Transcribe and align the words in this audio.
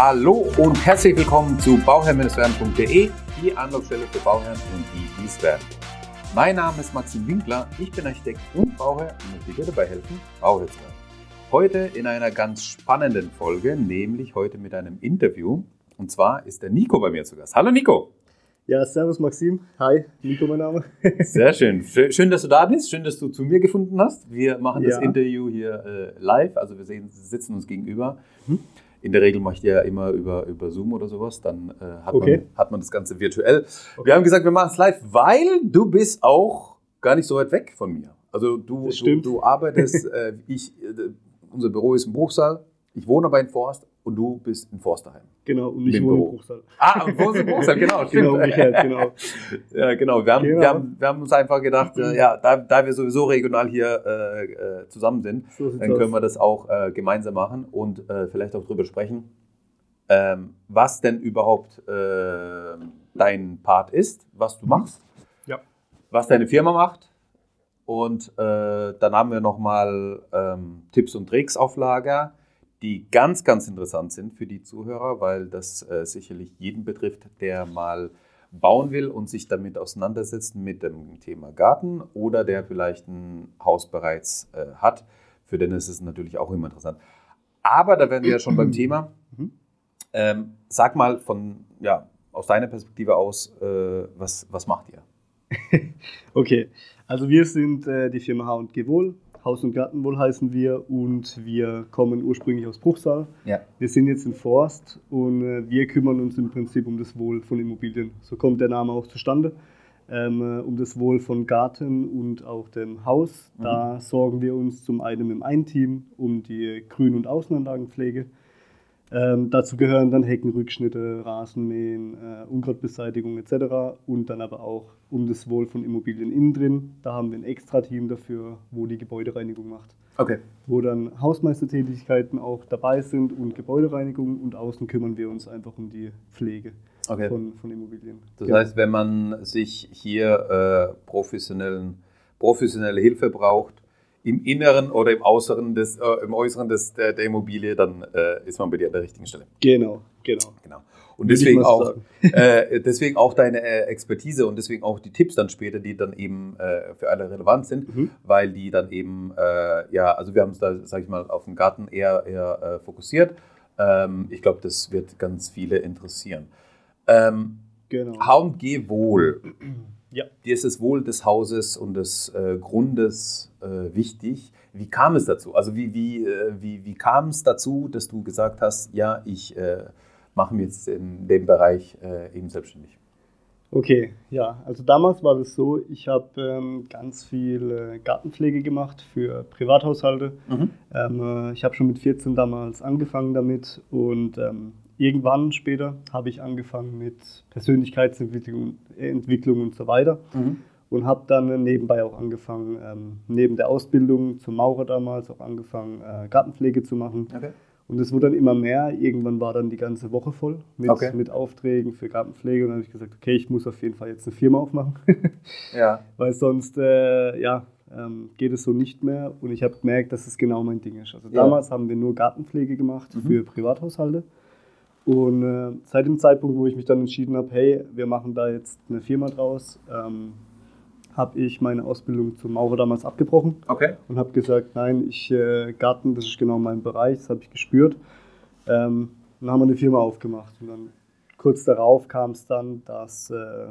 Hallo 0.00 0.46
und 0.58 0.76
herzlich 0.86 1.16
willkommen 1.16 1.58
zu 1.58 1.76
bauherrn-werden.de, 1.76 3.10
die 3.42 3.56
Anlaufstelle 3.56 4.06
für 4.12 4.20
Bauherren 4.20 4.56
und 4.72 4.84
die 4.94 5.20
dies 5.20 5.42
werden. 5.42 5.64
Mein 6.36 6.54
Name 6.54 6.78
ist 6.78 6.94
Maxim 6.94 7.26
Winkler, 7.26 7.68
ich 7.80 7.90
bin 7.90 8.06
Architekt 8.06 8.38
und 8.54 8.76
Bauherr 8.76 9.16
und 9.24 9.44
möchte 9.44 9.60
dir 9.60 9.66
dabei 9.66 9.86
helfen, 9.86 10.20
Bauherr 10.40 10.68
zu 10.68 10.74
werden. 10.74 10.94
Heute 11.50 11.90
in 11.98 12.06
einer 12.06 12.30
ganz 12.30 12.62
spannenden 12.62 13.32
Folge, 13.32 13.74
nämlich 13.74 14.36
heute 14.36 14.56
mit 14.56 14.72
einem 14.72 14.98
Interview. 15.00 15.64
Und 15.96 16.12
zwar 16.12 16.46
ist 16.46 16.62
der 16.62 16.70
Nico 16.70 17.00
bei 17.00 17.10
mir 17.10 17.24
zu 17.24 17.34
Gast. 17.34 17.56
Hallo 17.56 17.72
Nico! 17.72 18.12
Ja, 18.68 18.86
servus 18.86 19.18
Maxim. 19.18 19.62
Hi, 19.80 20.04
Nico 20.22 20.46
mein 20.46 20.58
Name. 20.58 20.84
Sehr 21.18 21.52
schön. 21.52 21.82
Schön, 21.82 22.30
dass 22.30 22.42
du 22.42 22.48
da 22.48 22.66
bist. 22.66 22.88
Schön, 22.88 23.02
dass 23.02 23.18
du 23.18 23.30
zu 23.30 23.42
mir 23.42 23.58
gefunden 23.58 24.00
hast. 24.00 24.30
Wir 24.30 24.58
machen 24.58 24.84
das 24.84 24.94
ja. 24.94 25.00
Interview 25.00 25.48
hier 25.48 25.84
äh, 25.84 26.22
live, 26.22 26.56
also 26.56 26.78
wir 26.78 26.84
sehen, 26.84 27.08
sitzen 27.10 27.54
uns 27.54 27.66
gegenüber. 27.66 28.18
Hm? 28.46 28.60
In 29.00 29.12
der 29.12 29.22
Regel 29.22 29.40
mache 29.40 29.54
ich 29.54 29.60
die 29.60 29.68
ja 29.68 29.80
immer 29.80 30.10
über, 30.10 30.46
über 30.46 30.70
Zoom 30.70 30.92
oder 30.92 31.08
sowas. 31.08 31.40
Dann 31.40 31.74
äh, 31.80 31.84
hat, 32.04 32.14
okay. 32.14 32.38
man, 32.38 32.58
hat 32.58 32.70
man 32.70 32.80
das 32.80 32.90
Ganze 32.90 33.18
virtuell. 33.20 33.64
Okay. 33.96 34.06
Wir 34.06 34.14
haben 34.14 34.24
gesagt, 34.24 34.44
wir 34.44 34.50
machen 34.50 34.70
es 34.72 34.76
live, 34.76 35.00
weil 35.04 35.60
du 35.62 35.86
bist 35.86 36.22
auch 36.22 36.76
gar 37.00 37.14
nicht 37.14 37.26
so 37.26 37.36
weit 37.36 37.52
weg 37.52 37.74
von 37.76 37.92
mir. 37.92 38.10
Also 38.32 38.56
du, 38.56 38.88
du, 38.88 39.20
du, 39.20 39.42
arbeitest, 39.42 40.06
äh, 40.12 40.34
ich, 40.46 40.72
äh, 40.82 41.10
unser 41.50 41.70
Büro 41.70 41.94
ist 41.94 42.06
im 42.06 42.12
Bruchsaal. 42.12 42.64
Ich 42.94 43.06
wohne 43.06 43.26
aber 43.26 43.40
in 43.40 43.48
Forst 43.48 43.86
und 44.08 44.16
du 44.16 44.38
bist 44.38 44.72
in 44.72 44.80
Forsterheim. 44.80 45.20
Genau, 45.44 45.68
und 45.68 45.86
ich 45.86 46.02
wohne 46.02 46.16
in 46.16 46.30
Bruchsal. 46.30 46.62
Ah, 46.78 47.04
und 47.04 47.18
wohnst 47.18 47.40
in 47.40 47.46
Bruchsal, 47.46 47.78
genau, 47.78 48.06
genau, 48.06 48.36
Michael, 48.38 48.72
genau. 48.82 49.12
ja, 49.70 49.94
genau. 49.94 50.24
Wir 50.24 50.32
haben, 50.34 50.44
genau. 50.44 50.60
Wir, 50.60 50.68
haben, 50.68 50.96
wir 50.98 51.08
haben 51.08 51.20
uns 51.20 51.32
einfach 51.32 51.60
gedacht, 51.60 51.98
äh, 51.98 52.16
ja, 52.16 52.38
da, 52.38 52.56
da 52.56 52.86
wir 52.86 52.92
sowieso 52.94 53.26
regional 53.26 53.68
hier 53.68 54.02
äh, 54.06 54.44
äh 54.44 54.88
zusammen 54.88 55.22
sind, 55.22 55.52
so 55.52 55.68
dann 55.68 55.90
können 55.90 56.04
aus. 56.04 56.12
wir 56.12 56.20
das 56.20 56.36
auch 56.38 56.68
äh, 56.70 56.90
gemeinsam 56.90 57.34
machen 57.34 57.66
und 57.70 58.08
äh, 58.08 58.28
vielleicht 58.28 58.56
auch 58.56 58.64
drüber 58.64 58.84
sprechen, 58.84 59.30
ähm, 60.08 60.54
was 60.68 61.02
denn 61.02 61.20
überhaupt 61.20 61.86
äh, 61.86 62.78
dein 63.14 63.60
Part 63.62 63.90
ist, 63.90 64.26
was 64.32 64.58
du 64.58 64.64
mhm. 64.64 64.70
machst, 64.70 65.02
ja. 65.46 65.58
was 66.10 66.28
deine 66.28 66.46
Firma 66.46 66.72
macht. 66.72 67.10
Und 67.84 68.32
dann 68.36 69.14
haben 69.14 69.30
wir 69.30 69.40
nochmal 69.40 70.20
ähm, 70.30 70.82
Tipps 70.92 71.14
und 71.14 71.26
Tricks 71.26 71.56
auf 71.56 71.76
Lager 71.78 72.34
die 72.82 73.10
ganz, 73.10 73.44
ganz 73.44 73.68
interessant 73.68 74.12
sind 74.12 74.34
für 74.34 74.46
die 74.46 74.62
Zuhörer, 74.62 75.20
weil 75.20 75.46
das 75.46 75.82
äh, 75.88 76.06
sicherlich 76.06 76.54
jeden 76.58 76.84
betrifft, 76.84 77.28
der 77.40 77.66
mal 77.66 78.10
bauen 78.50 78.90
will 78.90 79.08
und 79.08 79.28
sich 79.28 79.48
damit 79.48 79.76
auseinandersetzt 79.76 80.54
mit 80.54 80.82
dem 80.82 81.20
Thema 81.20 81.52
Garten 81.52 82.02
oder 82.14 82.44
der 82.44 82.64
vielleicht 82.64 83.08
ein 83.08 83.52
Haus 83.62 83.90
bereits 83.90 84.48
äh, 84.52 84.74
hat. 84.76 85.04
Für 85.44 85.58
den 85.58 85.72
ist 85.72 85.88
es 85.88 86.00
natürlich 86.00 86.38
auch 86.38 86.50
immer 86.50 86.68
interessant. 86.68 86.98
Aber 87.62 87.96
da 87.96 88.08
werden 88.10 88.24
wir 88.24 88.32
ja 88.32 88.38
schon 88.38 88.56
beim 88.56 88.72
Thema. 88.72 89.12
Mhm. 89.36 89.52
Ähm, 90.14 90.54
sag 90.70 90.96
mal 90.96 91.18
von, 91.18 91.66
ja, 91.80 92.08
aus 92.32 92.46
deiner 92.46 92.66
Perspektive 92.66 93.14
aus, 93.14 93.54
äh, 93.60 94.08
was, 94.16 94.46
was 94.50 94.66
macht 94.66 94.86
ihr? 94.88 95.02
okay, 96.34 96.70
also 97.06 97.28
wir 97.28 97.44
sind 97.44 97.86
äh, 97.86 98.08
die 98.08 98.18
Firma 98.18 98.46
H&G 98.46 98.86
Wohl. 98.86 99.16
Haus 99.44 99.64
und 99.64 99.72
Garten 99.72 100.04
wohl 100.04 100.18
heißen 100.18 100.52
wir 100.52 100.90
und 100.90 101.44
wir 101.44 101.86
kommen 101.90 102.22
ursprünglich 102.22 102.66
aus 102.66 102.78
Bruchsal. 102.78 103.26
Ja. 103.44 103.60
Wir 103.78 103.88
sind 103.88 104.06
jetzt 104.06 104.26
in 104.26 104.34
Forst 104.34 105.00
und 105.10 105.42
äh, 105.42 105.68
wir 105.68 105.86
kümmern 105.86 106.20
uns 106.20 106.38
im 106.38 106.50
Prinzip 106.50 106.86
um 106.86 106.98
das 106.98 107.18
Wohl 107.18 107.42
von 107.42 107.58
Immobilien. 107.58 108.10
So 108.20 108.36
kommt 108.36 108.60
der 108.60 108.68
Name 108.68 108.92
auch 108.92 109.06
zustande. 109.06 109.52
Ähm, 110.10 110.40
äh, 110.40 110.60
um 110.60 110.76
das 110.76 110.98
Wohl 110.98 111.20
von 111.20 111.46
Garten 111.46 112.08
und 112.08 112.42
auch 112.42 112.70
dem 112.70 113.04
Haus. 113.04 113.52
Mhm. 113.58 113.62
Da 113.62 114.00
sorgen 114.00 114.40
wir 114.40 114.54
uns 114.54 114.84
zum 114.84 115.02
einen 115.02 115.30
im 115.30 115.42
einen 115.42 115.66
Team 115.66 116.06
um 116.16 116.42
die 116.42 116.82
Grün- 116.88 117.14
und 117.14 117.26
Außenanlagenpflege. 117.26 118.26
Ähm, 119.10 119.50
dazu 119.50 119.76
gehören 119.76 120.10
dann 120.10 120.22
Heckenrückschnitte, 120.22 121.22
Rasenmähen, 121.24 122.14
äh, 122.14 122.44
Unkrautbeseitigung 122.48 123.38
etc. 123.38 123.98
Und 124.06 124.30
dann 124.30 124.40
aber 124.40 124.60
auch 124.60 124.92
um 125.10 125.26
das 125.26 125.48
Wohl 125.48 125.66
von 125.66 125.84
Immobilien 125.84 126.30
innen 126.30 126.52
drin. 126.52 126.94
Da 127.02 127.14
haben 127.14 127.30
wir 127.30 127.38
ein 127.38 127.44
extra 127.44 127.80
Team 127.80 128.08
dafür, 128.08 128.58
wo 128.70 128.86
die 128.86 128.98
Gebäudereinigung 128.98 129.68
macht. 129.68 129.94
Okay. 130.18 130.38
Wo 130.66 130.80
dann 130.80 131.20
Hausmeistertätigkeiten 131.20 132.38
auch 132.38 132.64
dabei 132.64 133.00
sind 133.02 133.32
und 133.32 133.54
Gebäudereinigung 133.54 134.40
und 134.40 134.56
außen 134.56 134.86
kümmern 134.88 135.16
wir 135.16 135.30
uns 135.30 135.46
einfach 135.46 135.72
um 135.78 135.90
die 135.90 136.10
Pflege 136.32 136.72
okay. 137.08 137.28
von, 137.28 137.54
von, 137.54 137.70
Immobilien. 137.70 138.18
Das 138.36 138.48
genau. 138.48 138.58
heißt, 138.58 138.76
wenn 138.76 138.90
man 138.90 139.44
sich 139.44 139.88
hier 139.92 140.94
äh, 140.98 141.06
professionellen, 141.06 141.98
professionelle 142.40 143.00
Hilfe 143.00 143.30
braucht, 143.30 143.74
im 144.24 144.44
Inneren 144.44 144.90
oder 144.90 145.12
im 145.12 145.22
Äußeren 145.22 145.74
des, 145.74 145.98
äh, 145.98 146.24
im 146.24 146.34
Äußeren 146.34 146.68
des, 146.68 146.92
der, 146.94 147.12
der 147.12 147.24
Immobilie, 147.24 147.76
dann 147.76 148.04
äh, 148.14 148.46
ist 148.46 148.58
man 148.58 148.70
bei 148.70 148.76
dir 148.76 148.86
an 148.86 148.92
der 148.92 149.02
richtigen 149.02 149.26
Stelle. 149.26 149.46
Genau, 149.60 150.02
genau. 150.24 150.52
genau. 150.62 150.82
Und 151.16 151.28
deswegen 151.28 151.64
auch, 151.64 151.94
äh, 152.22 152.80
deswegen 152.80 153.16
auch 153.16 153.34
deine 153.34 153.60
äh, 153.60 153.80
Expertise 153.86 154.46
und 154.46 154.54
deswegen 154.54 154.84
auch 154.84 155.00
die 155.00 155.10
Tipps 155.10 155.34
dann 155.34 155.48
später, 155.48 155.80
die 155.80 155.96
dann 155.96 156.12
eben 156.12 156.56
äh, 156.60 156.94
für 156.94 157.08
alle 157.08 157.28
relevant 157.28 157.66
sind, 157.66 157.94
mhm. 157.94 158.10
weil 158.22 158.52
die 158.52 158.70
dann 158.70 158.92
eben, 158.92 159.32
äh, 159.36 159.92
ja, 159.92 160.12
also 160.14 160.34
wir 160.34 160.42
haben 160.42 160.50
uns 160.50 160.60
da, 160.60 160.76
sag 160.84 161.02
ich 161.02 161.08
mal, 161.08 161.28
auf 161.28 161.46
den 161.46 161.56
Garten 161.56 161.88
eher, 161.88 162.24
eher 162.24 162.80
fokussiert. 162.84 163.34
Ähm, 163.78 164.28
ich 164.30 164.42
glaube, 164.42 164.60
das 164.62 164.92
wird 164.92 165.18
ganz 165.18 165.48
viele 165.48 165.78
interessieren. 165.78 166.46
Ähm, 167.08 167.58
genau. 167.88 168.20
H&G 168.20 168.88
Wohl. 168.88 169.40
Ja. 170.10 170.24
Dir 170.44 170.54
ist 170.54 170.64
das 170.64 170.80
Wohl 170.80 171.04
des 171.04 171.24
Hauses 171.24 171.76
und 171.76 171.94
des 171.94 172.30
äh, 172.30 172.56
Grundes 172.58 173.52
äh, 173.60 173.94
wichtig. 173.94 174.52
Wie 174.72 174.88
kam 174.88 175.16
es 175.16 175.26
dazu? 175.26 175.54
Also 175.54 175.74
wie, 175.76 175.92
wie, 175.92 176.24
äh, 176.24 176.54
wie, 176.60 176.84
wie 176.84 176.94
kam 176.94 177.28
es 177.28 177.42
dazu, 177.42 177.88
dass 177.90 178.08
du 178.08 178.22
gesagt 178.22 178.60
hast, 178.60 178.94
ja, 178.94 179.22
ich 179.24 179.56
äh, 179.56 179.84
mache 180.34 180.54
mich 180.54 180.66
jetzt 180.66 180.88
in 180.88 181.26
dem 181.28 181.46
Bereich 181.46 181.96
äh, 182.02 182.36
eben 182.36 182.48
selbstständig? 182.48 182.96
Okay, 183.70 184.14
ja, 184.30 184.62
also 184.64 184.82
damals 184.82 185.22
war 185.22 185.36
es 185.38 185.54
so, 185.54 185.78
ich 185.90 186.08
habe 186.08 186.40
ähm, 186.40 186.86
ganz 186.88 187.24
viel 187.24 187.70
äh, 187.70 187.98
Gartenpflege 187.98 188.62
gemacht 188.62 189.04
für 189.12 189.44
Privathaushalte. 189.44 190.32
Mhm. 190.48 190.70
Ähm, 190.94 191.52
ich 191.52 191.64
habe 191.64 191.74
schon 191.74 191.88
mit 191.88 191.98
14 191.98 192.34
damals 192.34 192.80
angefangen 192.80 193.34
damit 193.34 193.82
und 193.90 194.38
ähm, 194.38 194.72
irgendwann 194.98 195.52
später 195.52 195.96
habe 196.12 196.28
ich 196.28 196.42
angefangen 196.42 196.98
mit 196.98 197.44
Persönlichkeitsentwicklung 197.50 198.78
Entwicklung 198.96 199.62
und 199.62 199.74
so 199.74 199.86
weiter. 199.86 200.18
Mhm. 200.34 200.58
Und 200.90 201.04
habe 201.04 201.24
dann 201.26 201.62
nebenbei 201.64 202.02
auch 202.02 202.18
angefangen, 202.18 202.78
ähm, 202.82 203.18
neben 203.28 203.56
der 203.56 203.68
Ausbildung 203.68 204.38
zum 204.38 204.56
Maurer 204.56 204.86
damals, 204.86 205.30
auch 205.30 205.40
angefangen, 205.40 206.00
äh, 206.00 206.28
Gartenpflege 206.28 206.82
zu 206.82 206.96
machen. 206.96 207.28
Okay. 207.34 207.50
Und 207.88 207.98
es 208.00 208.12
wurde 208.12 208.28
dann 208.28 208.34
immer 208.34 208.54
mehr. 208.54 208.94
Irgendwann 208.98 209.40
war 209.40 209.52
dann 209.52 209.70
die 209.70 209.76
ganze 209.76 210.12
Woche 210.12 210.32
voll 210.32 210.60
mit, 210.76 210.90
okay. 210.90 211.10
mit 211.14 211.30
Aufträgen 211.30 211.92
für 211.92 212.08
Gartenpflege. 212.08 212.64
Und 212.64 212.70
dann 212.70 212.76
habe 212.78 212.86
ich 212.86 212.92
gesagt, 212.92 213.12
okay, 213.14 213.32
ich 213.32 213.48
muss 213.50 213.66
auf 213.66 213.82
jeden 213.82 213.94
Fall 213.94 214.08
jetzt 214.08 214.26
eine 214.26 214.36
Firma 214.36 214.58
aufmachen. 214.58 214.94
ja. 215.74 216.00
Weil 216.16 216.32
sonst, 216.34 216.78
äh, 216.78 217.38
ja, 217.40 217.66
ähm, 217.94 218.30
geht 218.36 218.52
es 218.52 218.62
so 218.62 218.72
nicht 218.72 219.02
mehr. 219.02 219.32
Und 219.40 219.52
ich 219.52 219.62
habe 219.62 219.74
gemerkt, 219.78 220.12
dass 220.12 220.26
es 220.26 220.36
genau 220.36 220.62
mein 220.62 220.82
Ding 220.82 220.96
ist. 220.96 221.14
Also 221.14 221.28
ja. 221.28 221.42
damals 221.42 221.70
haben 221.70 221.88
wir 221.88 221.96
nur 221.96 222.14
Gartenpflege 222.14 222.76
gemacht 222.76 223.14
mhm. 223.14 223.22
für 223.22 223.44
Privathaushalte. 223.44 224.22
Und 225.08 225.42
äh, 225.42 225.72
seit 225.84 226.04
dem 226.04 226.18
Zeitpunkt, 226.18 226.58
wo 226.58 226.66
ich 226.66 226.76
mich 226.76 226.84
dann 226.84 227.00
entschieden 227.00 227.34
habe, 227.34 227.48
hey, 227.50 227.82
wir 227.94 228.04
machen 228.04 228.34
da 228.34 228.50
jetzt 228.50 228.78
eine 228.90 229.00
Firma 229.00 229.28
draus, 229.30 229.80
ähm, 229.90 230.34
habe 231.16 231.40
ich 231.40 231.62
meine 231.62 231.82
Ausbildung 231.82 232.36
zum 232.36 232.52
Maurer 232.52 232.76
damals 232.76 233.06
abgebrochen 233.06 233.56
okay. 233.68 233.94
und 234.08 234.18
habe 234.18 234.32
gesagt, 234.32 234.74
nein, 234.74 235.06
ich 235.08 235.30
äh, 235.30 235.72
Garten, 235.72 236.14
das 236.14 236.26
ist 236.26 236.38
genau 236.38 236.58
mein 236.58 236.82
Bereich, 236.82 237.16
das 237.16 237.30
habe 237.30 237.40
ich 237.40 237.48
gespürt. 237.48 237.96
Ähm, 238.66 239.08
dann 239.40 239.50
haben 239.50 239.60
wir 239.60 239.64
eine 239.64 239.76
Firma 239.76 239.96
aufgemacht 239.96 240.52
und 240.60 240.68
dann 240.68 240.90
kurz 241.38 241.64
darauf 241.64 242.06
kam 242.06 242.32
es 242.32 242.44
dann, 242.44 242.82
dass 242.84 243.30
äh, 243.30 243.68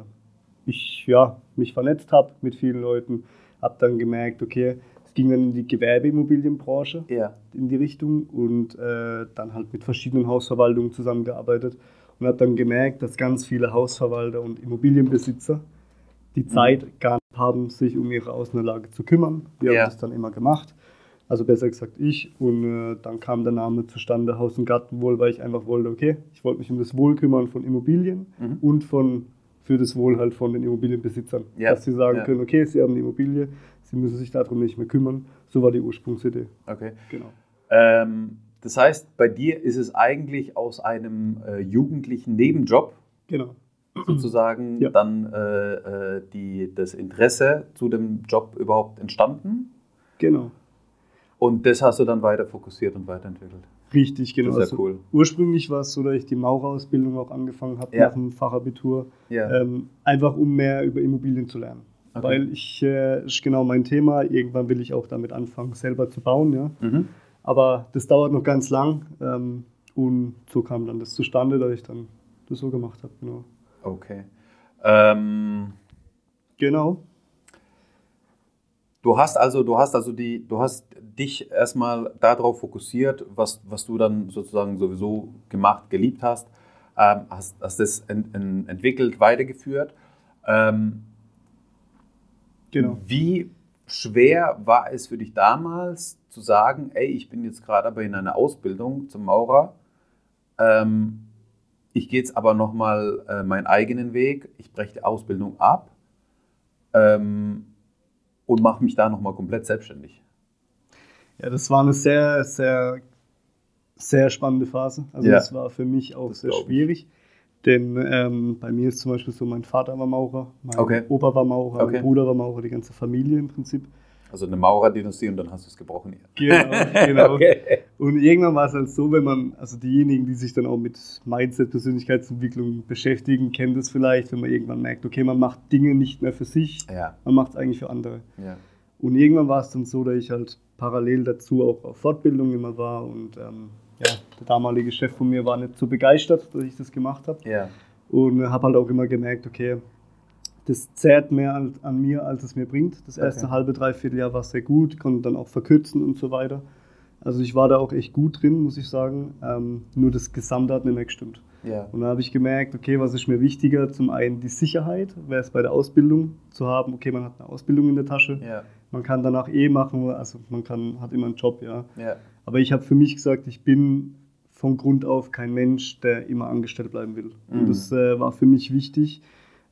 ich 0.66 1.06
ja, 1.06 1.36
mich 1.54 1.72
vernetzt 1.72 2.10
habe 2.10 2.32
mit 2.42 2.56
vielen 2.56 2.80
Leuten, 2.80 3.22
habe 3.62 3.76
dann 3.78 3.96
gemerkt, 4.00 4.42
okay, 4.42 4.80
ging 5.18 5.30
dann 5.30 5.40
in 5.40 5.52
die 5.52 5.66
Gewerbeimmobilienbranche 5.66 7.04
ja. 7.08 7.34
in 7.52 7.68
die 7.68 7.74
Richtung 7.74 8.28
und 8.32 8.78
äh, 8.78 9.26
dann 9.34 9.52
halt 9.52 9.72
mit 9.72 9.82
verschiedenen 9.82 10.28
Hausverwaltungen 10.28 10.92
zusammengearbeitet 10.92 11.76
und 12.20 12.28
habe 12.28 12.38
dann 12.38 12.54
gemerkt, 12.54 13.02
dass 13.02 13.16
ganz 13.16 13.44
viele 13.44 13.72
Hausverwalter 13.72 14.40
und 14.40 14.60
Immobilienbesitzer 14.60 15.58
die 16.36 16.44
mhm. 16.44 16.48
Zeit 16.50 16.82
mhm. 16.84 16.90
gar 17.00 17.14
nicht 17.14 17.36
haben, 17.36 17.68
sich 17.68 17.98
um 17.98 18.12
ihre 18.12 18.32
Außenanlage 18.32 18.90
zu 18.90 19.02
kümmern. 19.02 19.46
Wir 19.58 19.72
ja. 19.72 19.80
haben 19.80 19.88
das 19.88 19.96
dann 19.96 20.12
immer 20.12 20.30
gemacht. 20.30 20.72
Also 21.26 21.44
besser 21.44 21.68
gesagt 21.68 21.94
ich. 21.98 22.32
Und 22.38 22.62
äh, 22.62 22.96
dann 23.02 23.18
kam 23.18 23.42
der 23.42 23.52
Name 23.52 23.88
zustande 23.88 24.38
Haus- 24.38 24.56
und 24.56 24.66
Gartenwohl, 24.66 25.18
weil 25.18 25.32
ich 25.32 25.42
einfach 25.42 25.66
wollte, 25.66 25.88
okay, 25.88 26.18
ich 26.32 26.44
wollte 26.44 26.60
mich 26.60 26.70
um 26.70 26.78
das 26.78 26.96
Wohl 26.96 27.16
kümmern 27.16 27.48
von 27.48 27.64
Immobilien 27.64 28.26
mhm. 28.38 28.58
und 28.60 28.84
von, 28.84 29.26
für 29.64 29.78
das 29.78 29.96
Wohl 29.96 30.16
halt 30.16 30.34
von 30.34 30.52
den 30.52 30.62
Immobilienbesitzern. 30.62 31.42
Ja. 31.56 31.70
Dass 31.70 31.84
sie 31.84 31.92
sagen 31.92 32.18
ja. 32.18 32.24
können, 32.24 32.40
okay, 32.40 32.64
sie 32.66 32.80
haben 32.80 32.92
eine 32.92 33.00
Immobilie, 33.00 33.48
Sie 33.90 33.96
müssen 33.96 34.18
sich 34.18 34.30
darum 34.30 34.60
nicht 34.60 34.76
mehr 34.76 34.86
kümmern. 34.86 35.26
So 35.48 35.62
war 35.62 35.70
die 35.70 35.80
Ursprungsidee. 35.80 36.46
Okay. 36.66 36.92
Genau. 37.10 37.32
Ähm, 37.70 38.38
das 38.60 38.76
heißt, 38.76 39.16
bei 39.16 39.28
dir 39.28 39.62
ist 39.62 39.76
es 39.76 39.94
eigentlich 39.94 40.56
aus 40.56 40.80
einem 40.80 41.38
äh, 41.46 41.60
jugendlichen 41.60 42.36
Nebenjob 42.36 42.92
genau. 43.28 43.54
sozusagen 44.06 44.80
ja. 44.80 44.90
dann 44.90 45.32
äh, 45.32 45.74
äh, 46.16 46.22
die, 46.32 46.74
das 46.74 46.92
Interesse 46.92 47.66
zu 47.74 47.88
dem 47.88 48.24
Job 48.28 48.56
überhaupt 48.58 49.00
entstanden? 49.00 49.72
Genau. 50.18 50.50
Und 51.38 51.64
das 51.64 51.80
hast 51.80 51.98
du 51.98 52.04
dann 52.04 52.20
weiter 52.20 52.46
fokussiert 52.46 52.94
und 52.94 53.06
weiterentwickelt. 53.06 53.62
Richtig, 53.94 54.34
genau. 54.34 54.48
Das 54.48 54.56
ist 54.56 54.58
ja 54.58 54.76
also 54.76 54.82
cool. 54.82 54.98
Ursprünglich 55.12 55.70
war 55.70 55.80
es 55.80 55.92
so, 55.92 56.02
dass 56.02 56.14
ich 56.14 56.26
die 56.26 56.36
Maurerausbildung 56.36 57.16
auch 57.16 57.30
angefangen 57.30 57.78
habe 57.78 57.96
ja. 57.96 58.06
nach 58.06 58.12
dem 58.12 58.32
Fachabitur, 58.32 59.06
ja. 59.30 59.60
ähm, 59.60 59.88
einfach 60.04 60.36
um 60.36 60.54
mehr 60.54 60.84
über 60.84 61.00
Immobilien 61.00 61.48
zu 61.48 61.58
lernen. 61.58 61.87
Okay. 62.14 62.22
Weil 62.22 62.52
ich, 62.52 62.82
äh, 62.82 63.24
ist 63.24 63.42
genau 63.42 63.64
mein 63.64 63.84
Thema, 63.84 64.22
irgendwann 64.22 64.68
will 64.68 64.80
ich 64.80 64.94
auch 64.94 65.06
damit 65.06 65.32
anfangen, 65.32 65.74
selber 65.74 66.10
zu 66.10 66.20
bauen. 66.20 66.52
Ja? 66.52 66.70
Mhm. 66.80 67.08
Aber 67.42 67.88
das 67.92 68.06
dauert 68.06 68.32
noch 68.32 68.42
ganz 68.42 68.70
lang 68.70 69.06
ähm, 69.20 69.64
und 69.94 70.34
so 70.50 70.62
kam 70.62 70.86
dann 70.86 70.98
das 70.98 71.14
zustande, 71.14 71.58
dass 71.58 71.72
ich 71.72 71.82
dann 71.82 72.08
das 72.48 72.58
so 72.58 72.70
gemacht 72.70 73.02
habe. 73.02 73.12
Genau. 73.20 73.44
Okay. 73.82 74.24
Ähm, 74.82 75.72
genau. 76.56 77.02
Du 79.02 79.16
hast 79.16 79.36
also, 79.36 79.62
du 79.62 79.78
hast 79.78 79.94
also 79.94 80.12
die, 80.12 80.46
du 80.46 80.58
hast 80.58 80.84
dich 81.00 81.50
erstmal 81.50 82.12
darauf 82.20 82.60
fokussiert, 82.60 83.24
was, 83.34 83.60
was 83.68 83.86
du 83.86 83.96
dann 83.96 84.28
sozusagen 84.30 84.78
sowieso 84.78 85.34
gemacht, 85.48 85.88
geliebt 85.88 86.22
hast, 86.22 86.48
ähm, 86.96 87.22
hast, 87.30 87.56
hast 87.60 87.80
das 87.80 88.00
in, 88.08 88.30
in, 88.34 88.68
entwickelt, 88.68 89.20
weitergeführt. 89.20 89.94
Ähm, 90.46 91.04
genau. 92.70 92.98
Wie 93.06 93.50
schwer 93.86 94.60
war 94.64 94.92
es 94.92 95.06
für 95.06 95.18
dich 95.18 95.32
damals 95.32 96.18
zu 96.28 96.40
sagen, 96.40 96.90
ey, 96.94 97.06
ich 97.06 97.28
bin 97.28 97.44
jetzt 97.44 97.64
gerade 97.64 97.88
aber 97.88 98.02
in 98.02 98.14
einer 98.14 98.36
Ausbildung 98.36 99.08
zum 99.08 99.24
Maurer, 99.24 99.74
ähm, 100.58 101.24
ich 101.92 102.08
gehe 102.08 102.20
jetzt 102.20 102.36
aber 102.36 102.54
nochmal 102.54 103.24
äh, 103.28 103.42
meinen 103.42 103.66
eigenen 103.66 104.12
Weg, 104.12 104.48
ich 104.58 104.72
breche 104.72 104.94
die 104.94 105.02
Ausbildung 105.02 105.58
ab 105.58 105.90
ähm, 106.94 107.66
und 108.46 108.62
mache 108.62 108.84
mich 108.84 108.94
da 108.94 109.08
nochmal 109.08 109.34
komplett 109.34 109.66
selbstständig. 109.66 110.22
Ja, 111.38 111.50
das 111.50 111.70
war 111.70 111.80
eine 111.80 111.92
sehr, 111.92 112.44
sehr, 112.44 113.00
sehr 113.96 114.30
spannende 114.30 114.66
Phase. 114.66 115.04
Also 115.12 115.28
ja. 115.28 115.36
das 115.36 115.52
war 115.52 115.70
für 115.70 115.84
mich 115.84 116.14
auch 116.14 116.28
das 116.28 116.40
sehr 116.40 116.52
schwierig. 116.52 117.06
Denn 117.66 117.98
ähm, 118.10 118.58
bei 118.60 118.70
mir 118.70 118.88
ist 118.88 118.98
zum 118.98 119.12
Beispiel 119.12 119.34
so, 119.34 119.44
mein 119.44 119.64
Vater 119.64 119.98
war 119.98 120.06
Maurer, 120.06 120.52
mein 120.62 120.78
okay. 120.78 121.02
Opa 121.08 121.34
war 121.34 121.44
Maurer, 121.44 121.82
okay. 121.82 121.94
mein 121.94 122.02
Bruder 122.02 122.26
war 122.26 122.34
Maurer, 122.34 122.62
die 122.62 122.70
ganze 122.70 122.92
Familie 122.92 123.38
im 123.38 123.48
Prinzip. 123.48 123.86
Also 124.30 124.46
eine 124.46 124.56
Maurerdynastie 124.56 125.28
und 125.28 125.38
dann 125.38 125.50
hast 125.50 125.64
du 125.64 125.70
es 125.70 125.76
gebrochen. 125.76 126.16
Genau, 126.34 126.70
genau. 127.06 127.34
okay. 127.34 127.80
Und 127.98 128.18
irgendwann 128.18 128.54
war 128.54 128.66
es 128.66 128.74
halt 128.74 128.90
so, 128.90 129.10
wenn 129.10 129.24
man, 129.24 129.54
also 129.58 129.78
diejenigen, 129.78 130.26
die 130.26 130.34
sich 130.34 130.52
dann 130.52 130.66
auch 130.66 130.76
mit 130.76 130.98
Mindset, 131.24 131.70
Persönlichkeitsentwicklung 131.70 132.84
beschäftigen, 132.86 133.52
kennen 133.52 133.74
das 133.74 133.90
vielleicht, 133.90 134.30
wenn 134.32 134.40
man 134.40 134.50
irgendwann 134.50 134.82
merkt, 134.82 135.06
okay, 135.06 135.24
man 135.24 135.38
macht 135.38 135.72
Dinge 135.72 135.94
nicht 135.94 136.20
mehr 136.20 136.34
für 136.34 136.44
sich, 136.44 136.86
ja. 136.90 137.16
man 137.24 137.34
macht 137.34 137.52
es 137.52 137.56
eigentlich 137.56 137.78
für 137.78 137.88
andere. 137.88 138.20
Ja. 138.36 138.58
Und 139.00 139.16
irgendwann 139.16 139.48
war 139.48 139.60
es 139.60 139.70
dann 139.70 139.86
so, 139.86 140.04
dass 140.04 140.16
ich 140.16 140.30
halt 140.30 140.58
parallel 140.76 141.24
dazu 141.24 141.64
auch 141.64 141.84
auf 141.84 141.96
Fortbildung 141.96 142.52
immer 142.52 142.76
war 142.76 143.06
und 143.06 143.36
ähm, 143.38 143.70
ja, 143.98 144.12
der 144.38 144.46
damalige 144.46 144.92
Chef 144.92 145.12
von 145.12 145.28
mir 145.28 145.44
war 145.44 145.56
nicht 145.56 145.76
so 145.76 145.86
begeistert, 145.86 146.54
dass 146.54 146.62
ich 146.62 146.76
das 146.76 146.92
gemacht 146.92 147.28
habe. 147.28 147.38
Ja. 147.48 147.68
Und 148.10 148.48
habe 148.48 148.66
halt 148.68 148.76
auch 148.76 148.88
immer 148.88 149.06
gemerkt, 149.06 149.46
okay, 149.46 149.78
das 150.66 150.92
zehrt 150.94 151.32
mehr 151.32 151.54
an, 151.54 151.74
an, 151.82 152.00
mir, 152.00 152.24
als 152.24 152.42
es 152.42 152.54
mir 152.54 152.66
bringt. 152.66 153.06
Das 153.06 153.18
erste 153.18 153.46
okay. 153.46 153.52
halbe, 153.52 153.72
dreiviertel 153.72 154.18
Jahr 154.18 154.32
war 154.32 154.42
sehr 154.42 154.62
gut, 154.62 154.98
konnte 154.98 155.22
dann 155.22 155.36
auch 155.36 155.48
verkürzen 155.48 156.02
und 156.02 156.18
so 156.18 156.30
weiter. 156.30 156.62
Also 157.20 157.40
ich 157.40 157.54
war 157.54 157.68
da 157.68 157.78
auch 157.78 157.92
echt 157.92 158.12
gut 158.12 158.42
drin, 158.42 158.62
muss 158.62 158.76
ich 158.76 158.88
sagen. 158.88 159.34
Ähm, 159.42 159.84
nur 159.94 160.10
das 160.10 160.32
Gesamte 160.32 160.74
hat 160.74 160.84
nicht 160.84 160.94
mehr 160.94 161.04
gestimmt. 161.04 161.40
Ja. 161.64 161.88
Und 161.90 162.00
dann 162.00 162.10
habe 162.10 162.20
ich 162.20 162.32
gemerkt, 162.32 162.74
okay, 162.74 163.00
was 163.00 163.14
ist 163.14 163.26
mir 163.28 163.40
wichtiger? 163.40 163.90
Zum 163.90 164.10
einen 164.10 164.40
die 164.40 164.48
Sicherheit, 164.48 165.14
wäre 165.26 165.40
es 165.40 165.50
bei 165.50 165.62
der 165.62 165.72
Ausbildung 165.72 166.36
zu 166.50 166.66
haben, 166.66 166.94
okay, 166.94 167.10
man 167.10 167.24
hat 167.24 167.32
eine 167.38 167.48
Ausbildung 167.48 167.88
in 167.88 167.96
der 167.96 168.06
Tasche, 168.06 168.38
ja. 168.42 168.62
man 168.90 169.02
kann 169.02 169.22
danach 169.22 169.48
eh 169.48 169.68
machen, 169.68 170.08
also 170.10 170.38
man 170.50 170.62
kann, 170.62 171.00
hat 171.00 171.12
immer 171.12 171.26
einen 171.26 171.34
Job, 171.34 171.62
ja. 171.62 171.84
ja. 171.96 172.16
Aber 172.48 172.60
ich 172.60 172.72
habe 172.72 172.82
für 172.82 172.94
mich 172.94 173.14
gesagt, 173.14 173.46
ich 173.46 173.60
bin 173.60 174.14
von 174.52 174.78
Grund 174.78 175.04
auf 175.04 175.32
kein 175.32 175.52
Mensch, 175.52 176.00
der 176.00 176.28
immer 176.28 176.46
angestellt 176.46 176.90
bleiben 176.92 177.14
will. 177.14 177.32
Mhm. 177.50 177.60
Und 177.60 177.68
das 177.68 177.92
äh, 177.92 178.18
war 178.18 178.32
für 178.32 178.46
mich 178.46 178.72
wichtig. 178.72 179.20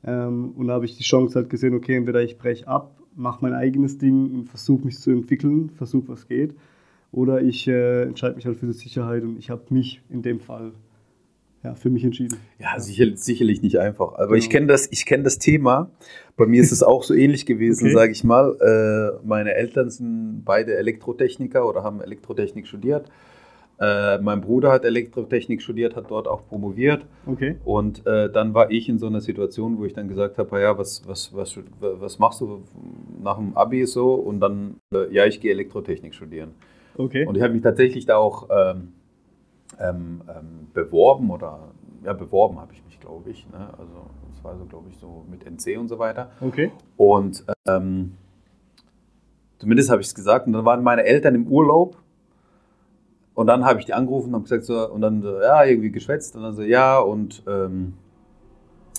Ähm, 0.03 0.51
und 0.55 0.67
da 0.67 0.75
habe 0.75 0.85
ich 0.85 0.95
die 0.95 1.01
Chance 1.01 1.39
halt 1.39 1.49
gesehen, 1.49 1.73
okay, 1.73 1.95
entweder 1.95 2.21
ich 2.21 2.37
breche 2.37 2.67
ab, 2.67 2.95
mache 3.15 3.39
mein 3.41 3.55
eigenes 3.55 3.97
Ding 3.97 4.31
und 4.31 4.45
versuche 4.47 4.85
mich 4.85 4.99
zu 4.99 5.09
entwickeln, 5.09 5.71
versuche 5.71 6.09
was 6.09 6.27
geht. 6.27 6.53
Oder 7.11 7.41
ich 7.41 7.67
äh, 7.67 8.03
entscheide 8.03 8.35
mich 8.35 8.45
halt 8.45 8.57
für 8.57 8.67
die 8.67 8.73
Sicherheit 8.73 9.23
und 9.23 9.39
ich 9.39 9.49
habe 9.49 9.63
mich 9.71 10.03
in 10.11 10.21
dem 10.21 10.39
Fall 10.39 10.71
ja, 11.67 11.73
für 11.75 11.89
mich 11.89 12.03
entschieden. 12.03 12.37
Ja, 12.59 12.79
sicher, 12.79 13.05
sicherlich 13.15 13.61
nicht 13.61 13.79
einfach. 13.79 14.13
Aber 14.13 14.27
genau. 14.27 14.37
ich 14.37 14.49
kenne 14.49 14.67
das, 14.67 14.89
kenn 14.89 15.23
das 15.23 15.37
Thema. 15.37 15.91
Bei 16.35 16.45
mir 16.45 16.61
ist 16.61 16.71
es 16.71 16.83
auch 16.83 17.03
so 17.03 17.13
ähnlich 17.13 17.45
gewesen, 17.45 17.85
okay. 17.85 17.93
sage 17.93 18.11
ich 18.11 18.23
mal. 18.23 18.55
Äh, 18.61 19.25
meine 19.25 19.53
Eltern 19.53 19.89
sind 19.89 20.43
beide 20.45 20.75
Elektrotechniker 20.77 21.67
oder 21.67 21.83
haben 21.83 22.01
Elektrotechnik 22.01 22.67
studiert. 22.67 23.09
Äh, 23.79 24.17
mein 24.19 24.41
Bruder 24.41 24.71
hat 24.71 24.85
Elektrotechnik 24.85 25.61
studiert, 25.61 25.95
hat 25.95 26.09
dort 26.09 26.27
auch 26.27 26.47
promoviert. 26.47 27.05
Okay. 27.25 27.57
Und 27.65 28.05
äh, 28.07 28.31
dann 28.31 28.53
war 28.53 28.71
ich 28.71 28.89
in 28.89 28.97
so 28.97 29.07
einer 29.07 29.21
Situation, 29.21 29.77
wo 29.77 29.85
ich 29.85 29.93
dann 29.93 30.07
gesagt 30.07 30.37
habe, 30.37 30.61
ja, 30.61 30.77
was, 30.77 31.03
was, 31.05 31.35
was, 31.35 31.59
was 31.79 32.17
machst 32.17 32.41
du 32.41 32.63
nach 33.21 33.37
dem 33.37 33.55
Abi 33.55 33.85
so? 33.85 34.13
Und 34.13 34.39
dann, 34.39 34.77
äh, 34.93 35.13
ja, 35.13 35.25
ich 35.25 35.41
gehe 35.41 35.51
Elektrotechnik 35.51 36.15
studieren. 36.15 36.51
Okay. 36.97 37.25
Und 37.27 37.35
ich 37.35 37.43
habe 37.43 37.53
mich 37.53 37.61
tatsächlich 37.61 38.07
da 38.07 38.17
auch 38.17 38.47
ähm, 38.49 38.93
ähm, 39.79 40.21
ähm, 40.27 40.67
beworben 40.73 41.29
oder, 41.29 41.59
ja, 42.03 42.13
beworben 42.13 42.59
habe 42.59 42.73
ich 42.73 42.83
mich, 42.85 42.99
glaube 42.99 43.29
ich. 43.29 43.47
Ne? 43.49 43.69
Also 43.77 43.93
das 44.31 44.43
war 44.43 44.57
so, 44.57 44.65
glaube 44.65 44.89
ich, 44.89 44.97
so 44.97 45.25
mit 45.29 45.45
NC 45.45 45.79
und 45.79 45.87
so 45.87 45.99
weiter. 45.99 46.31
Okay. 46.41 46.71
Und 46.95 47.45
ähm, 47.67 48.13
zumindest 49.57 49.89
habe 49.89 50.01
ich 50.01 50.07
es 50.07 50.15
gesagt. 50.15 50.47
Und 50.47 50.53
dann 50.53 50.65
waren 50.65 50.83
meine 50.83 51.03
Eltern 51.03 51.35
im 51.35 51.47
Urlaub 51.47 51.97
und 53.37 53.45
dann 53.45 53.65
habe 53.65 53.79
ich 53.79 53.85
die 53.85 53.93
angerufen 53.93 54.29
und 54.29 54.33
habe 54.33 54.43
gesagt, 54.43 54.65
so, 54.65 54.89
und 54.91 55.01
dann 55.01 55.21
so, 55.21 55.39
ja, 55.39 55.63
irgendwie 55.63 55.91
geschwätzt. 55.91 56.35
Und 56.35 56.41
dann 56.41 56.55
so, 56.55 56.63
ja, 56.63 56.97
und 56.97 57.43
ähm, 57.47 57.93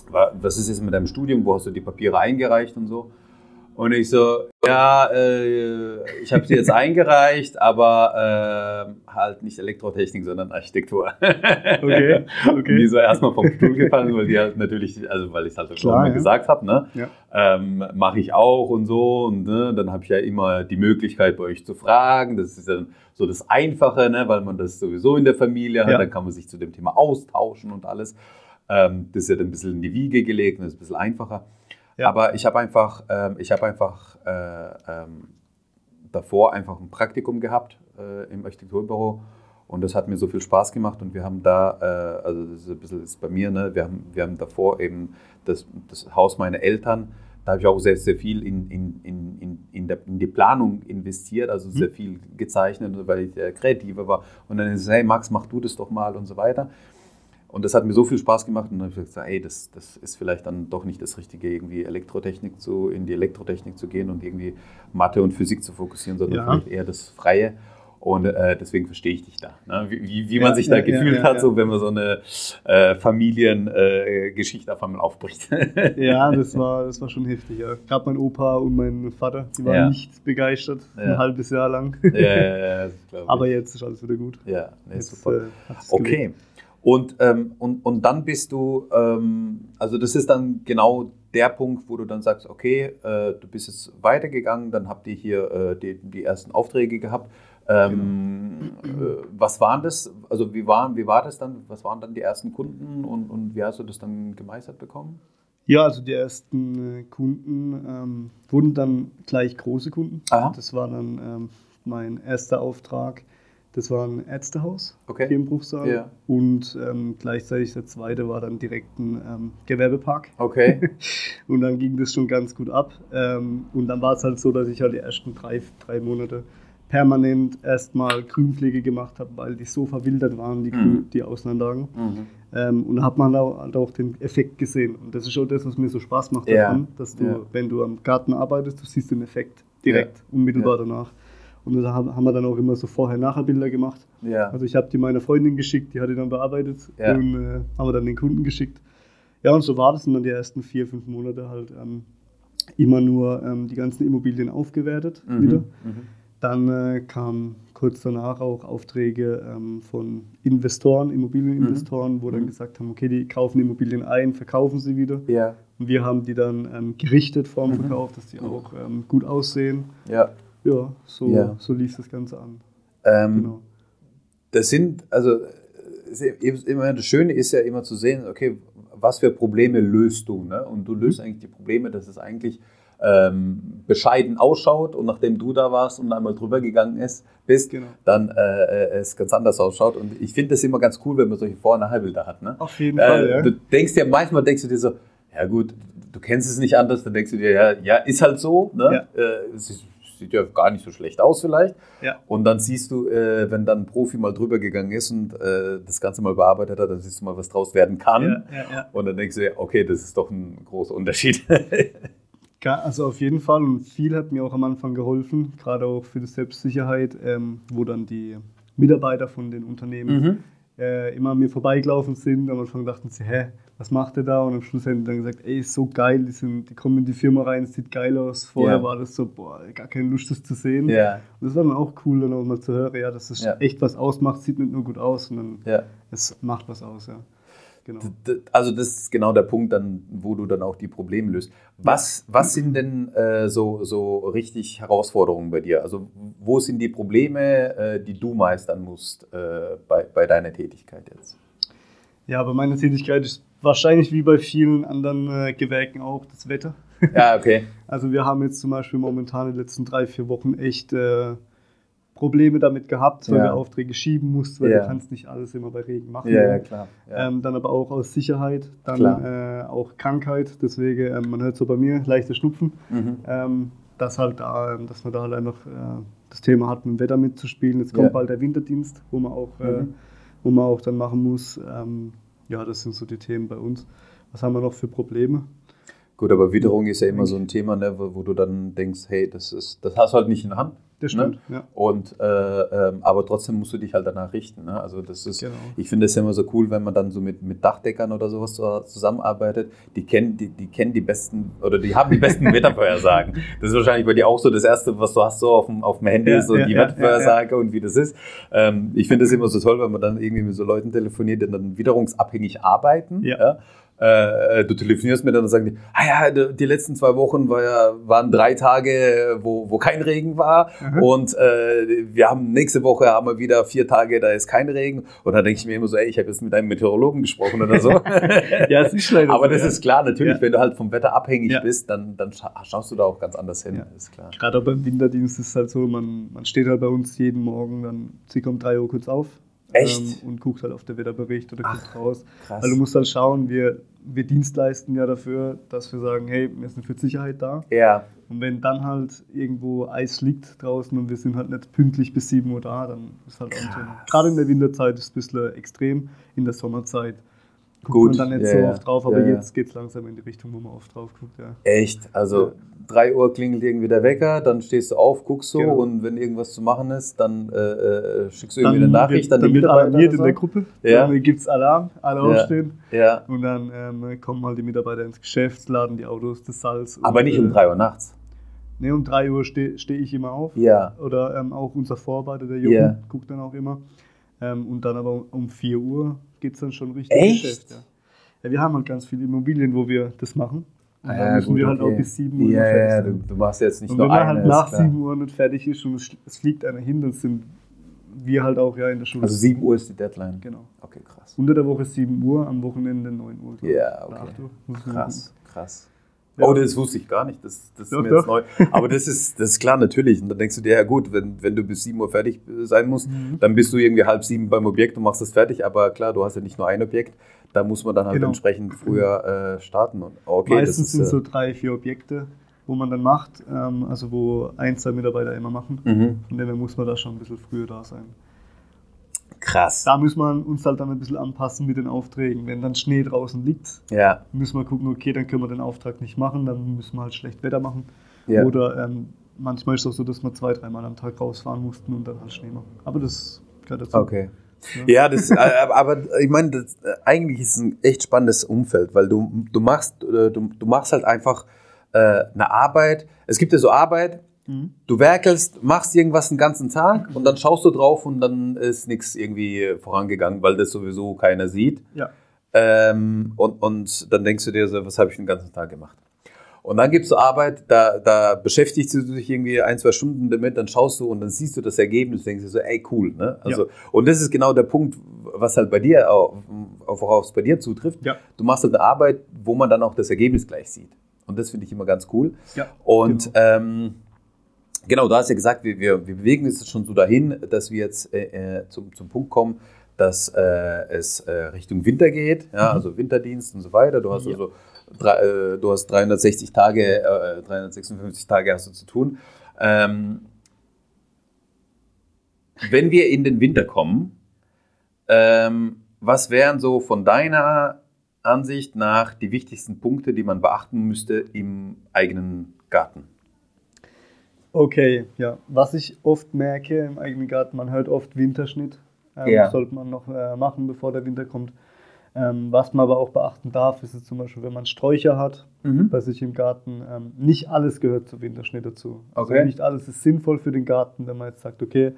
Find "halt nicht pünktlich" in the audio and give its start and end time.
351.35-352.13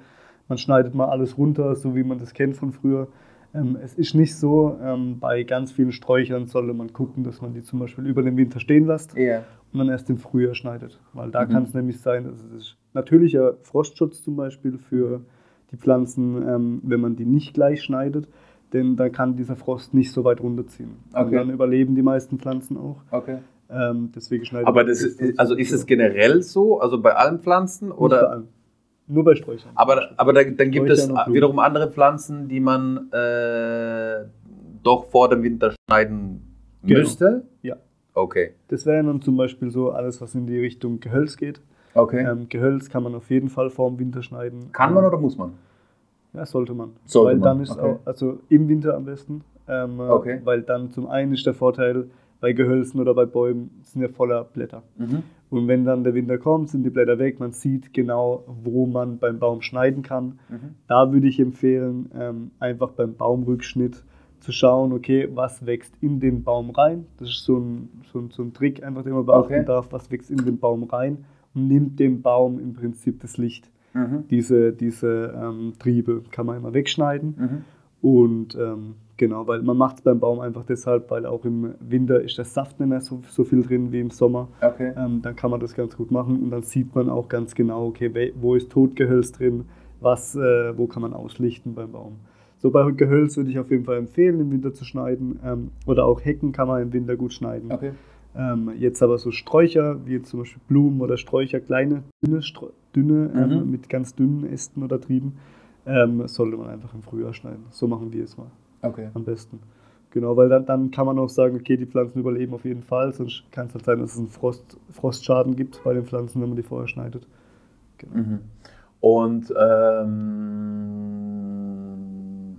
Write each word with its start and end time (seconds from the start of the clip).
man 0.46 0.56
schneidet 0.56 0.94
mal 0.94 1.06
alles 1.06 1.36
runter, 1.36 1.74
so 1.74 1.96
wie 1.96 2.04
man 2.04 2.18
das 2.18 2.32
kennt 2.32 2.56
von 2.56 2.70
früher. 2.70 3.08
Ähm, 3.54 3.76
es 3.82 3.94
ist 3.94 4.14
nicht 4.14 4.36
so, 4.36 4.78
ähm, 4.80 5.18
bei 5.18 5.42
ganz 5.42 5.72
vielen 5.72 5.90
Sträuchern 5.90 6.46
sollte 6.46 6.74
man 6.74 6.92
gucken, 6.92 7.24
dass 7.24 7.42
man 7.42 7.54
die 7.54 7.62
zum 7.62 7.80
Beispiel 7.80 8.06
über 8.06 8.22
den 8.22 8.36
Winter 8.36 8.60
stehen 8.60 8.86
lässt 8.86 9.16
yeah. 9.16 9.42
Dann 9.78 9.88
erst 9.88 10.10
im 10.10 10.18
Frühjahr 10.18 10.54
schneidet. 10.54 11.00
Weil 11.12 11.30
da 11.30 11.44
mhm. 11.44 11.50
kann 11.50 11.62
es 11.64 11.74
nämlich 11.74 12.00
sein, 12.00 12.24
dass 12.24 12.42
es 12.42 12.52
ist 12.52 12.76
natürlicher 12.94 13.54
Frostschutz 13.62 14.22
zum 14.22 14.36
Beispiel 14.36 14.78
für 14.78 15.22
die 15.70 15.76
Pflanzen, 15.76 16.46
ähm, 16.46 16.80
wenn 16.84 17.00
man 17.00 17.16
die 17.16 17.24
nicht 17.24 17.54
gleich 17.54 17.82
schneidet, 17.82 18.28
denn 18.72 18.96
dann 18.96 19.12
kann 19.12 19.36
dieser 19.36 19.56
Frost 19.56 19.94
nicht 19.94 20.12
so 20.12 20.24
weit 20.24 20.40
runterziehen. 20.40 20.96
Okay. 21.12 21.24
Und 21.24 21.32
dann 21.32 21.50
überleben 21.50 21.94
die 21.94 22.02
meisten 22.02 22.38
Pflanzen 22.38 22.76
auch. 22.76 23.02
Okay. 23.10 23.38
Ähm, 23.70 24.12
deswegen 24.14 24.44
schneidet 24.44 24.68
Aber 24.68 24.84
das 24.84 25.02
ist, 25.02 25.38
also 25.38 25.54
ist 25.54 25.72
es 25.72 25.86
generell 25.86 26.42
so, 26.42 26.80
also 26.80 27.00
bei 27.00 27.14
allen 27.14 27.40
Pflanzen? 27.40 27.90
Oder? 27.90 28.16
Nicht 28.16 28.22
bei 28.22 28.32
allen. 28.32 28.48
Nur 29.08 29.24
bei 29.24 29.34
Sträuchern. 29.34 29.72
Aber, 29.74 30.10
aber 30.16 30.32
da, 30.32 30.44
dann 30.44 30.70
gibt 30.70 30.88
es 30.88 31.08
wiederum 31.08 31.58
andere 31.58 31.90
Pflanzen, 31.90 32.48
die 32.48 32.60
man 32.60 33.10
äh, 33.12 34.24
doch 34.82 35.06
vor 35.06 35.28
dem 35.28 35.42
Winter 35.42 35.72
schneiden 35.88 36.56
genau. 36.82 37.00
müsste? 37.00 37.46
Ja. 37.62 37.76
Okay. 38.14 38.52
Das 38.68 38.86
wäre 38.86 39.02
dann 39.02 39.22
zum 39.22 39.36
Beispiel 39.36 39.70
so 39.70 39.90
alles, 39.90 40.20
was 40.20 40.34
in 40.34 40.46
die 40.46 40.58
Richtung 40.58 41.00
Gehölz 41.00 41.36
geht. 41.36 41.60
Okay. 41.94 42.26
Ähm, 42.28 42.48
Gehölz 42.48 42.88
kann 42.88 43.02
man 43.02 43.14
auf 43.14 43.30
jeden 43.30 43.48
Fall 43.48 43.70
vor 43.70 43.90
dem 43.90 43.98
Winter 43.98 44.22
schneiden. 44.22 44.70
Kann 44.72 44.94
man 44.94 45.04
oder 45.04 45.18
muss 45.18 45.36
man? 45.36 45.52
Ja, 46.32 46.46
sollte 46.46 46.74
man. 46.74 46.92
Sollte 47.04 47.26
weil 47.26 47.36
man. 47.36 47.42
dann 47.42 47.60
ist 47.60 47.72
okay. 47.72 47.80
auch, 47.80 48.00
also 48.06 48.38
im 48.48 48.68
Winter 48.68 48.94
am 48.94 49.04
besten. 49.04 49.44
Ähm, 49.68 50.00
okay. 50.00 50.40
Weil 50.44 50.62
dann 50.62 50.90
zum 50.90 51.06
einen 51.06 51.32
ist 51.34 51.46
der 51.46 51.54
Vorteil, 51.54 52.08
bei 52.42 52.52
Gehölzen 52.52 53.00
oder 53.00 53.14
bei 53.14 53.24
Bäumen 53.24 53.70
sind 53.82 54.02
ja 54.02 54.08
voller 54.08 54.42
Blätter. 54.42 54.82
Mhm. 54.98 55.22
Und 55.48 55.68
wenn 55.68 55.84
dann 55.84 56.02
der 56.02 56.12
Winter 56.14 56.38
kommt, 56.38 56.70
sind 56.70 56.82
die 56.82 56.90
Blätter 56.90 57.18
weg, 57.20 57.38
man 57.38 57.52
sieht 57.52 57.94
genau, 57.94 58.42
wo 58.64 58.86
man 58.86 59.18
beim 59.18 59.38
Baum 59.38 59.62
schneiden 59.62 60.02
kann. 60.02 60.40
Mhm. 60.48 60.74
Da 60.88 61.12
würde 61.12 61.28
ich 61.28 61.38
empfehlen, 61.38 62.10
ähm, 62.18 62.50
einfach 62.58 62.90
beim 62.90 63.14
Baumrückschnitt 63.14 64.02
zu 64.42 64.52
schauen, 64.52 64.92
okay, 64.92 65.28
was 65.32 65.64
wächst 65.64 65.94
in 66.00 66.20
den 66.20 66.42
Baum 66.42 66.70
rein. 66.70 67.06
Das 67.18 67.28
ist 67.28 67.44
so 67.44 67.58
ein, 67.58 67.88
so 68.12 68.18
ein, 68.18 68.30
so 68.30 68.42
ein 68.42 68.52
Trick, 68.52 68.82
einfach 68.82 69.02
den 69.02 69.12
man 69.12 69.26
beachten 69.26 69.54
okay. 69.54 69.64
darf, 69.64 69.88
was 69.90 70.10
wächst 70.10 70.30
in 70.30 70.38
den 70.38 70.58
Baum 70.58 70.84
rein 70.84 71.24
und 71.54 71.68
nimmt 71.68 71.98
dem 71.98 72.22
Baum 72.22 72.58
im 72.58 72.74
Prinzip 72.74 73.20
das 73.20 73.36
Licht. 73.36 73.70
Mhm. 73.94 74.24
Diese, 74.30 74.72
diese 74.72 75.34
ähm, 75.40 75.74
Triebe 75.78 76.22
kann 76.30 76.46
man 76.46 76.56
immer 76.56 76.74
wegschneiden. 76.74 77.34
Mhm. 77.38 77.64
Und 78.00 78.54
ähm, 78.56 78.94
Genau, 79.22 79.46
weil 79.46 79.62
man 79.62 79.76
macht 79.76 79.98
es 79.98 80.02
beim 80.02 80.18
Baum 80.18 80.40
einfach 80.40 80.64
deshalb, 80.64 81.08
weil 81.12 81.26
auch 81.26 81.44
im 81.44 81.74
Winter 81.78 82.20
ist 82.20 82.38
der 82.38 82.44
Saft 82.44 82.80
nicht 82.80 82.88
mehr 82.88 83.00
so, 83.00 83.20
so 83.28 83.44
viel 83.44 83.62
drin 83.62 83.92
wie 83.92 84.00
im 84.00 84.10
Sommer. 84.10 84.48
Okay. 84.60 84.92
Ähm, 84.96 85.22
dann 85.22 85.36
kann 85.36 85.52
man 85.52 85.60
das 85.60 85.74
ganz 85.74 85.96
gut 85.96 86.10
machen 86.10 86.42
und 86.42 86.50
dann 86.50 86.64
sieht 86.64 86.92
man 86.96 87.08
auch 87.08 87.28
ganz 87.28 87.54
genau, 87.54 87.86
okay, 87.86 88.32
wo 88.34 88.56
ist 88.56 88.72
Totgehölz 88.72 89.30
drin, 89.30 89.66
was, 90.00 90.34
äh, 90.34 90.76
wo 90.76 90.88
kann 90.88 91.02
man 91.02 91.12
auslichten 91.12 91.72
beim 91.74 91.92
Baum. 91.92 92.16
So 92.62 92.70
bei 92.70 92.88
Gehölz 92.92 93.36
würde 93.36 93.50
ich 93.50 93.58
auf 93.58 93.70
jeden 93.72 93.84
Fall 93.84 93.96
empfehlen, 93.96 94.40
im 94.40 94.52
Winter 94.52 94.72
zu 94.72 94.84
schneiden. 94.84 95.40
Ähm, 95.44 95.70
oder 95.84 96.06
auch 96.06 96.24
Hecken 96.24 96.52
kann 96.52 96.68
man 96.68 96.80
im 96.80 96.92
Winter 96.92 97.16
gut 97.16 97.32
schneiden. 97.32 97.72
Okay. 97.72 97.90
Ähm, 98.36 98.70
jetzt 98.78 99.02
aber 99.02 99.18
so 99.18 99.32
Sträucher, 99.32 100.06
wie 100.06 100.22
zum 100.22 100.40
Beispiel 100.40 100.62
Blumen 100.68 101.00
oder 101.00 101.16
Sträucher, 101.16 101.58
kleine, 101.58 102.04
dünne, 102.24 102.40
dünne 102.94 103.30
ähm, 103.34 103.64
mhm. 103.64 103.70
mit 103.70 103.88
ganz 103.88 104.14
dünnen 104.14 104.46
Ästen 104.46 104.84
oder 104.84 105.00
Trieben, 105.00 105.38
ähm, 105.86 106.26
sollte 106.28 106.56
man 106.56 106.68
einfach 106.68 106.94
im 106.94 107.02
Frühjahr 107.02 107.34
schneiden. 107.34 107.64
So 107.70 107.88
machen 107.88 108.12
wir 108.12 108.22
es 108.22 108.38
mal. 108.38 108.46
Okay. 108.80 109.08
Am 109.12 109.24
besten. 109.24 109.58
Genau, 110.10 110.36
weil 110.36 110.48
dann, 110.48 110.64
dann 110.64 110.90
kann 110.92 111.06
man 111.06 111.18
auch 111.18 111.28
sagen, 111.28 111.56
okay, 111.56 111.76
die 111.76 111.86
Pflanzen 111.86 112.20
überleben 112.20 112.54
auf 112.54 112.64
jeden 112.64 112.82
Fall, 112.82 113.12
sonst 113.12 113.42
kann 113.50 113.66
es 113.66 113.74
halt 113.74 113.84
sein, 113.84 113.98
dass 113.98 114.12
es 114.12 114.18
einen 114.18 114.28
Frost, 114.28 114.78
Frostschaden 114.92 115.56
gibt 115.56 115.82
bei 115.82 115.94
den 115.94 116.04
Pflanzen, 116.04 116.40
wenn 116.40 116.48
man 116.50 116.56
die 116.56 116.62
vorher 116.62 116.86
schneidet. 116.86 117.26
Genau. 117.98 118.14
Mhm. 118.14 118.38
Und 119.00 119.52
ähm, 119.58 121.31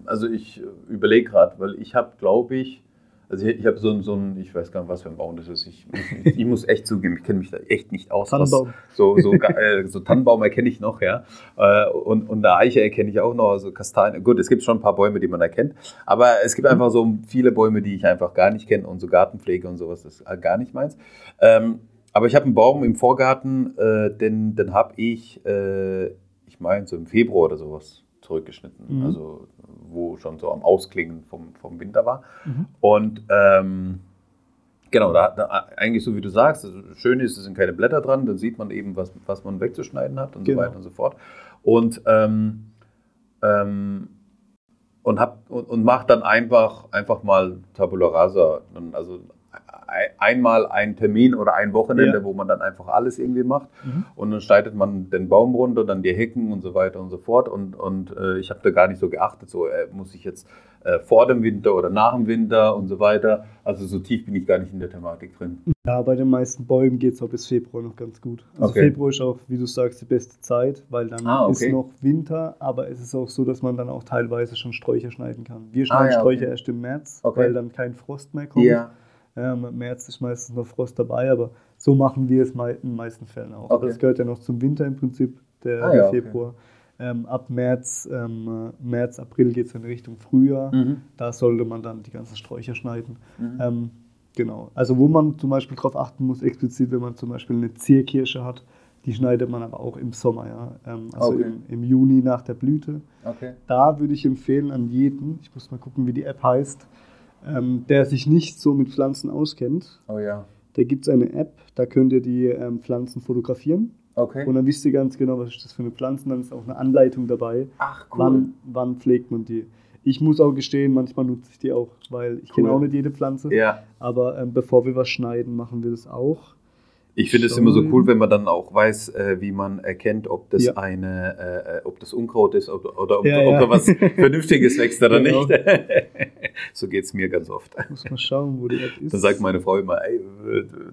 also 0.06 0.28
ich 0.28 0.62
überlege 0.89 1.30
gerade, 1.30 1.60
weil 1.60 1.76
ich 1.80 1.96
habe, 1.96 2.13
glaube 2.20 2.56
ich, 2.56 2.84
also 3.30 3.48
ich, 3.48 3.60
ich 3.60 3.66
habe 3.66 3.80
so, 3.80 4.00
so 4.02 4.13
ein, 4.13 4.38
ich 4.38 4.54
weiß 4.54 4.72
gar 4.72 4.82
nicht, 4.82 4.89
was 4.89 5.02
für 5.02 5.10
ein 5.10 5.18
Baum 5.18 5.36
das 5.36 5.48
ist. 5.48 5.66
Ich, 5.66 5.88
ich, 6.24 6.38
ich 6.38 6.46
muss 6.46 6.68
echt 6.68 6.86
zugeben, 6.86 7.18
ich 7.18 7.24
kenne 7.24 7.39
mich 7.39 7.50
da 7.50 7.58
echt 7.58 7.92
nicht 7.92 8.12
aus. 8.12 8.30
Tannenbaum. 8.30 8.68
Was, 8.68 8.96
so, 8.96 9.18
so, 9.18 9.34
äh, 9.34 9.88
so 9.88 10.02
Tannenbaum 10.02 10.44
erkenne 10.44 10.70
ich 10.70 10.80
noch, 10.80 11.02
ja. 11.02 11.24
Äh, 11.58 11.89
und, 11.89 12.30
und 12.30 12.46
eine 12.46 12.56
Eiche 12.58 12.82
erkenne 12.82 13.10
ich 13.10 13.20
auch 13.20 13.34
noch, 13.34 13.50
also 13.50 13.72
Kastanien. 13.72 14.24
Gut, 14.24 14.39
es 14.39 14.50
gibt 14.50 14.62
schon 14.62 14.78
ein 14.78 14.82
paar 14.82 14.96
Bäume, 14.96 15.20
die 15.20 15.28
man 15.28 15.42
erkennt. 15.42 15.74
Aber 16.06 16.44
es 16.44 16.54
gibt 16.54 16.68
einfach 16.68 16.92
so 16.92 17.18
viele 17.28 17.52
Bäume, 17.52 17.82
die 17.82 17.96
ich 17.96 18.06
einfach 18.06 18.36
gar 18.36 18.52
nicht 18.52 18.68
kenne 18.68 18.86
und 18.86 19.00
so 19.00 19.08
Gartenpflege 19.08 19.68
und 19.68 19.78
sowas, 19.78 20.04
das 20.04 20.22
ist 20.22 20.42
gar 20.42 20.58
nicht 20.58 20.76
meins. 20.76 20.98
Ähm, 21.42 21.80
aber 22.12 22.28
ich 22.28 22.36
habe 22.36 22.46
einen 22.46 22.54
Baum 22.54 22.84
im 22.84 22.96
Vorgarten, 22.96 23.76
äh, 23.80 24.16
den, 24.16 24.56
den 24.56 24.74
habe 24.74 24.94
ich, 24.98 25.44
äh, 25.44 26.10
ich 26.46 26.60
meine, 26.60 26.86
so 26.86 26.96
im 26.96 27.08
Februar 27.08 27.46
oder 27.46 27.58
sowas 27.58 28.03
zurückgeschnitten. 28.24 29.00
Mhm. 29.00 29.06
Also 29.06 29.48
wo 29.90 30.18
schon 30.18 30.40
so 30.40 30.52
am 30.52 30.64
Ausklingen 30.64 31.24
vom, 31.30 31.54
vom 31.56 31.80
Winter 31.80 32.06
war. 32.06 32.24
Mhm. 32.46 32.66
Und 32.82 33.24
ähm, 33.30 34.00
genau, 34.92 35.14
da, 35.14 35.30
da, 35.30 35.68
eigentlich 35.78 36.04
so 36.04 36.16
wie 36.16 36.22
du 36.22 36.30
sagst, 36.30 36.66
also 36.66 36.82
schön 36.96 37.20
ist, 37.20 37.38
es 37.38 37.44
sind 37.44 37.56
keine 37.56 37.74
Blätter 37.74 38.02
dran, 38.02 38.26
dann 38.26 38.38
sieht 38.38 38.58
man 38.58 38.72
eben, 38.72 38.96
was, 38.96 39.12
was 39.26 39.44
man 39.44 39.60
wegzuschneiden 39.60 40.20
hat 40.20 40.36
und 40.36 40.46
genau. 40.46 40.62
so 40.62 40.66
weiter 40.66 40.76
und 40.78 40.84
so 40.84 40.90
fort. 40.90 41.16
Und, 41.62 42.02
ähm, 42.06 42.72
ähm, 43.42 44.10
und, 45.04 45.20
hab, 45.20 45.50
und, 45.50 45.70
und 45.70 45.84
macht 45.84 46.10
dann 46.10 46.24
einfach, 46.24 46.92
einfach 46.92 47.24
mal 47.24 47.60
Tabula 47.74 48.08
Rasa, 48.08 48.62
also 48.94 49.22
einmal 50.18 50.68
einen 50.68 50.96
Termin 50.96 51.36
oder 51.36 51.54
ein 51.56 51.74
Wochenende, 51.74 52.18
ja. 52.20 52.24
wo 52.24 52.34
man 52.34 52.48
dann 52.48 52.62
einfach 52.62 52.88
alles 52.88 53.20
irgendwie 53.20 53.44
macht. 53.44 53.70
Mhm. 53.84 54.06
Und 54.16 54.32
dann 54.32 54.42
schneidet 54.42 54.76
man 54.76 55.10
den 55.10 55.30
Baum 55.30 55.56
runter, 55.56 55.84
dann 55.84 56.02
die 56.02 56.13
Hecken 56.13 56.52
und 56.52 56.62
so 56.62 56.74
weiter 56.74 57.00
und 57.00 57.10
so 57.10 57.18
fort. 57.18 57.48
Und, 57.48 57.76
und 57.76 58.16
äh, 58.16 58.39
ich 58.39 58.50
habe 58.50 58.60
da 58.63 58.72
gar 58.72 58.88
nicht 58.88 59.00
so 59.00 59.10
geachtet, 59.10 59.50
so 59.50 59.68
äh, 59.68 59.88
muss 59.92 60.16
ich 60.16 60.24
jetzt 60.24 60.48
äh, 60.84 61.00
vor 61.00 61.28
dem 61.28 61.44
Winter 61.44 61.76
oder 61.76 61.89
nach 61.89 62.13
dem 62.13 62.28
Winter 62.28 62.76
und 62.76 62.88
so 62.88 63.00
weiter. 63.00 63.46
Also 63.63 63.86
so 63.86 64.00
tief 64.00 64.26
bin 64.26 64.36
ich 64.36 64.46
gar 64.46 64.58
nicht 64.58 64.74
in 64.74 64.80
der 64.80 64.89
Thematik 64.89 65.38
drin. 65.38 65.60
Ja, 65.86 66.02
bei 66.02 66.16
den 66.16 66.30
meisten 66.30 66.66
Bäumen 66.66 66.98
geht 66.98 67.13
es 67.13 67.22
auch 67.22 67.30
bis 67.30 67.48
Februar 67.48 67.84
noch 67.84 67.96
ganz 67.96 68.22
gut. 68.22 68.46
Also 68.56 68.72
okay. 68.72 68.89
Februar 68.89 69.10
ist 69.10 69.22
auch, 69.22 69.38
wie 69.48 69.58
du 69.58 69.66
sagst, 69.66 70.02
die 70.02 70.06
beste 70.06 70.39
Zeit, 70.42 70.84
weil 70.89 71.08
dann 71.10 71.26
ah, 71.28 71.46
okay. 71.46 71.68
ist 71.68 71.72
noch 71.72 71.89
Winter, 72.02 72.56
aber 72.60 72.89
es 72.89 73.02
ist 73.02 73.13
auch 73.16 73.30
so, 73.30 73.44
dass 73.46 73.62
man 73.62 73.78
dann 73.78 73.89
auch 73.89 74.04
teilweise 74.04 74.56
schon 74.56 74.74
Sträucher 74.74 75.12
schneiden 75.12 75.44
kann. 75.44 75.68
Wir 75.72 75.86
schneiden 75.86 76.08
ah, 76.08 76.12
ja, 76.12 76.20
Sträucher 76.20 76.44
okay. 76.44 76.52
erst 76.52 76.70
im 76.70 76.82
März, 76.82 77.22
weil 77.24 77.54
dann 77.54 77.72
kein 77.72 77.94
Frost 77.94 78.34
mehr 78.34 78.48
kommt. 78.48 78.66
Ja. 78.66 78.92
Ähm, 79.36 79.65
Im 79.65 79.78
März 79.78 80.08
ist 80.10 80.22
meistens 80.22 80.56
noch 80.56 80.67
Frost 80.67 80.98
dabei, 81.00 81.32
aber 81.32 81.52
so 81.78 81.96
machen 81.96 82.30
wir 82.30 82.43
es 82.43 82.52
in 82.52 82.60
den 82.84 82.96
meisten 82.96 83.26
Fällen 83.26 83.54
auch. 83.54 83.69
Okay. 83.69 83.88
Das 83.88 83.98
gehört 83.98 84.19
ja 84.19 84.26
noch 84.26 84.39
zum 84.39 84.62
Winter 84.62 84.86
im 84.86 84.96
Prinzip, 84.96 85.39
der, 85.63 85.84
ah, 85.84 85.91
der 85.91 86.04
ja, 86.04 86.10
Februar. 86.10 86.50
Okay. 86.50 86.58
Ähm, 87.00 87.26
ab 87.26 87.50
März, 87.50 88.08
ähm, 88.12 88.72
März, 88.80 89.19
April 89.19 89.52
geht 89.52 89.65
es 89.65 89.76
in 89.76 89.84
Richtung 89.84 90.17
Frühjahr. 90.17 90.74
Mhm. 90.74 90.98
Da 91.17 91.34
sollte 91.34 91.65
man 91.65 91.82
dann 91.82 92.04
die 92.04 92.12
ganzen 92.12 92.36
Sträucher 92.36 92.76
schneiden. 92.76 93.17
Mhm. 93.39 93.58
Ähm, 93.60 93.89
genau. 94.36 94.72
Also 94.76 94.98
wo 94.98 95.08
man 95.08 95.38
zum 95.39 95.50
Beispiel 95.50 95.76
darauf 95.76 95.96
achten 95.96 96.26
muss, 96.28 96.43
explizit, 96.43 96.91
wenn 96.91 97.02
man 97.02 97.15
zum 97.15 97.30
Beispiel 97.30 97.56
eine 97.56 97.74
Zierkirsche 97.74 98.46
hat, 98.46 98.63
die 99.06 99.13
schneidet 99.13 99.50
man 99.50 99.63
aber 99.63 99.80
auch 99.80 99.98
im 99.98 100.13
Sommer, 100.13 100.48
ja. 100.48 100.76
Ähm, 100.86 101.10
also 101.13 101.34
okay. 101.34 101.43
im, 101.43 101.63
im, 101.67 101.84
Juni 101.84 102.22
nach 102.22 102.41
der 102.41 102.54
Blüte. 102.54 103.02
Okay. 103.26 103.54
Da 103.67 104.00
würde 104.00 104.13
ich 104.13 104.26
empfehlen 104.26 104.72
an 104.72 104.88
jeden, 104.88 105.39
ich 105.41 105.54
muss 105.54 105.72
mal 105.72 105.78
gucken, 105.78 106.08
wie 106.08 106.13
die 106.13 106.24
App 106.24 106.41
heißt, 106.41 106.88
ähm, 107.48 107.86
der 107.90 108.06
sich 108.06 108.28
nicht 108.28 108.60
so 108.60 108.74
mit 108.74 108.90
Pflanzen 108.90 109.30
auskennt. 109.30 110.02
Oh 110.08 110.20
ja. 110.20 110.46
Da 110.74 110.84
gibt 110.84 111.08
es 111.08 111.14
eine 111.14 111.32
App, 111.34 111.54
da 111.76 111.86
könnt 111.86 112.14
ihr 112.14 112.22
die 112.22 112.48
ähm, 112.48 112.80
Pflanzen 112.80 113.22
fotografieren. 113.22 113.92
Okay. 114.16 114.46
Und 114.46 114.56
dann 114.56 114.66
wisst 114.66 114.86
ihr 114.86 114.92
ganz 114.92 115.18
genau, 115.18 115.40
was 115.40 115.50
ist 115.50 115.66
das 115.66 115.74
für 115.74 115.82
eine 115.82 115.92
Pflanze. 115.92 116.30
Dann 116.30 116.42
ist 116.42 116.54
auch 116.54 116.64
eine 116.64 116.76
Anleitung 116.76 117.28
dabei. 117.28 117.68
Ach, 117.78 118.08
cool. 118.12 118.20
Wann, 118.20 118.54
wann 118.64 118.96
pflegt 118.98 119.32
man 119.32 119.46
die? 119.46 119.66
Ich 120.04 120.22
muss 120.22 120.40
auch 120.40 120.52
gestehen, 120.52 120.94
manchmal 120.94 121.26
nutze 121.26 121.50
ich 121.52 121.60
die 121.60 121.72
auch, 121.72 121.90
weil 122.10 122.40
ich 122.44 122.50
cool. 122.52 122.56
kenne 122.56 122.72
auch 122.72 122.80
nicht 122.80 122.94
jede 122.94 123.10
Pflanze. 123.10 123.54
Ja. 123.54 123.84
Aber 124.00 124.38
ähm, 124.38 124.54
bevor 124.54 124.86
wir 124.86 124.96
was 124.96 125.10
schneiden, 125.10 125.56
machen 125.56 125.84
wir 125.84 125.92
das 125.92 126.08
auch. 126.08 126.56
Ich 127.15 127.30
finde 127.30 127.45
es 127.45 127.58
immer 127.58 127.71
so 127.71 127.82
cool, 127.82 128.08
wenn 128.08 128.17
man 128.17 128.30
dann 128.30 128.47
auch 128.47 128.73
weiß, 128.73 129.10
äh, 129.10 129.39
wie 129.39 129.52
man 129.52 129.80
erkennt, 129.80 130.28
ob 130.28 130.49
das 130.49 130.65
ja. 130.65 130.78
eine, 130.78 131.38
äh, 131.39 131.78
äh 131.78 131.82
ob 131.84 131.99
das 131.99 132.12
Unkraut 132.12 132.56
ist 132.56 132.69
oder, 132.69 132.97
oder 132.97 133.19
ob, 133.19 133.26
ja, 133.26 133.39
ob 133.39 133.54
ja. 133.54 133.60
da 133.60 133.69
was 133.69 133.86
Vernünftiges 134.15 134.80
wächst 134.80 135.02
oder 135.04 135.21
genau. 135.21 135.45
nicht. 135.45 135.62
so 136.73 136.88
geht 136.88 137.04
es 137.04 137.13
mir 137.13 137.30
ganz 137.30 137.52
oft. 137.52 137.76
Muss 137.89 138.10
mal 138.10 138.17
schauen, 138.17 138.60
wo 138.60 138.67
die 138.67 138.84
App 138.84 138.99
ist. 138.99 139.13
Dann 139.13 139.21
sagt 139.21 139.41
meine 139.41 139.62
Frau 139.62 139.78
immer, 139.78 140.04
ey, 140.04 140.21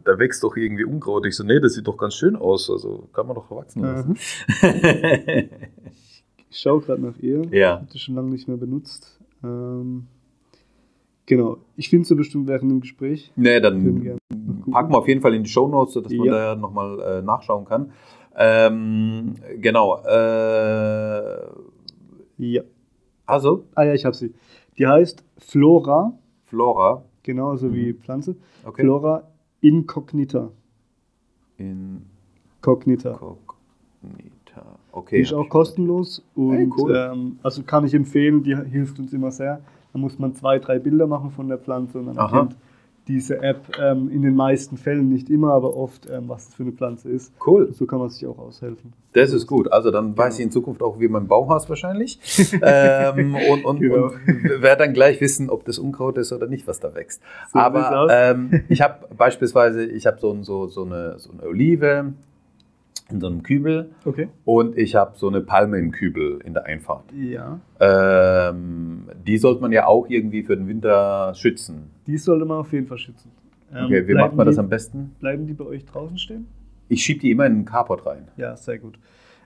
da 0.04 0.18
wächst 0.18 0.42
doch 0.42 0.56
irgendwie 0.56 0.84
Unkraut. 0.84 1.24
Ich 1.24 1.36
so, 1.36 1.44
nee, 1.44 1.58
das 1.58 1.72
sieht 1.74 1.86
doch 1.86 1.96
ganz 1.96 2.14
schön 2.14 2.36
aus. 2.36 2.68
Also 2.68 3.08
kann 3.14 3.26
man 3.26 3.36
doch 3.36 3.50
wachsen 3.50 3.82
lassen. 3.82 4.18
ich 6.50 6.58
schaue 6.58 6.82
gerade 6.82 7.00
nach 7.00 7.18
ihr. 7.18 7.46
Ja. 7.50 7.50
Ich 7.50 7.64
habe 7.64 7.88
das 7.92 8.00
schon 8.02 8.14
lange 8.14 8.30
nicht 8.30 8.46
mehr 8.46 8.58
benutzt. 8.58 9.18
Ähm, 9.42 10.06
genau. 11.30 11.58
Ich 11.76 11.88
finde 11.88 12.02
es 12.02 12.16
bestimmt 12.16 12.48
während 12.48 12.70
dem 12.70 12.80
Gespräch. 12.80 13.32
Nee, 13.36 13.60
dann 13.60 14.18
packen 14.70 14.92
wir 14.92 14.98
auf 14.98 15.08
jeden 15.08 15.20
Fall 15.20 15.34
in 15.34 15.44
die 15.44 15.48
Show 15.48 15.68
Notes, 15.68 15.94
sodass 15.94 16.12
man 16.12 16.28
da 16.28 16.56
nochmal 16.56 17.00
äh, 17.00 17.22
nachschauen 17.22 17.64
kann. 17.64 17.92
Ähm, 18.36 19.36
genau. 19.58 20.02
Äh, 20.04 21.46
ja. 22.38 22.62
Also? 23.26 23.64
Ah 23.74 23.84
ja, 23.84 23.94
ich 23.94 24.04
habe 24.04 24.16
sie. 24.16 24.34
Die 24.76 24.86
heißt 24.86 25.24
Flora. 25.38 26.12
Flora. 26.44 27.04
Genauso 27.22 27.68
mhm. 27.68 27.74
wie 27.74 27.92
Pflanze. 27.92 28.36
Okay. 28.64 28.82
Flora 28.82 29.22
incognita. 29.60 30.50
Incognita. 31.58 33.10
Incognita. 33.10 34.78
Okay. 34.92 35.16
Die 35.16 35.22
ist 35.22 35.32
auch 35.32 35.48
kostenlos 35.48 36.24
und 36.34 36.52
hey, 36.52 36.68
cool. 36.76 36.96
ähm, 36.96 37.38
also 37.42 37.62
kann 37.62 37.84
ich 37.84 37.94
empfehlen, 37.94 38.42
die 38.42 38.56
hilft 38.56 38.98
uns 38.98 39.12
immer 39.12 39.30
sehr. 39.30 39.60
Da 39.92 39.98
muss 39.98 40.18
man 40.18 40.34
zwei, 40.34 40.58
drei 40.58 40.78
Bilder 40.78 41.06
machen 41.06 41.30
von 41.30 41.48
der 41.48 41.58
Pflanze 41.58 41.98
und 41.98 42.06
dann 42.06 42.18
Aha. 42.18 42.24
erkennt 42.24 42.56
diese 43.10 43.42
App 43.42 43.76
ähm, 43.80 44.08
in 44.10 44.22
den 44.22 44.36
meisten 44.36 44.76
Fällen, 44.76 45.08
nicht 45.08 45.30
immer, 45.30 45.52
aber 45.52 45.76
oft, 45.76 46.08
ähm, 46.08 46.28
was 46.28 46.46
das 46.46 46.54
für 46.54 46.62
eine 46.62 46.72
Pflanze 46.72 47.08
ist. 47.08 47.32
Cool. 47.44 47.72
So 47.72 47.86
kann 47.86 47.98
man 47.98 48.08
sich 48.08 48.24
auch 48.26 48.38
aushelfen. 48.38 48.92
Das 49.14 49.32
ist 49.32 49.48
gut. 49.48 49.72
Also 49.72 49.90
dann 49.90 50.14
genau. 50.14 50.18
weiß 50.18 50.38
ich 50.38 50.44
in 50.44 50.52
Zukunft 50.52 50.80
auch, 50.80 51.00
wie 51.00 51.08
mein 51.08 51.26
Bauhaus 51.26 51.68
wahrscheinlich. 51.68 52.20
ähm, 52.62 53.34
und, 53.50 53.64
und, 53.64 53.80
genau. 53.80 54.04
und 54.04 54.62
werde 54.62 54.84
dann 54.84 54.94
gleich 54.94 55.20
wissen, 55.20 55.50
ob 55.50 55.64
das 55.64 55.78
Unkraut 55.78 56.18
ist 56.18 56.32
oder 56.32 56.46
nicht, 56.46 56.68
was 56.68 56.78
da 56.78 56.94
wächst. 56.94 57.20
So 57.52 57.58
aber 57.58 58.06
ähm, 58.10 58.62
ich 58.68 58.80
habe 58.80 59.08
beispielsweise, 59.16 59.84
ich 59.84 60.06
habe 60.06 60.18
so, 60.20 60.40
so, 60.42 60.68
so, 60.68 60.84
eine, 60.84 61.18
so 61.18 61.32
eine 61.32 61.42
Olive, 61.42 62.12
in 63.12 63.20
so 63.20 63.26
einem 63.26 63.42
Kübel. 63.42 63.90
Okay. 64.04 64.28
Und 64.44 64.76
ich 64.76 64.94
habe 64.94 65.16
so 65.16 65.28
eine 65.28 65.40
Palme 65.40 65.78
im 65.78 65.90
Kübel 65.92 66.40
in 66.44 66.54
der 66.54 66.66
Einfahrt. 66.66 67.04
Ja. 67.12 67.60
Ähm, 67.80 69.08
die 69.26 69.38
sollte 69.38 69.60
man 69.60 69.72
ja 69.72 69.86
auch 69.86 70.08
irgendwie 70.08 70.42
für 70.42 70.56
den 70.56 70.68
Winter 70.68 71.32
schützen. 71.34 71.90
Die 72.06 72.18
sollte 72.18 72.44
man 72.44 72.58
auf 72.58 72.72
jeden 72.72 72.86
Fall 72.86 72.98
schützen. 72.98 73.30
Ähm, 73.72 73.86
okay, 73.86 74.08
wie 74.08 74.14
macht 74.14 74.34
man 74.34 74.46
die, 74.46 74.50
das 74.50 74.58
am 74.58 74.68
besten? 74.68 75.14
Bleiben 75.20 75.46
die 75.46 75.54
bei 75.54 75.64
euch 75.64 75.84
draußen 75.84 76.18
stehen? 76.18 76.46
Ich 76.88 77.02
schiebe 77.02 77.20
die 77.20 77.30
immer 77.30 77.46
in 77.46 77.54
den 77.54 77.64
Carport 77.64 78.04
rein. 78.06 78.28
Ja, 78.36 78.56
sehr 78.56 78.78
gut. 78.78 78.98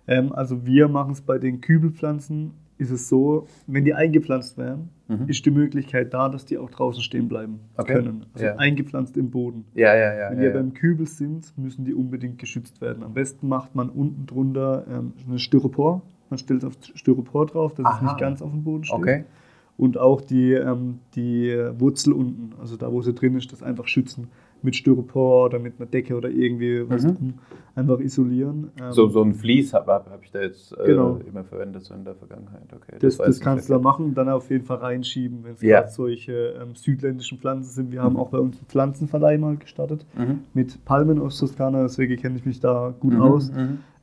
Ähm, 0.07 0.33
also 0.33 0.67
wir 0.67 0.89
machen 0.89 1.13
es 1.13 1.21
bei 1.21 1.39
den 1.39 1.61
Kübelpflanzen 1.61 2.53
ist 2.85 2.91
es 2.91 3.09
so, 3.09 3.47
wenn 3.67 3.85
die 3.85 3.95
eingepflanzt 3.95 4.57
werden, 4.59 4.91
mhm. 5.09 5.29
ist 5.29 5.45
die 5.45 5.51
Möglichkeit 5.51 6.13
da, 6.15 6.29
dass 6.29 6.45
die 6.45 6.59
auch 6.59 6.71
draußen 6.71 7.03
stehen 7.03 7.29
bleiben 7.29 7.61
okay. 7.77 7.95
können. 7.95 8.27
Also 8.35 8.47
ja. 8.47 8.57
eingepflanzt 8.57 9.17
im 9.17 9.31
Boden. 9.31 9.65
Ja, 9.75 9.95
ja, 9.95 10.15
ja. 10.15 10.31
Wenn 10.31 10.39
ja, 10.39 10.43
die 10.43 10.49
ja. 10.49 10.53
beim 10.55 10.75
Kübel 10.75 11.07
sind, 11.07 11.57
müssen 11.57 11.85
die 11.85 11.95
unbedingt 11.95 12.39
geschützt 12.39 12.81
werden. 12.81 13.03
Am 13.03 13.15
besten 13.15 13.49
macht 13.49 13.75
man 13.75 13.89
unten 13.89 14.27
drunter 14.27 14.85
ähm, 14.89 15.13
eine 15.29 15.39
Styropor. 15.39 16.03
Man 16.31 16.39
stellt 16.39 16.65
auf 16.65 16.75
Styropor 16.95 17.47
drauf, 17.47 17.75
dass 17.75 17.87
Aha. 17.87 17.97
es 17.97 18.03
nicht 18.03 18.19
ganz 18.19 18.43
auf 18.43 18.51
dem 18.51 18.65
Boden 18.65 18.85
steht. 18.85 18.97
Okay. 18.97 19.25
Und 19.77 19.99
auch 19.99 20.21
die, 20.21 20.53
ähm, 20.53 21.01
die 21.17 21.53
Wurzel 21.79 22.13
unten, 22.13 22.53
also 22.61 22.77
da, 22.77 22.93
wo 22.93 23.03
sie 23.03 23.13
drin 23.13 23.37
ist, 23.37 23.53
das 23.53 23.63
einfach 23.63 23.89
schützen 23.89 24.29
mit 24.65 24.77
Styropor 24.77 25.47
oder 25.47 25.59
mit 25.59 25.75
einer 25.79 25.87
Decke 25.87 26.17
oder 26.17 26.31
irgendwie 26.31 26.89
was 26.89 27.05
mhm. 27.05 27.15
drum 27.15 27.35
einfach 27.75 27.99
isolieren. 28.01 28.71
so, 28.91 29.05
ähm, 29.05 29.11
so 29.11 29.23
ein 29.23 29.35
Vlies 29.35 29.75
habe 29.75 29.93
hab 29.93 30.23
ich 30.23 30.31
da 30.31 30.41
jetzt 30.41 30.73
äh, 30.79 30.87
genau. 30.87 31.19
immer 31.29 31.45
verwendet, 31.45 31.85
so 31.85 31.95
in 31.95 32.05
der 32.05 32.15
Vergangenheit. 32.15 32.73
Okay, 32.73 32.97
das, 33.01 33.17
das, 33.17 33.27
das 33.27 33.41
kannst 33.41 33.69
du 33.69 33.75
da 33.75 33.79
machen, 33.79 34.15
dann 34.15 34.29
auf 34.29 34.51
jeden 34.51 34.65
Fall 34.65 34.79
reinschieben, 34.79 35.45
wenn 35.45 35.55
es 35.55 35.63
ja. 35.63 35.89
solche 35.89 36.55
ähm, 36.61 36.75
südländischen 36.75 37.39
Pflanzen 37.39 37.71
sind. 37.71 37.93
Wir 37.93 38.01
mhm. 38.01 38.05
haben 38.05 38.17
auch 38.17 38.31
bei 38.31 38.39
uns 38.39 38.59
einen 38.59 38.67
Pflanzenverleih 38.67 39.39
mal 39.39 39.57
gestartet 39.57 40.07
mhm. 40.17 40.41
mit 40.55 40.85
Palmen 40.85 41.21
aus 41.21 41.39
Toskana, 41.39 41.83
deswegen 41.83 42.17
kenne 42.17 42.37
ich 42.37 42.45
mich 42.45 42.61
da 42.61 42.95
gut 42.99 43.15
mhm. 43.15 43.21
aus. 43.21 43.53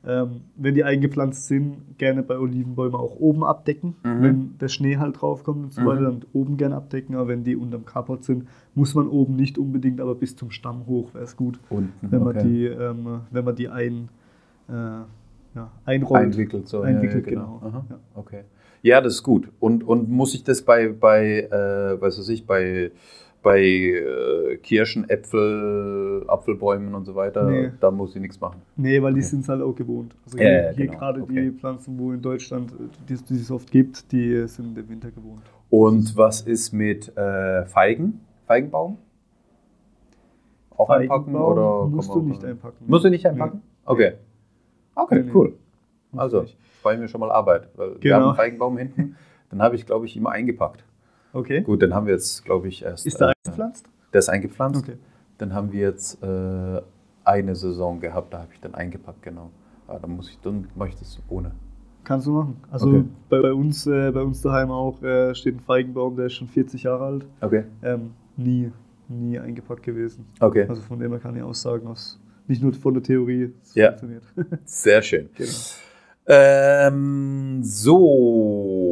Mhm. 0.02 0.10
Ähm, 0.10 0.40
wenn 0.56 0.74
die 0.74 0.84
eingepflanzt 0.84 1.46
sind, 1.46 1.98
gerne 1.98 2.22
bei 2.22 2.38
Olivenbäumen 2.38 2.94
auch 2.94 3.16
oben 3.16 3.44
abdecken. 3.44 3.94
Mhm. 4.02 4.22
Wenn 4.22 4.58
der 4.58 4.68
Schnee 4.68 4.96
halt 4.96 5.20
draufkommt 5.20 5.64
und 5.64 5.72
so 5.72 5.84
weiter, 5.84 6.02
dann 6.02 6.24
oben 6.32 6.56
gerne 6.56 6.76
abdecken. 6.76 7.14
Aber 7.14 7.28
wenn 7.28 7.44
die 7.44 7.56
unterm 7.56 7.84
Carport 7.84 8.24
sind, 8.24 8.48
muss 8.74 8.94
man 8.94 9.08
oben 9.08 9.36
nicht 9.36 9.58
unbedingt, 9.58 10.00
aber 10.00 10.14
bis 10.14 10.36
zum 10.36 10.50
Stamm 10.50 10.86
hoch 10.86 11.14
wäre 11.14 11.24
es 11.24 11.36
gut, 11.36 11.60
Unten, 11.70 11.92
wenn, 12.00 12.22
man 12.22 12.36
okay. 12.36 12.48
die, 12.48 12.66
ähm, 12.66 13.20
wenn 13.30 13.44
man 13.44 13.54
die 13.54 13.68
ein, 13.68 14.08
äh, 14.68 14.72
ja, 15.54 15.70
einrollt. 15.84 16.22
Einwickelt, 16.22 16.68
so. 16.68 16.80
Einwickelt, 16.80 17.26
ja, 17.26 17.32
genau. 17.32 17.60
genau. 17.62 17.84
Ja. 17.90 17.98
Okay. 18.14 18.42
Ja, 18.82 19.00
das 19.00 19.14
ist 19.14 19.22
gut. 19.22 19.48
Und, 19.60 19.84
und 19.84 20.10
muss 20.10 20.34
ich 20.34 20.42
das 20.42 20.62
bei, 20.62 20.88
bei 20.88 21.42
äh, 21.42 22.00
weiß 22.00 22.28
ich, 22.28 22.46
bei 22.46 22.90
bei 23.42 23.60
äh, 23.60 24.56
Kirschen, 24.58 25.08
Äpfel, 25.10 26.24
Apfelbäumen 26.28 26.94
und 26.94 27.04
so 27.04 27.14
weiter, 27.14 27.44
nee. 27.44 27.72
da 27.80 27.90
muss 27.90 28.14
ich 28.14 28.22
nichts 28.22 28.40
machen. 28.40 28.62
Nee, 28.76 29.02
weil 29.02 29.14
die 29.14 29.22
sind 29.22 29.40
es 29.40 29.48
halt 29.48 29.62
auch 29.62 29.74
gewohnt. 29.74 30.14
Also 30.24 30.38
hier, 30.38 30.50
ja, 30.50 30.70
hier 30.70 30.86
genau. 30.86 30.98
gerade 30.98 31.22
okay. 31.22 31.50
die 31.50 31.58
Pflanzen, 31.58 31.98
wo 31.98 32.12
in 32.12 32.22
Deutschland, 32.22 32.72
die, 33.08 33.14
die 33.16 33.34
es 33.34 33.50
oft 33.50 33.70
gibt, 33.70 34.12
die 34.12 34.46
sind 34.46 34.78
im 34.78 34.88
Winter 34.88 35.10
gewohnt. 35.10 35.42
Und 35.70 36.16
was 36.16 36.42
ist 36.42 36.72
mit 36.72 37.16
äh, 37.16 37.64
Feigen? 37.66 38.20
Feigenbaum? 38.46 38.98
Auch 40.76 40.90
einpacken 40.90 41.34
oder 41.34 41.86
musst 41.86 42.14
du 42.14 42.22
nicht 42.22 42.44
einpacken? 42.44 42.84
Musst 42.86 43.04
du 43.04 43.10
nicht 43.10 43.26
einpacken? 43.26 43.62
Nee. 43.62 43.82
Okay. 43.84 44.12
Okay, 44.94 45.22
nee, 45.22 45.30
cool. 45.34 45.54
Also, 46.16 46.44
freue 46.82 46.94
ich 46.94 47.00
mir 47.00 47.08
schon 47.08 47.20
mal 47.20 47.30
Arbeit. 47.30 47.68
Weil 47.76 47.90
genau. 47.90 48.02
Wir 48.02 48.14
haben 48.14 48.24
einen 48.24 48.36
Feigenbaum 48.36 48.78
hinten, 48.78 49.16
dann 49.50 49.62
habe 49.62 49.76
ich, 49.76 49.86
glaube 49.86 50.06
ich, 50.06 50.16
immer 50.16 50.30
eingepackt. 50.30 50.84
Okay. 51.32 51.62
Gut, 51.62 51.82
dann 51.82 51.94
haben 51.94 52.06
wir 52.06 52.14
jetzt, 52.14 52.44
glaube 52.44 52.68
ich, 52.68 52.82
erst. 52.84 53.06
Ist 53.06 53.20
der 53.20 53.28
äh, 53.28 53.32
eingepflanzt? 53.44 53.86
Der 54.12 54.18
ist 54.18 54.28
eingepflanzt. 54.28 54.82
Okay. 54.82 54.98
Dann 55.38 55.54
haben 55.54 55.72
wir 55.72 55.80
jetzt 55.80 56.22
äh, 56.22 56.80
eine 57.24 57.54
Saison 57.54 58.00
gehabt, 58.00 58.32
da 58.32 58.40
habe 58.40 58.52
ich 58.52 58.60
dann 58.60 58.74
eingepackt, 58.74 59.22
genau. 59.22 59.50
Aber 59.86 60.00
dann 60.00 60.16
muss 60.16 60.30
ich, 60.30 60.38
dann 60.40 60.68
mache 60.74 60.90
ich 60.90 60.96
das 60.96 61.18
ohne. 61.28 61.52
Kannst 62.04 62.26
du 62.26 62.32
machen. 62.32 62.56
Also 62.70 62.88
okay. 62.88 63.04
bei, 63.28 63.40
bei, 63.40 63.52
uns, 63.52 63.86
äh, 63.86 64.10
bei 64.10 64.22
uns 64.22 64.40
daheim 64.40 64.70
auch 64.70 65.02
äh, 65.02 65.34
steht 65.34 65.56
ein 65.56 65.60
Feigenbaum, 65.60 66.16
der 66.16 66.26
ist 66.26 66.34
schon 66.34 66.48
40 66.48 66.82
Jahre 66.82 67.04
alt. 67.04 67.26
Okay. 67.40 67.64
Ähm, 67.82 68.10
nie, 68.36 68.72
nie 69.08 69.38
eingepackt 69.38 69.82
gewesen. 69.82 70.26
Okay. 70.40 70.66
Also 70.68 70.82
von 70.82 70.98
dem 70.98 71.12
her 71.12 71.20
kann 71.20 71.36
ich 71.36 71.42
aussagen, 71.42 71.86
aus, 71.86 72.20
nicht 72.48 72.62
nur 72.62 72.72
von 72.72 72.94
der 72.94 73.02
Theorie, 73.02 73.52
es 73.62 73.74
ja. 73.74 73.88
funktioniert. 73.90 74.24
Sehr 74.64 75.02
schön. 75.02 75.28
Genau. 75.36 75.50
Ähm, 76.26 77.60
so, 77.62 78.91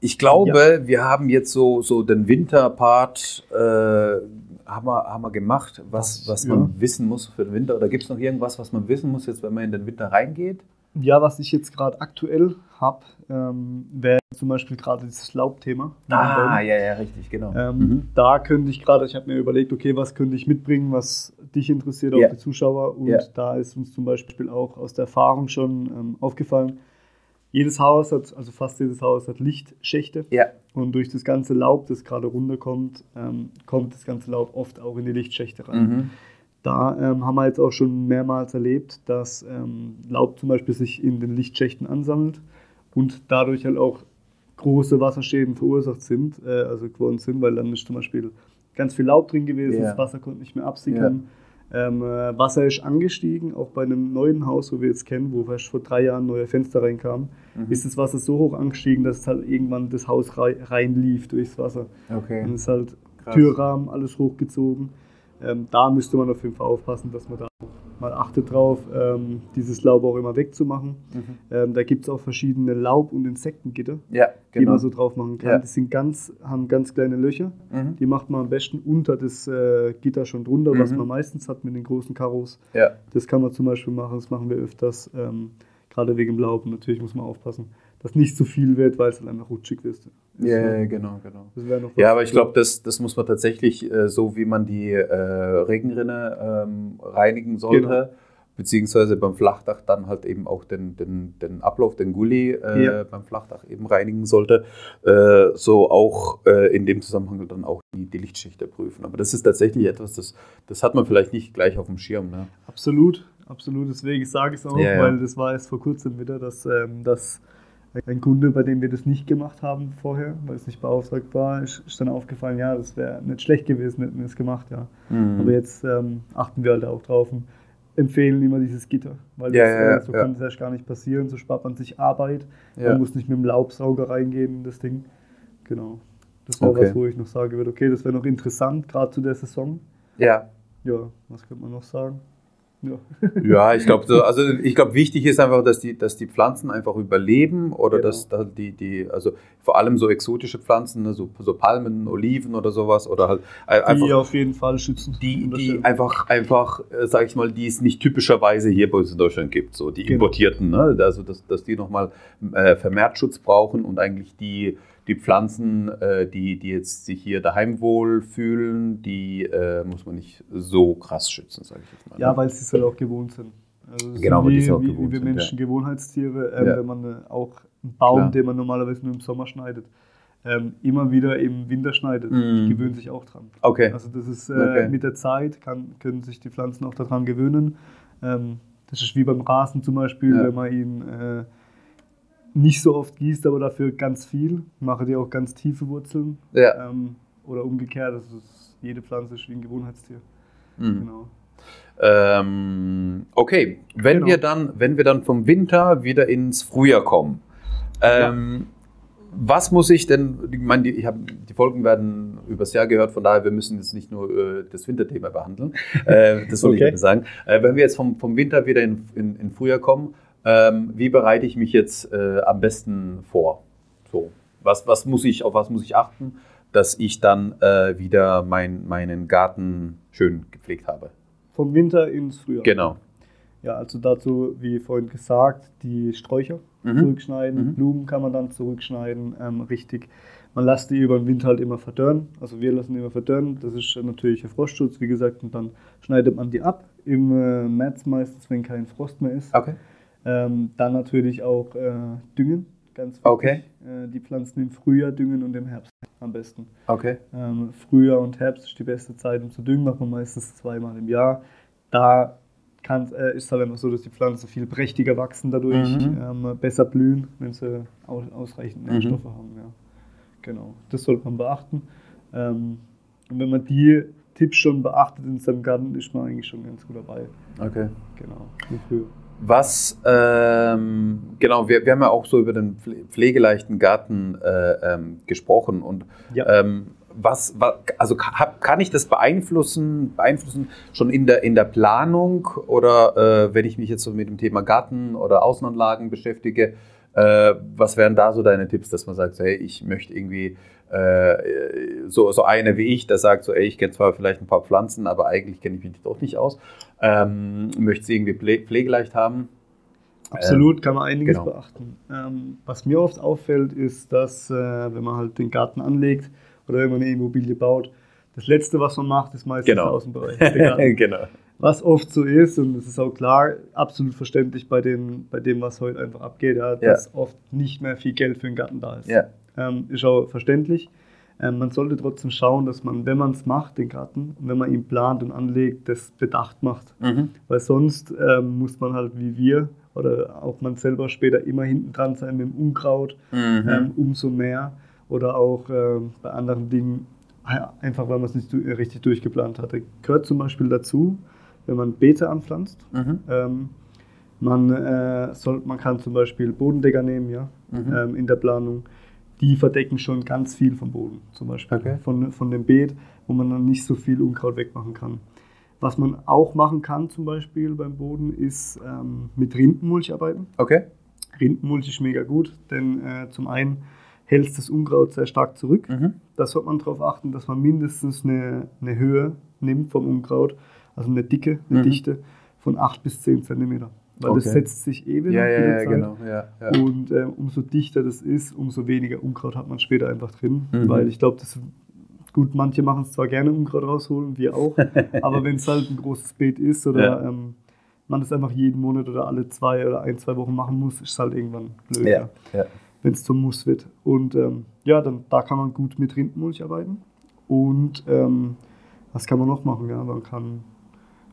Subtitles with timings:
[0.00, 0.86] ich glaube, ja.
[0.86, 6.46] wir haben jetzt so, so den Winterpart äh, haben wir, haben wir gemacht, was, was
[6.46, 6.70] man ja.
[6.78, 7.76] wissen muss für den Winter?
[7.76, 10.06] Oder gibt es noch irgendwas, was man wissen muss, jetzt, wenn man in den Winter
[10.06, 10.60] reingeht?
[10.94, 15.94] Ja, was ich jetzt gerade aktuell habe, ähm, wäre zum Beispiel gerade dieses Laubthema.
[16.08, 17.54] Ah, ja, ja, richtig, genau.
[17.54, 18.08] Ähm, mhm.
[18.14, 21.70] Da könnte ich gerade, ich habe mir überlegt, okay, was könnte ich mitbringen, was dich
[21.70, 22.30] interessiert, auch yeah.
[22.30, 22.96] die Zuschauer.
[22.96, 23.22] Und yeah.
[23.34, 26.78] da ist uns zum Beispiel auch aus der Erfahrung schon ähm, aufgefallen,
[27.52, 30.24] jedes Haus hat, also fast jedes Haus hat Lichtschächte.
[30.30, 30.46] Ja.
[30.74, 34.96] Und durch das ganze Laub, das gerade runterkommt, ähm, kommt das ganze Laub oft auch
[34.96, 35.82] in die Lichtschächte rein.
[35.82, 36.10] Mhm.
[36.62, 41.02] Da ähm, haben wir jetzt auch schon mehrmals erlebt, dass ähm, Laub zum Beispiel sich
[41.02, 42.40] in den Lichtschächten ansammelt
[42.94, 44.00] und dadurch halt auch
[44.56, 48.30] große Wasserschäden verursacht sind, äh, also geworden sind, weil dann ist zum Beispiel
[48.74, 49.90] ganz viel Laub drin gewesen, yeah.
[49.90, 51.14] das Wasser konnte nicht mehr absickern.
[51.14, 51.28] Yeah.
[51.72, 55.50] Ähm, äh, Wasser ist angestiegen, auch bei einem neuen Haus, wo wir jetzt kennen, wo
[55.50, 57.66] erst vor drei Jahren neue Fenster reinkamen, mhm.
[57.70, 61.86] ist das Wasser so hoch angestiegen, dass es halt irgendwann das Haus reinlief durchs Wasser.
[62.08, 62.42] Okay.
[62.42, 63.34] Und es ist halt Krass.
[63.34, 64.88] Türrahmen, alles hochgezogen.
[65.42, 67.48] Ähm, da müsste man auf jeden Fall aufpassen, dass man da
[68.00, 70.96] mal achtet drauf, ähm, dieses Laub auch immer wegzumachen.
[71.12, 71.22] Mhm.
[71.50, 74.60] Ähm, da gibt es auch verschiedene Laub- und Insektengitter, ja, genau.
[74.60, 75.50] die man so drauf machen kann.
[75.50, 75.58] Ja.
[75.58, 77.52] Die sind ganz, haben ganz kleine Löcher.
[77.70, 77.96] Mhm.
[77.96, 80.78] Die macht man am besten unter das äh, Gitter schon drunter, mhm.
[80.78, 82.58] was man meistens hat mit den großen Karos.
[82.72, 82.92] Ja.
[83.12, 85.52] Das kann man zum Beispiel machen, das machen wir öfters, ähm,
[85.90, 86.66] gerade wegen dem Laub.
[86.66, 87.66] Natürlich muss man aufpassen,
[88.02, 89.98] dass nicht zu viel wird, weil es dann einfach rutschig wird.
[90.38, 91.50] Ja, yeah, genau, genau.
[91.96, 95.14] Ja, aber ich glaube, das, das muss man tatsächlich, äh, so wie man die äh,
[95.14, 98.08] Regenrinne ähm, reinigen sollte, genau.
[98.56, 103.04] beziehungsweise beim Flachdach dann halt eben auch den, den, den Ablauf, den Gully äh, ja.
[103.04, 104.64] beim Flachdach eben reinigen sollte,
[105.02, 109.04] äh, so auch äh, in dem Zusammenhang dann auch die, die Lichtschichte prüfen.
[109.04, 110.34] Aber das ist tatsächlich etwas, das,
[110.68, 112.30] das hat man vielleicht nicht gleich auf dem Schirm.
[112.30, 112.46] Ne?
[112.66, 113.90] Absolut, absolut.
[113.90, 117.04] Deswegen sage ich es auch, ja, weil das war erst vor kurzem wieder, dass ähm,
[117.04, 117.42] das
[118.06, 121.62] ein Kunde, bei dem wir das nicht gemacht haben vorher, weil es nicht beauftragt war,
[121.62, 124.86] ist, ist dann aufgefallen, ja, das wäre nicht schlecht gewesen, hätten wir es gemacht, ja.
[125.08, 125.40] Mhm.
[125.40, 127.44] Aber jetzt ähm, achten wir halt auch drauf und
[127.96, 130.20] empfehlen immer dieses Gitter, weil ja, das, ja, äh, so ja.
[130.20, 133.36] kann es erst gar nicht passieren, so spart man sich Arbeit, man muss nicht mit
[133.36, 135.04] dem Laubsauger reingehen in das Ding.
[135.64, 136.00] Genau.
[136.46, 136.86] Das wäre okay.
[136.86, 139.80] was, wo ich noch sagen würde, okay, das wäre noch interessant, gerade zu der Saison.
[140.18, 140.48] Ja.
[140.84, 142.20] Ja, was könnte man noch sagen?
[142.82, 142.98] Ja,
[143.42, 146.70] ja ich glaube, so, also ich glaube, wichtig ist einfach, dass die, dass die Pflanzen
[146.70, 148.08] einfach überleben oder genau.
[148.08, 152.54] dass, dass die, die, also vor allem so exotische Pflanzen, ne, so, so Palmen, Oliven
[152.54, 154.06] oder sowas oder halt einfach.
[154.06, 155.18] Die auf jeden Fall schützen.
[155.20, 159.12] Die, die einfach, einfach, äh, sag ich mal, die es nicht typischerweise hier bei uns
[159.12, 160.14] in Deutschland gibt, so die genau.
[160.14, 160.96] importierten, ne?
[161.00, 162.12] also dass, dass die nochmal
[162.52, 167.40] äh, vermehrt Schutz brauchen und eigentlich die die Pflanzen, äh, die, die jetzt sich hier
[167.40, 172.18] daheim wohl fühlen, die äh, muss man nicht so krass schützen, sage ich jetzt mal.
[172.18, 172.36] Ja, ne?
[172.36, 173.52] weil sie es halt auch gewohnt sind.
[173.90, 175.64] Also genau, weil sie auch wie, gewohnt wie wir sind, Menschen ja.
[175.64, 176.76] Gewohnheitstiere, ähm, ja.
[176.78, 178.30] wenn man äh, auch einen Baum, Klar.
[178.30, 179.86] den man normalerweise nur im Sommer schneidet,
[180.44, 182.34] ähm, immer wieder im Winter schneidet, mm.
[182.34, 183.50] die gewöhnen sich auch dran.
[183.60, 183.92] Okay.
[183.92, 184.88] Also das ist äh, okay.
[184.88, 187.76] mit der Zeit, kann, können sich die Pflanzen auch daran gewöhnen.
[188.22, 188.58] Ähm,
[188.90, 190.44] das ist wie beim Rasen zum Beispiel, ja.
[190.44, 191.44] wenn man ihn äh,
[192.54, 194.62] nicht so oft gießt, aber dafür ganz viel.
[194.80, 196.38] Mache die auch ganz tiefe Wurzeln.
[196.52, 196.90] Ja.
[196.90, 200.20] Ähm, oder umgekehrt, das ist, jede Pflanze ist wie ein Gewohnheitstier.
[200.76, 201.00] Mhm.
[201.00, 201.28] Genau.
[202.02, 204.26] Ähm, okay, wenn genau.
[204.26, 207.42] wir dann, wenn wir dann vom Winter wieder ins Frühjahr kommen,
[208.00, 208.66] ähm, ja.
[209.32, 210.38] was muss ich denn?
[210.50, 213.76] Ich meine, die, ich hab, die Folgen werden übers Jahr gehört, von daher wir müssen
[213.76, 215.74] jetzt nicht nur äh, das Winterthema behandeln.
[216.06, 216.94] Äh, das wollte okay.
[216.94, 217.24] ich sagen.
[217.44, 221.08] Äh, wenn wir jetzt vom, vom Winter wieder in, in, in Frühjahr kommen, ähm, wie
[221.08, 223.62] bereite ich mich jetzt äh, am besten vor?
[224.10, 224.30] So,
[224.62, 226.36] was, was muss ich, auf was muss ich achten,
[226.72, 231.10] dass ich dann äh, wieder mein, meinen Garten schön gepflegt habe?
[231.52, 232.62] Vom Winter ins Frühjahr.
[232.62, 232.96] Genau.
[233.62, 236.98] Ja, also dazu, wie vorhin gesagt, die Sträucher mhm.
[236.98, 237.74] zurückschneiden, mhm.
[237.74, 240.08] Blumen kann man dann zurückschneiden, ähm, richtig.
[240.54, 243.58] Man lässt die über den Winter halt immer verdörren, also wir lassen die immer verdörren,
[243.60, 247.68] das ist natürlich ein Frostschutz, wie gesagt, und dann schneidet man die ab im äh,
[247.68, 249.54] März meistens, wenn kein Frost mehr ist.
[249.54, 249.74] Okay.
[250.24, 251.92] Ähm, dann natürlich auch äh,
[252.36, 253.26] düngen, ganz wichtig.
[253.26, 253.64] Okay.
[253.84, 256.66] Äh, die Pflanzen im Frühjahr düngen und im Herbst am besten.
[256.86, 257.18] Okay.
[257.32, 260.96] Ähm, Frühjahr und Herbst ist die beste Zeit, um zu düngen, macht man meistens zweimal
[260.98, 261.42] im Jahr.
[261.90, 262.38] Da
[262.82, 266.44] kann, äh, ist halt einfach so, dass die Pflanzen viel prächtiger wachsen dadurch, mhm.
[266.44, 268.92] ähm, besser blühen, wenn sie aus, ausreichend mhm.
[268.92, 269.28] Nährstoffe mhm.
[269.28, 269.50] haben.
[269.56, 269.72] Ja.
[270.42, 271.82] Genau, das sollte man beachten.
[272.32, 272.78] Ähm,
[273.30, 274.04] und wenn man die
[274.34, 277.26] Tipps schon beachtet in seinem Garten, ist man eigentlich schon ganz gut dabei.
[277.58, 277.88] Okay.
[278.16, 278.46] Genau,
[278.88, 279.06] früher.
[279.40, 282.76] Was, ähm, genau, wir, wir haben ja auch so über den
[283.10, 286.60] pflegeleichten Garten äh, ähm, gesprochen und ja.
[286.60, 291.64] ähm, was, was, also kann, kann ich das beeinflussen, beeinflussen schon in der, in der
[291.64, 293.16] Planung oder
[293.48, 296.74] äh, wenn ich mich jetzt so mit dem Thema Garten oder Außenanlagen beschäftige,
[297.12, 300.56] Äh, was wären da so deine Tipps, dass man sagt, hey, ich möchte irgendwie
[300.92, 304.46] äh, so, so eine wie ich, der sagt so, ey, ich kenne zwar vielleicht ein
[304.46, 306.60] paar Pflanzen, aber eigentlich kenne ich mich doch nicht aus.
[307.02, 309.48] Ähm, möchte sie irgendwie pflegeleicht haben?
[310.30, 311.50] Absolut, ähm, kann man einiges genau.
[311.50, 311.96] beachten.
[312.10, 316.30] Ähm, was mir oft auffällt, ist, dass äh, wenn man halt den Garten anlegt
[316.68, 317.90] oder wenn man eine Immobilie baut,
[318.36, 319.84] das Letzte, was man macht, ist meistens genau.
[319.86, 320.38] der Außenbereich.
[320.38, 321.26] Der genau.
[321.58, 325.60] Was oft so ist, und das ist auch klar, absolut verständlich bei, den, bei dem,
[325.60, 327.18] was heute einfach abgeht, ja, dass ja.
[327.18, 329.08] oft nicht mehr viel Geld für den Garten da ist.
[329.08, 329.24] Ja.
[329.58, 330.88] Ähm, ist auch verständlich.
[331.40, 334.72] Ähm, man sollte trotzdem schauen, dass man, wenn man es macht, den Garten, wenn man
[334.72, 336.94] ihn plant und anlegt, das bedacht macht.
[337.00, 337.30] Mhm.
[337.48, 341.92] Weil sonst ähm, muss man halt wie wir oder auch man selber später immer hinten
[341.92, 343.68] dran sein mit dem Unkraut, mhm.
[343.68, 344.72] ähm, umso mehr.
[345.08, 347.06] Oder auch äh, bei anderen Dingen,
[347.80, 349.82] einfach weil man es nicht richtig durchgeplant hatte.
[350.02, 351.18] Gehört zum Beispiel dazu,
[351.66, 352.86] wenn man Beete anpflanzt.
[352.92, 353.18] Mhm.
[353.28, 353.68] Ähm,
[354.38, 357.92] man, äh, soll, man kann zum Beispiel Bodendecker nehmen, ja, mhm.
[357.92, 358.84] ähm, in der Planung
[359.40, 361.98] die verdecken schon ganz viel vom Boden, zum Beispiel okay.
[361.98, 362.94] von, von dem Beet,
[363.26, 365.20] wo man dann nicht so viel Unkraut wegmachen kann.
[365.80, 370.46] Was man auch machen kann, zum Beispiel beim Boden, ist ähm, mit Rindenmulch arbeiten.
[370.58, 370.84] Okay.
[371.40, 373.84] Rindenmulch ist mega gut, denn äh, zum einen
[374.26, 375.88] hält das Unkraut sehr stark zurück.
[375.88, 376.14] Mhm.
[376.36, 380.54] Da sollte man darauf achten, dass man mindestens eine, eine Höhe nimmt vom Unkraut,
[380.96, 381.84] also eine Dicke, eine mhm.
[381.84, 382.18] Dichte
[382.58, 384.40] von 8 bis 10 Zentimeter weil okay.
[384.44, 386.16] das setzt sich eben ja, ja, ja, genau.
[386.24, 386.80] ja, ja.
[386.80, 390.68] Und äh, umso dichter das ist, umso weniger Unkraut hat man später einfach drin.
[390.72, 390.88] Mhm.
[390.88, 391.58] Weil ich glaube, das
[392.32, 394.76] gut, manche machen es zwar gerne Unkraut rausholen, wir auch,
[395.22, 397.28] aber wenn es halt ein großes Beet ist oder ja.
[397.28, 397.54] ähm,
[398.08, 401.10] man das einfach jeden Monat oder alle zwei oder ein, zwei Wochen machen muss, ist
[401.10, 402.28] es halt irgendwann blöd, ja.
[402.52, 402.66] ja.
[403.02, 403.86] wenn es zum Muss wird.
[404.04, 407.02] Und ähm, ja, dann da kann man gut mit Rindenmulch arbeiten.
[407.46, 408.56] Und ähm,
[409.12, 409.88] was kann man noch machen?
[409.88, 410.60] Ja, man kann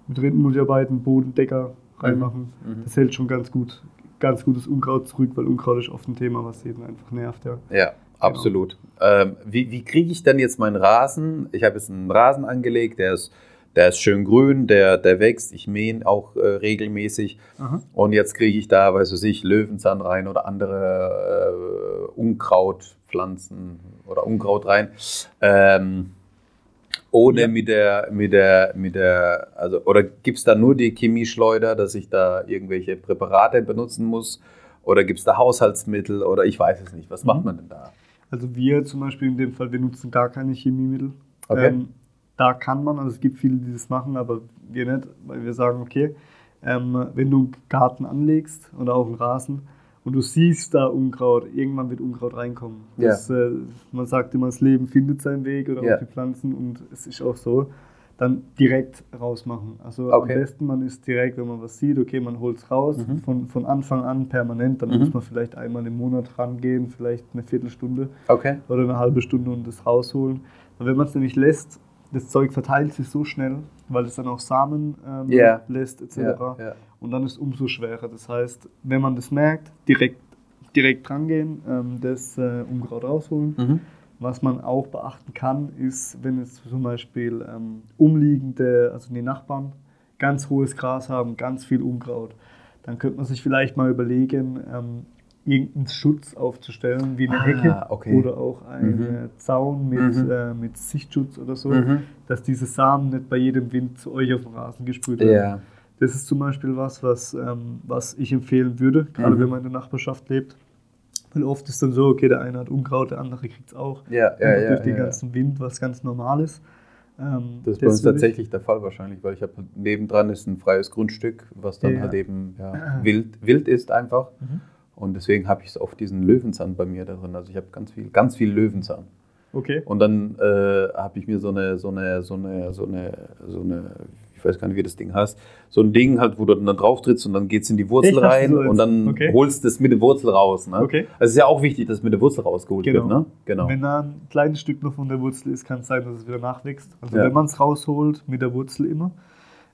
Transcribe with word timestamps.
mit 0.07 0.21
Rindenmulch 0.21 0.59
arbeiten, 0.59 1.01
Bodendecker, 1.01 1.73
reinmachen. 1.99 2.53
Mhm. 2.65 2.83
Das 2.83 2.95
hält 2.95 3.13
schon 3.13 3.27
ganz 3.27 3.51
gut, 3.51 3.81
ganz 4.19 4.43
gutes 4.43 4.67
Unkraut 4.67 5.07
zurück, 5.07 5.31
weil 5.35 5.45
Unkraut 5.45 5.79
ist 5.79 5.89
oft 5.89 6.07
ein 6.07 6.15
Thema, 6.15 6.43
was 6.43 6.63
jeden 6.63 6.83
einfach 6.83 7.11
nervt. 7.11 7.45
Ja, 7.45 7.57
ja 7.71 7.91
absolut. 8.19 8.77
Genau. 8.99 9.21
Ähm, 9.21 9.37
wie 9.45 9.71
wie 9.71 9.83
kriege 9.83 10.11
ich 10.11 10.23
denn 10.23 10.39
jetzt 10.39 10.59
meinen 10.59 10.75
Rasen? 10.75 11.49
Ich 11.51 11.63
habe 11.63 11.75
jetzt 11.75 11.89
einen 11.89 12.09
Rasen 12.09 12.45
angelegt, 12.45 12.99
der 12.99 13.13
ist, 13.13 13.31
der 13.75 13.89
ist 13.89 13.99
schön 13.99 14.25
grün, 14.25 14.67
der, 14.67 14.97
der 14.97 15.19
wächst, 15.19 15.53
ich 15.53 15.67
mähe 15.67 15.89
ihn 15.89 16.03
auch 16.03 16.35
äh, 16.35 16.39
regelmäßig. 16.39 17.37
Aha. 17.59 17.81
Und 17.93 18.13
jetzt 18.13 18.33
kriege 18.33 18.57
ich 18.57 18.67
da, 18.67 18.93
weiß 18.93 19.21
ich, 19.23 19.43
Löwenzahn 19.43 20.01
rein 20.01 20.27
oder 20.27 20.47
andere 20.47 22.09
äh, 22.15 22.19
Unkrautpflanzen 22.19 23.79
oder 24.07 24.25
Unkraut 24.25 24.65
rein. 24.65 24.89
Ähm, 25.41 26.11
ohne 27.17 27.41
ja. 27.41 27.47
mit 27.47 27.67
der, 27.67 28.09
mit 28.11 28.31
der, 28.31 28.73
mit 28.75 28.95
der, 28.95 29.47
also, 29.55 29.83
oder 29.85 30.03
gibt 30.03 30.37
es 30.37 30.43
da 30.43 30.55
nur 30.55 30.75
die 30.75 30.91
Chemieschleuder, 30.91 31.75
dass 31.75 31.95
ich 31.95 32.09
da 32.09 32.43
irgendwelche 32.45 32.95
Präparate 32.95 33.61
benutzen 33.61 34.05
muss? 34.05 34.41
Oder 34.83 35.03
gibt 35.03 35.19
es 35.19 35.25
da 35.25 35.37
Haushaltsmittel? 35.37 36.23
Oder 36.23 36.45
ich 36.45 36.57
weiß 36.57 36.81
es 36.81 36.93
nicht. 36.93 37.09
Was 37.09 37.23
mhm. 37.23 37.27
macht 37.27 37.45
man 37.45 37.57
denn 37.57 37.69
da? 37.69 37.91
Also 38.29 38.55
wir 38.55 38.83
zum 38.85 38.99
Beispiel 38.99 39.29
in 39.29 39.37
dem 39.37 39.53
Fall, 39.53 39.71
wir 39.71 39.79
nutzen 39.79 40.11
gar 40.11 40.29
keine 40.29 40.53
Chemiemittel. 40.53 41.11
Okay. 41.47 41.67
Ähm, 41.67 41.89
da 42.37 42.53
kann 42.53 42.83
man, 42.83 42.99
also 42.99 43.09
es 43.09 43.19
gibt 43.19 43.39
viele, 43.39 43.55
die 43.55 43.73
das 43.73 43.89
machen, 43.89 44.15
aber 44.15 44.41
wir 44.69 44.85
nicht, 44.85 45.07
weil 45.25 45.43
wir 45.43 45.53
sagen, 45.53 45.81
okay, 45.81 46.15
ähm, 46.63 47.07
wenn 47.13 47.31
du 47.31 47.37
einen 47.37 47.55
Garten 47.69 48.05
anlegst 48.05 48.69
oder 48.79 48.95
auch 48.95 49.07
einen 49.07 49.15
Rasen, 49.15 49.67
und 50.07 50.13
du 50.13 50.21
siehst 50.21 50.73
da 50.73 50.85
Unkraut, 50.85 51.53
irgendwann 51.53 51.89
wird 51.89 51.99
Unkraut 51.99 52.33
reinkommen. 52.33 52.77
Das, 52.95 53.27
ja. 53.27 53.47
äh, 53.47 53.51
man 53.91 54.05
sagt 54.05 54.33
immer, 54.33 54.45
das 54.45 54.61
Leben 54.61 54.87
findet 54.87 55.21
seinen 55.21 55.43
Weg 55.43 55.67
oder 55.67 55.83
ja. 55.83 55.95
auch 55.95 55.99
die 55.99 56.05
Pflanzen 56.05 56.53
und 56.55 56.81
es 56.93 57.07
ist 57.07 57.21
auch 57.21 57.35
so. 57.35 57.71
Dann 58.17 58.43
direkt 58.57 59.03
rausmachen. 59.19 59.81
Also 59.83 60.13
okay. 60.13 60.33
am 60.33 60.39
besten 60.39 60.65
man 60.65 60.81
ist 60.81 61.05
direkt, 61.05 61.37
wenn 61.37 61.49
man 61.49 61.61
was 61.61 61.77
sieht, 61.77 61.99
okay, 61.99 62.21
man 62.21 62.39
holt 62.39 62.59
es 62.59 62.71
raus, 62.71 62.97
mhm. 63.05 63.17
von, 63.17 63.47
von 63.49 63.65
Anfang 63.65 64.05
an 64.05 64.29
permanent, 64.29 64.81
dann 64.81 64.91
mhm. 64.91 64.99
muss 64.99 65.13
man 65.13 65.23
vielleicht 65.23 65.57
einmal 65.57 65.85
im 65.85 65.97
Monat 65.97 66.39
rangehen, 66.39 66.87
vielleicht 66.87 67.25
eine 67.33 67.43
Viertelstunde 67.43 68.07
okay. 68.29 68.59
oder 68.69 68.83
eine 68.83 68.97
halbe 68.97 69.21
Stunde 69.21 69.51
und 69.51 69.67
das 69.67 69.85
rausholen. 69.85 70.39
Und 70.79 70.85
wenn 70.85 70.95
man 70.95 71.07
es 71.07 71.15
nämlich 71.15 71.35
lässt, 71.35 71.81
das 72.11 72.29
Zeug 72.29 72.53
verteilt 72.53 72.93
sich 72.93 73.09
so 73.09 73.25
schnell, 73.25 73.57
weil 73.89 74.05
es 74.05 74.15
dann 74.15 74.27
auch 74.27 74.39
Samen 74.39 74.95
ähm, 75.05 75.29
yeah. 75.29 75.61
lässt 75.67 76.01
etc. 76.01 76.17
Yeah, 76.17 76.55
yeah. 76.59 76.75
Und 76.99 77.11
dann 77.11 77.23
ist 77.23 77.33
es 77.33 77.37
umso 77.37 77.67
schwerer. 77.67 78.07
Das 78.07 78.29
heißt, 78.29 78.69
wenn 78.83 79.01
man 79.01 79.15
das 79.15 79.31
merkt, 79.31 79.71
direkt, 79.87 80.19
direkt 80.75 81.09
rangehen, 81.09 81.61
ähm, 81.67 81.99
das 82.01 82.37
äh, 82.37 82.63
Unkraut 82.69 83.03
rausholen. 83.03 83.55
Mhm. 83.57 83.79
Was 84.19 84.41
man 84.41 84.61
auch 84.61 84.87
beachten 84.87 85.33
kann, 85.33 85.69
ist, 85.77 86.17
wenn 86.23 86.39
jetzt 86.39 86.63
zum 86.67 86.81
Beispiel 86.81 87.45
ähm, 87.47 87.83
umliegende, 87.97 88.89
also 88.91 89.13
die 89.13 89.21
Nachbarn, 89.21 89.73
ganz 90.17 90.49
hohes 90.49 90.75
Gras 90.75 91.07
haben, 91.07 91.37
ganz 91.37 91.65
viel 91.65 91.83
Unkraut, 91.83 92.35
dann 92.81 92.97
könnte 92.97 93.17
man 93.17 93.25
sich 93.25 93.43
vielleicht 93.43 93.77
mal 93.77 93.91
überlegen, 93.91 94.59
ähm, 94.73 95.05
irgendeinen 95.47 95.87
Schutz 95.87 96.35
aufzustellen, 96.35 97.17
wie 97.17 97.27
eine 97.27 97.39
ah, 97.39 97.45
Hecke 97.45 97.85
okay. 97.89 98.13
oder 98.13 98.37
auch 98.37 98.65
einen 98.65 98.99
mhm. 98.99 99.29
Zaun 99.37 99.89
mit, 99.89 100.15
mhm. 100.15 100.29
äh, 100.29 100.53
mit 100.53 100.77
Sichtschutz 100.77 101.37
oder 101.37 101.55
so, 101.55 101.69
mhm. 101.69 102.01
dass 102.27 102.43
diese 102.43 102.65
Samen 102.65 103.09
nicht 103.09 103.29
bei 103.29 103.37
jedem 103.37 103.71
Wind 103.71 103.97
zu 103.97 104.13
euch 104.13 104.33
auf 104.33 104.41
den 104.41 104.53
Rasen 104.53 104.85
gesprüht 104.85 105.19
werden. 105.19 105.33
Ja. 105.33 105.61
Das 105.99 106.13
ist 106.13 106.27
zum 106.27 106.39
Beispiel 106.39 106.75
was, 106.75 107.01
was, 107.01 107.33
ähm, 107.33 107.79
was 107.83 108.13
ich 108.15 108.33
empfehlen 108.33 108.79
würde, 108.79 109.07
gerade 109.13 109.35
mhm. 109.35 109.39
wenn 109.39 109.49
man 109.49 109.57
in 109.59 109.71
der 109.71 109.79
Nachbarschaft 109.79 110.29
lebt. 110.29 110.55
Weil 111.33 111.43
oft 111.43 111.67
ist 111.69 111.81
dann 111.81 111.91
so, 111.91 112.07
okay, 112.07 112.27
der 112.27 112.41
eine 112.41 112.59
hat 112.59 112.69
Unkraut, 112.69 113.11
der 113.11 113.19
andere 113.19 113.47
kriegt 113.47 113.69
es 113.69 113.75
auch. 113.75 114.03
Ja, 114.09 114.35
ja, 114.39 114.57
ja, 114.57 114.69
durch 114.69 114.81
den 114.81 114.97
ganzen 114.97 115.33
Wind, 115.33 115.59
was 115.59 115.79
ganz 115.79 116.03
normal 116.03 116.41
ist. 116.41 116.61
Ähm, 117.19 117.61
das 117.63 117.73
ist 117.75 117.81
bei 117.81 117.87
uns 117.87 118.01
tatsächlich 118.01 118.49
der 118.49 118.59
Fall 118.59 118.81
wahrscheinlich, 118.81 119.23
weil 119.23 119.33
ich 119.33 119.41
habe 119.41 119.53
nebendran 119.75 120.29
ist 120.29 120.45
ein 120.45 120.57
freies 120.57 120.91
Grundstück, 120.91 121.47
was 121.55 121.79
dann 121.79 121.99
halt 122.01 122.13
eben 122.13 122.55
wild, 123.01 123.45
wild 123.45 123.67
ist 123.67 123.91
einfach. 123.91 124.29
Mhm. 124.39 124.61
Und 124.97 125.13
deswegen 125.13 125.47
habe 125.47 125.61
ich 125.61 125.69
es 125.69 125.79
oft 125.79 125.99
diesen 125.99 126.23
Löwenzahn 126.23 126.75
bei 126.75 126.85
mir 126.85 127.05
da 127.05 127.13
drin. 127.13 127.35
Also 127.35 127.51
ich 127.51 127.55
habe 127.55 127.67
ganz 127.71 127.91
viel, 127.91 128.09
ganz 128.09 128.35
viel 128.35 128.51
Löwenzahn. 128.51 129.05
Okay. 129.53 129.81
Und 129.85 129.99
dann 129.99 130.35
äh, 130.39 130.87
habe 130.93 131.19
ich 131.19 131.27
mir 131.27 131.39
so 131.39 131.49
eine, 131.49 131.77
so 131.77 131.89
eine, 131.89 132.23
so 132.23 132.33
eine, 132.33 132.73
so 132.73 132.85
eine, 132.85 133.11
so 133.47 133.61
eine, 133.61 133.91
ich 134.35 134.43
weiß 134.43 134.59
gar 134.59 134.67
nicht, 134.67 134.77
wie 134.77 134.83
das 134.83 134.95
Ding 134.95 135.13
heißt, 135.13 135.37
so 135.69 135.81
ein 135.81 135.93
Ding 135.93 136.19
halt, 136.19 136.39
wo 136.39 136.45
du 136.45 136.55
dann 136.55 136.77
drauf 136.77 137.01
trittst 137.01 137.27
und 137.27 137.33
dann 137.33 137.47
geht 137.47 137.63
es 137.63 137.69
in 137.69 137.77
die 137.77 137.89
Wurzel 137.89 138.17
Echt? 138.17 138.23
rein 138.23 138.51
so 138.51 138.59
und 138.59 138.77
dann 138.77 139.07
okay. 139.07 139.31
holst 139.33 139.63
du 139.63 139.67
es 139.67 139.79
mit 139.79 139.91
der 139.91 140.01
Wurzel 140.01 140.31
raus. 140.31 140.67
Ne? 140.67 140.79
Okay. 140.79 141.07
Also 141.13 141.25
es 141.25 141.29
ist 141.31 141.37
ja 141.37 141.45
auch 141.45 141.61
wichtig, 141.61 141.87
dass 141.87 142.01
mit 142.01 142.11
der 142.11 142.19
Wurzel 142.19 142.41
rausgeholt 142.41 142.85
genau. 142.85 143.07
wird. 143.07 143.19
Ne? 143.19 143.25
Genau. 143.45 143.67
Wenn 143.69 143.81
da 143.81 143.99
ein 144.01 144.21
kleines 144.29 144.59
Stück 144.59 144.81
noch 144.81 144.93
von 144.93 145.07
der 145.07 145.21
Wurzel 145.21 145.53
ist, 145.53 145.63
kann 145.65 145.81
es 145.81 145.87
sein, 145.87 146.03
dass 146.03 146.21
es 146.21 146.27
wieder 146.27 146.39
nachwächst. 146.39 146.97
Also 147.01 147.17
ja. 147.17 147.23
wenn 147.23 147.33
man 147.33 147.45
es 147.45 147.59
rausholt, 147.59 148.23
mit 148.27 148.41
der 148.41 148.53
Wurzel 148.53 148.87
immer. 148.87 149.11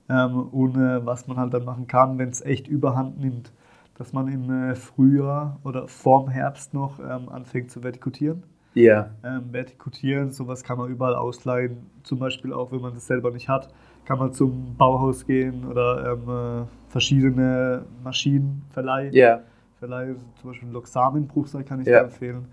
Ähm, 0.08 0.48
und 0.52 0.76
äh, 0.76 1.04
was 1.04 1.26
man 1.28 1.38
halt 1.38 1.54
dann 1.54 1.64
machen 1.64 1.86
kann, 1.86 2.18
wenn 2.18 2.28
es 2.28 2.44
echt 2.44 2.68
überhand 2.68 3.20
nimmt 3.20 3.52
dass 3.96 4.12
man 4.12 4.28
im 4.28 4.50
äh, 4.50 4.74
Frühjahr 4.74 5.58
oder 5.64 5.88
vorm 5.88 6.28
Herbst 6.28 6.74
noch 6.74 6.98
ähm, 6.98 7.28
anfängt 7.28 7.70
zu 7.70 7.82
vertikutieren. 7.82 8.42
Ja. 8.74 9.10
Ähm, 9.22 9.52
vertikutieren, 9.52 10.32
sowas 10.32 10.64
kann 10.64 10.78
man 10.78 10.90
überall 10.90 11.14
ausleihen. 11.14 11.90
Zum 12.02 12.18
Beispiel 12.18 12.52
auch, 12.52 12.72
wenn 12.72 12.80
man 12.80 12.92
das 12.94 13.06
selber 13.06 13.30
nicht 13.30 13.48
hat, 13.48 13.72
kann 14.04 14.18
man 14.18 14.32
zum 14.32 14.76
Bauhaus 14.76 15.26
gehen 15.26 15.64
oder 15.64 16.12
ähm, 16.12 16.64
äh, 16.64 16.90
verschiedene 16.90 17.84
Maschinen 18.02 18.64
verleihen. 18.70 19.12
Ja. 19.12 19.40
Verleihen, 19.78 20.16
zum 20.40 20.50
Beispiel 20.50 20.68
Loxamenbruchsal 20.70 21.64
kann 21.64 21.80
ich 21.80 21.86
ja. 21.86 22.00
empfehlen. 22.00 22.46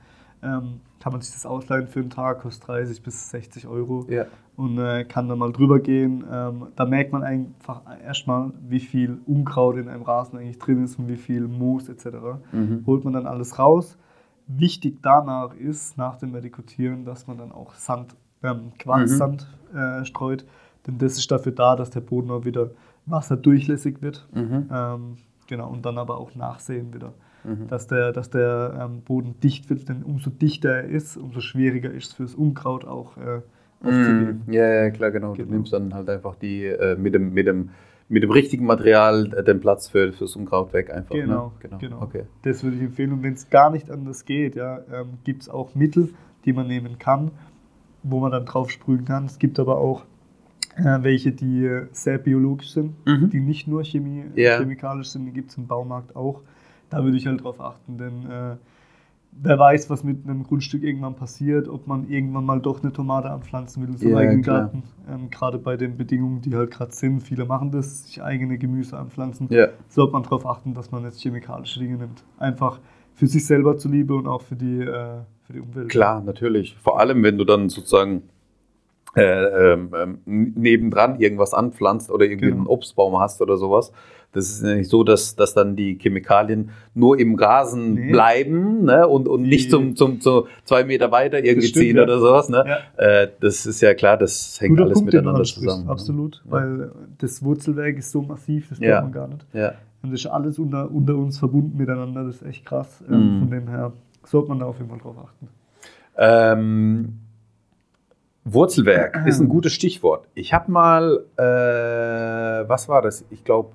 Ähm, 0.43 0.81
kann 0.99 1.11
man 1.11 1.21
sich 1.21 1.33
das 1.33 1.45
ausleihen 1.45 1.87
für 1.87 1.99
einen 1.99 2.09
Tag, 2.09 2.41
kostet 2.41 2.67
30 2.67 3.01
bis 3.01 3.29
60 3.31 3.67
Euro 3.67 4.05
ja. 4.09 4.25
Und 4.61 4.77
äh, 4.77 5.05
kann 5.05 5.27
dann 5.27 5.39
mal 5.39 5.51
drüber 5.51 5.79
gehen. 5.79 6.23
Ähm, 6.31 6.67
da 6.75 6.85
merkt 6.85 7.11
man 7.11 7.23
einfach 7.23 7.81
erstmal, 8.03 8.51
wie 8.69 8.79
viel 8.79 9.19
Unkraut 9.25 9.77
in 9.77 9.89
einem 9.89 10.03
Rasen 10.03 10.37
eigentlich 10.37 10.59
drin 10.59 10.83
ist 10.83 10.99
und 10.99 11.07
wie 11.07 11.17
viel 11.17 11.47
Moos 11.47 11.89
etc. 11.89 12.05
Mhm. 12.51 12.83
Holt 12.85 13.03
man 13.03 13.13
dann 13.13 13.25
alles 13.25 13.57
raus. 13.57 13.97
Wichtig 14.45 14.99
danach 15.01 15.55
ist, 15.55 15.97
nach 15.97 16.17
dem 16.17 16.31
Medikutieren, 16.31 17.05
dass 17.05 17.25
man 17.25 17.39
dann 17.39 17.51
auch 17.51 17.73
Sand, 17.73 18.15
ähm, 18.43 18.71
Quarzsand 18.77 19.47
mhm. 19.73 19.79
äh, 19.79 20.05
streut, 20.05 20.45
denn 20.85 20.99
das 20.99 21.17
ist 21.17 21.31
dafür 21.31 21.53
da, 21.53 21.75
dass 21.75 21.89
der 21.89 22.01
Boden 22.01 22.29
auch 22.29 22.45
wieder 22.45 22.69
wasserdurchlässig 23.07 24.03
wird. 24.03 24.27
Mhm. 24.31 24.69
Ähm, 24.71 25.17
genau, 25.47 25.71
und 25.71 25.85
dann 25.87 25.97
aber 25.97 26.19
auch 26.19 26.35
nachsehen 26.35 26.93
wieder 26.93 27.13
mhm. 27.43 27.67
dass 27.67 27.87
der, 27.87 28.11
dass 28.11 28.29
der 28.29 28.77
ähm, 28.79 29.01
Boden 29.01 29.39
dicht 29.39 29.71
wird. 29.71 29.89
Denn 29.89 30.03
umso 30.03 30.29
dichter 30.29 30.69
er 30.69 30.83
ist, 30.83 31.17
umso 31.17 31.41
schwieriger 31.41 31.91
ist 31.91 32.09
es 32.09 32.13
für 32.13 32.23
das 32.23 32.35
Unkraut 32.35 32.85
auch 32.85 33.17
äh, 33.17 33.41
aufzuleben. 33.83 34.43
Mm, 34.45 34.51
ja, 34.51 34.83
ja, 34.83 34.89
klar, 34.89 35.11
genau. 35.11 35.33
genau. 35.33 35.45
Du 35.45 35.53
nimmst 35.53 35.73
dann 35.73 35.93
halt 35.93 36.09
einfach 36.09 36.35
die 36.35 36.65
äh, 36.65 36.95
mit, 36.95 37.13
dem, 37.13 37.33
mit, 37.33 37.47
dem, 37.47 37.69
mit 38.09 38.23
dem 38.23 38.31
richtigen 38.31 38.65
Material 38.65 39.33
äh, 39.33 39.43
den 39.43 39.59
Platz 39.59 39.87
für 39.87 40.13
fürs 40.13 40.35
Unkraut 40.35 40.73
weg 40.73 40.91
einfach. 40.91 41.15
Ne? 41.15 41.21
Genau, 41.21 41.45
ne? 41.45 41.51
genau. 41.59 41.77
genau. 41.77 42.01
Okay. 42.01 42.23
Das 42.43 42.63
würde 42.63 42.77
ich 42.77 42.83
empfehlen. 42.83 43.13
Und 43.13 43.23
wenn 43.23 43.33
es 43.33 43.49
gar 43.49 43.69
nicht 43.69 43.91
anders 43.91 44.25
geht, 44.25 44.55
ja, 44.55 44.79
ähm, 44.91 45.17
gibt 45.23 45.43
es 45.43 45.49
auch 45.49 45.75
Mittel, 45.75 46.09
die 46.45 46.53
man 46.53 46.67
nehmen 46.67 46.99
kann, 46.99 47.31
wo 48.03 48.19
man 48.19 48.31
dann 48.31 48.45
drauf 48.45 48.69
sprühen 48.69 49.05
kann. 49.05 49.25
Es 49.25 49.39
gibt 49.39 49.59
aber 49.59 49.77
auch 49.77 50.05
äh, 50.77 50.99
welche, 51.01 51.31
die 51.31 51.81
sehr 51.91 52.17
biologisch 52.17 52.71
sind, 52.71 52.93
mhm. 53.05 53.29
die 53.29 53.39
nicht 53.39 53.67
nur 53.67 53.83
Chemie, 53.83 54.25
yeah. 54.37 54.57
chemikalisch 54.59 55.09
sind, 55.09 55.25
die 55.25 55.31
gibt 55.31 55.51
es 55.51 55.57
im 55.57 55.67
Baumarkt 55.67 56.15
auch 56.15 56.41
da 56.91 57.03
würde 57.03 57.17
ich 57.17 57.25
halt 57.25 57.43
drauf 57.43 57.59
achten, 57.59 57.97
denn 57.97 58.29
äh, 58.29 58.55
wer 59.31 59.57
weiß, 59.57 59.89
was 59.89 60.03
mit 60.03 60.25
einem 60.25 60.43
Grundstück 60.43 60.83
irgendwann 60.83 61.15
passiert, 61.15 61.67
ob 61.67 61.87
man 61.87 62.07
irgendwann 62.09 62.45
mal 62.45 62.59
doch 62.59 62.83
eine 62.83 62.93
Tomate 62.93 63.29
anpflanzen 63.29 63.87
will 63.87 63.95
im 64.01 64.11
ja, 64.11 64.17
eigenen 64.17 64.41
klar. 64.41 64.61
Garten. 64.61 64.83
Ähm, 65.09 65.29
gerade 65.29 65.57
bei 65.57 65.77
den 65.77 65.97
Bedingungen, 65.97 66.41
die 66.41 66.55
halt 66.55 66.71
gerade 66.71 66.93
sind, 66.93 67.21
viele 67.21 67.45
machen 67.45 67.71
das, 67.71 68.05
sich 68.05 68.21
eigene 68.21 68.57
Gemüse 68.57 68.97
anpflanzen, 68.97 69.47
ja. 69.49 69.67
sollte 69.89 70.13
man 70.13 70.23
darauf 70.23 70.45
achten, 70.45 70.73
dass 70.73 70.91
man 70.91 71.03
jetzt 71.03 71.21
chemikalische 71.21 71.79
Dinge 71.79 71.97
nimmt. 71.97 72.23
Einfach 72.37 72.79
für 73.13 73.27
sich 73.27 73.45
selber 73.45 73.77
zuliebe 73.77 74.15
und 74.15 74.27
auch 74.27 74.41
für 74.41 74.55
die, 74.55 74.81
äh, 74.81 75.21
für 75.43 75.53
die 75.53 75.59
Umwelt. 75.59 75.89
Klar, 75.89 76.21
natürlich. 76.21 76.75
Vor 76.77 76.99
allem, 76.99 77.23
wenn 77.23 77.37
du 77.37 77.45
dann 77.45 77.69
sozusagen 77.69 78.23
äh, 79.15 79.73
ähm, 79.73 79.91
ähm, 79.93 80.53
nebendran 80.55 81.19
irgendwas 81.19 81.53
anpflanzt 81.53 82.09
oder 82.09 82.25
irgendwie 82.25 82.45
genau. 82.45 82.59
einen 82.59 82.67
Obstbaum 82.67 83.19
hast 83.19 83.41
oder 83.41 83.57
sowas. 83.57 83.91
Das 84.33 84.49
ist 84.49 84.63
ja 84.63 84.75
nicht 84.75 84.89
so, 84.89 85.03
dass, 85.03 85.35
dass 85.35 85.53
dann 85.53 85.75
die 85.75 85.97
Chemikalien 85.99 86.69
nur 86.93 87.19
im 87.19 87.35
Rasen 87.35 87.95
nee. 87.95 88.11
bleiben 88.11 88.85
ne? 88.85 89.05
und, 89.07 89.27
und 89.27 89.41
nicht 89.41 89.69
zum, 89.69 89.95
zum, 89.95 90.21
zum 90.21 90.45
zwei 90.63 90.85
Meter 90.85 91.11
weiter 91.11 91.43
irgendwie 91.43 91.67
stimmt, 91.67 91.83
ziehen 91.83 91.97
ja. 91.97 92.03
oder 92.03 92.19
sowas. 92.19 92.47
Ne? 92.47 92.63
Ja. 92.65 93.05
Äh, 93.05 93.31
das 93.41 93.65
ist 93.65 93.81
ja 93.81 93.93
klar, 93.93 94.17
das 94.17 94.59
hängt 94.61 94.71
Guter 94.71 94.83
alles 94.83 94.99
Punkt, 94.99 95.13
miteinander 95.13 95.43
zusammen. 95.43 95.85
Ne? 95.85 95.91
Absolut, 95.91 96.41
ne? 96.45 96.51
weil 96.51 96.91
das 97.17 97.43
Wurzelwerk 97.43 97.97
ist 97.97 98.11
so 98.11 98.21
massiv, 98.21 98.69
das 98.69 98.79
ja. 98.79 99.01
man 99.01 99.11
gar 99.11 99.27
nicht. 99.27 99.45
Ja. 99.53 99.73
Und 100.01 100.11
das 100.11 100.21
ist 100.21 100.27
alles 100.27 100.57
unter, 100.57 100.89
unter 100.89 101.15
uns 101.15 101.37
verbunden 101.37 101.77
miteinander, 101.77 102.23
das 102.23 102.35
ist 102.35 102.47
echt 102.47 102.65
krass. 102.65 103.03
Ähm, 103.09 103.37
mm. 103.37 103.39
Von 103.39 103.51
dem 103.51 103.67
her 103.67 103.91
sollte 104.23 104.49
man 104.49 104.59
da 104.59 104.65
auf 104.65 104.77
jeden 104.77 104.89
Fall 104.89 104.99
drauf 104.99 105.15
achten. 105.17 105.47
Ähm, 106.17 107.19
Wurzelwerk 108.45 109.25
ist 109.27 109.39
ein 109.39 109.49
gutes 109.49 109.73
Stichwort. 109.73 110.27
Ich 110.33 110.53
habe 110.53 110.71
mal, 110.71 111.23
äh, 111.37 112.67
was 112.67 112.89
war 112.89 113.01
das? 113.01 113.25
Ich 113.29 113.43
glaube, 113.43 113.71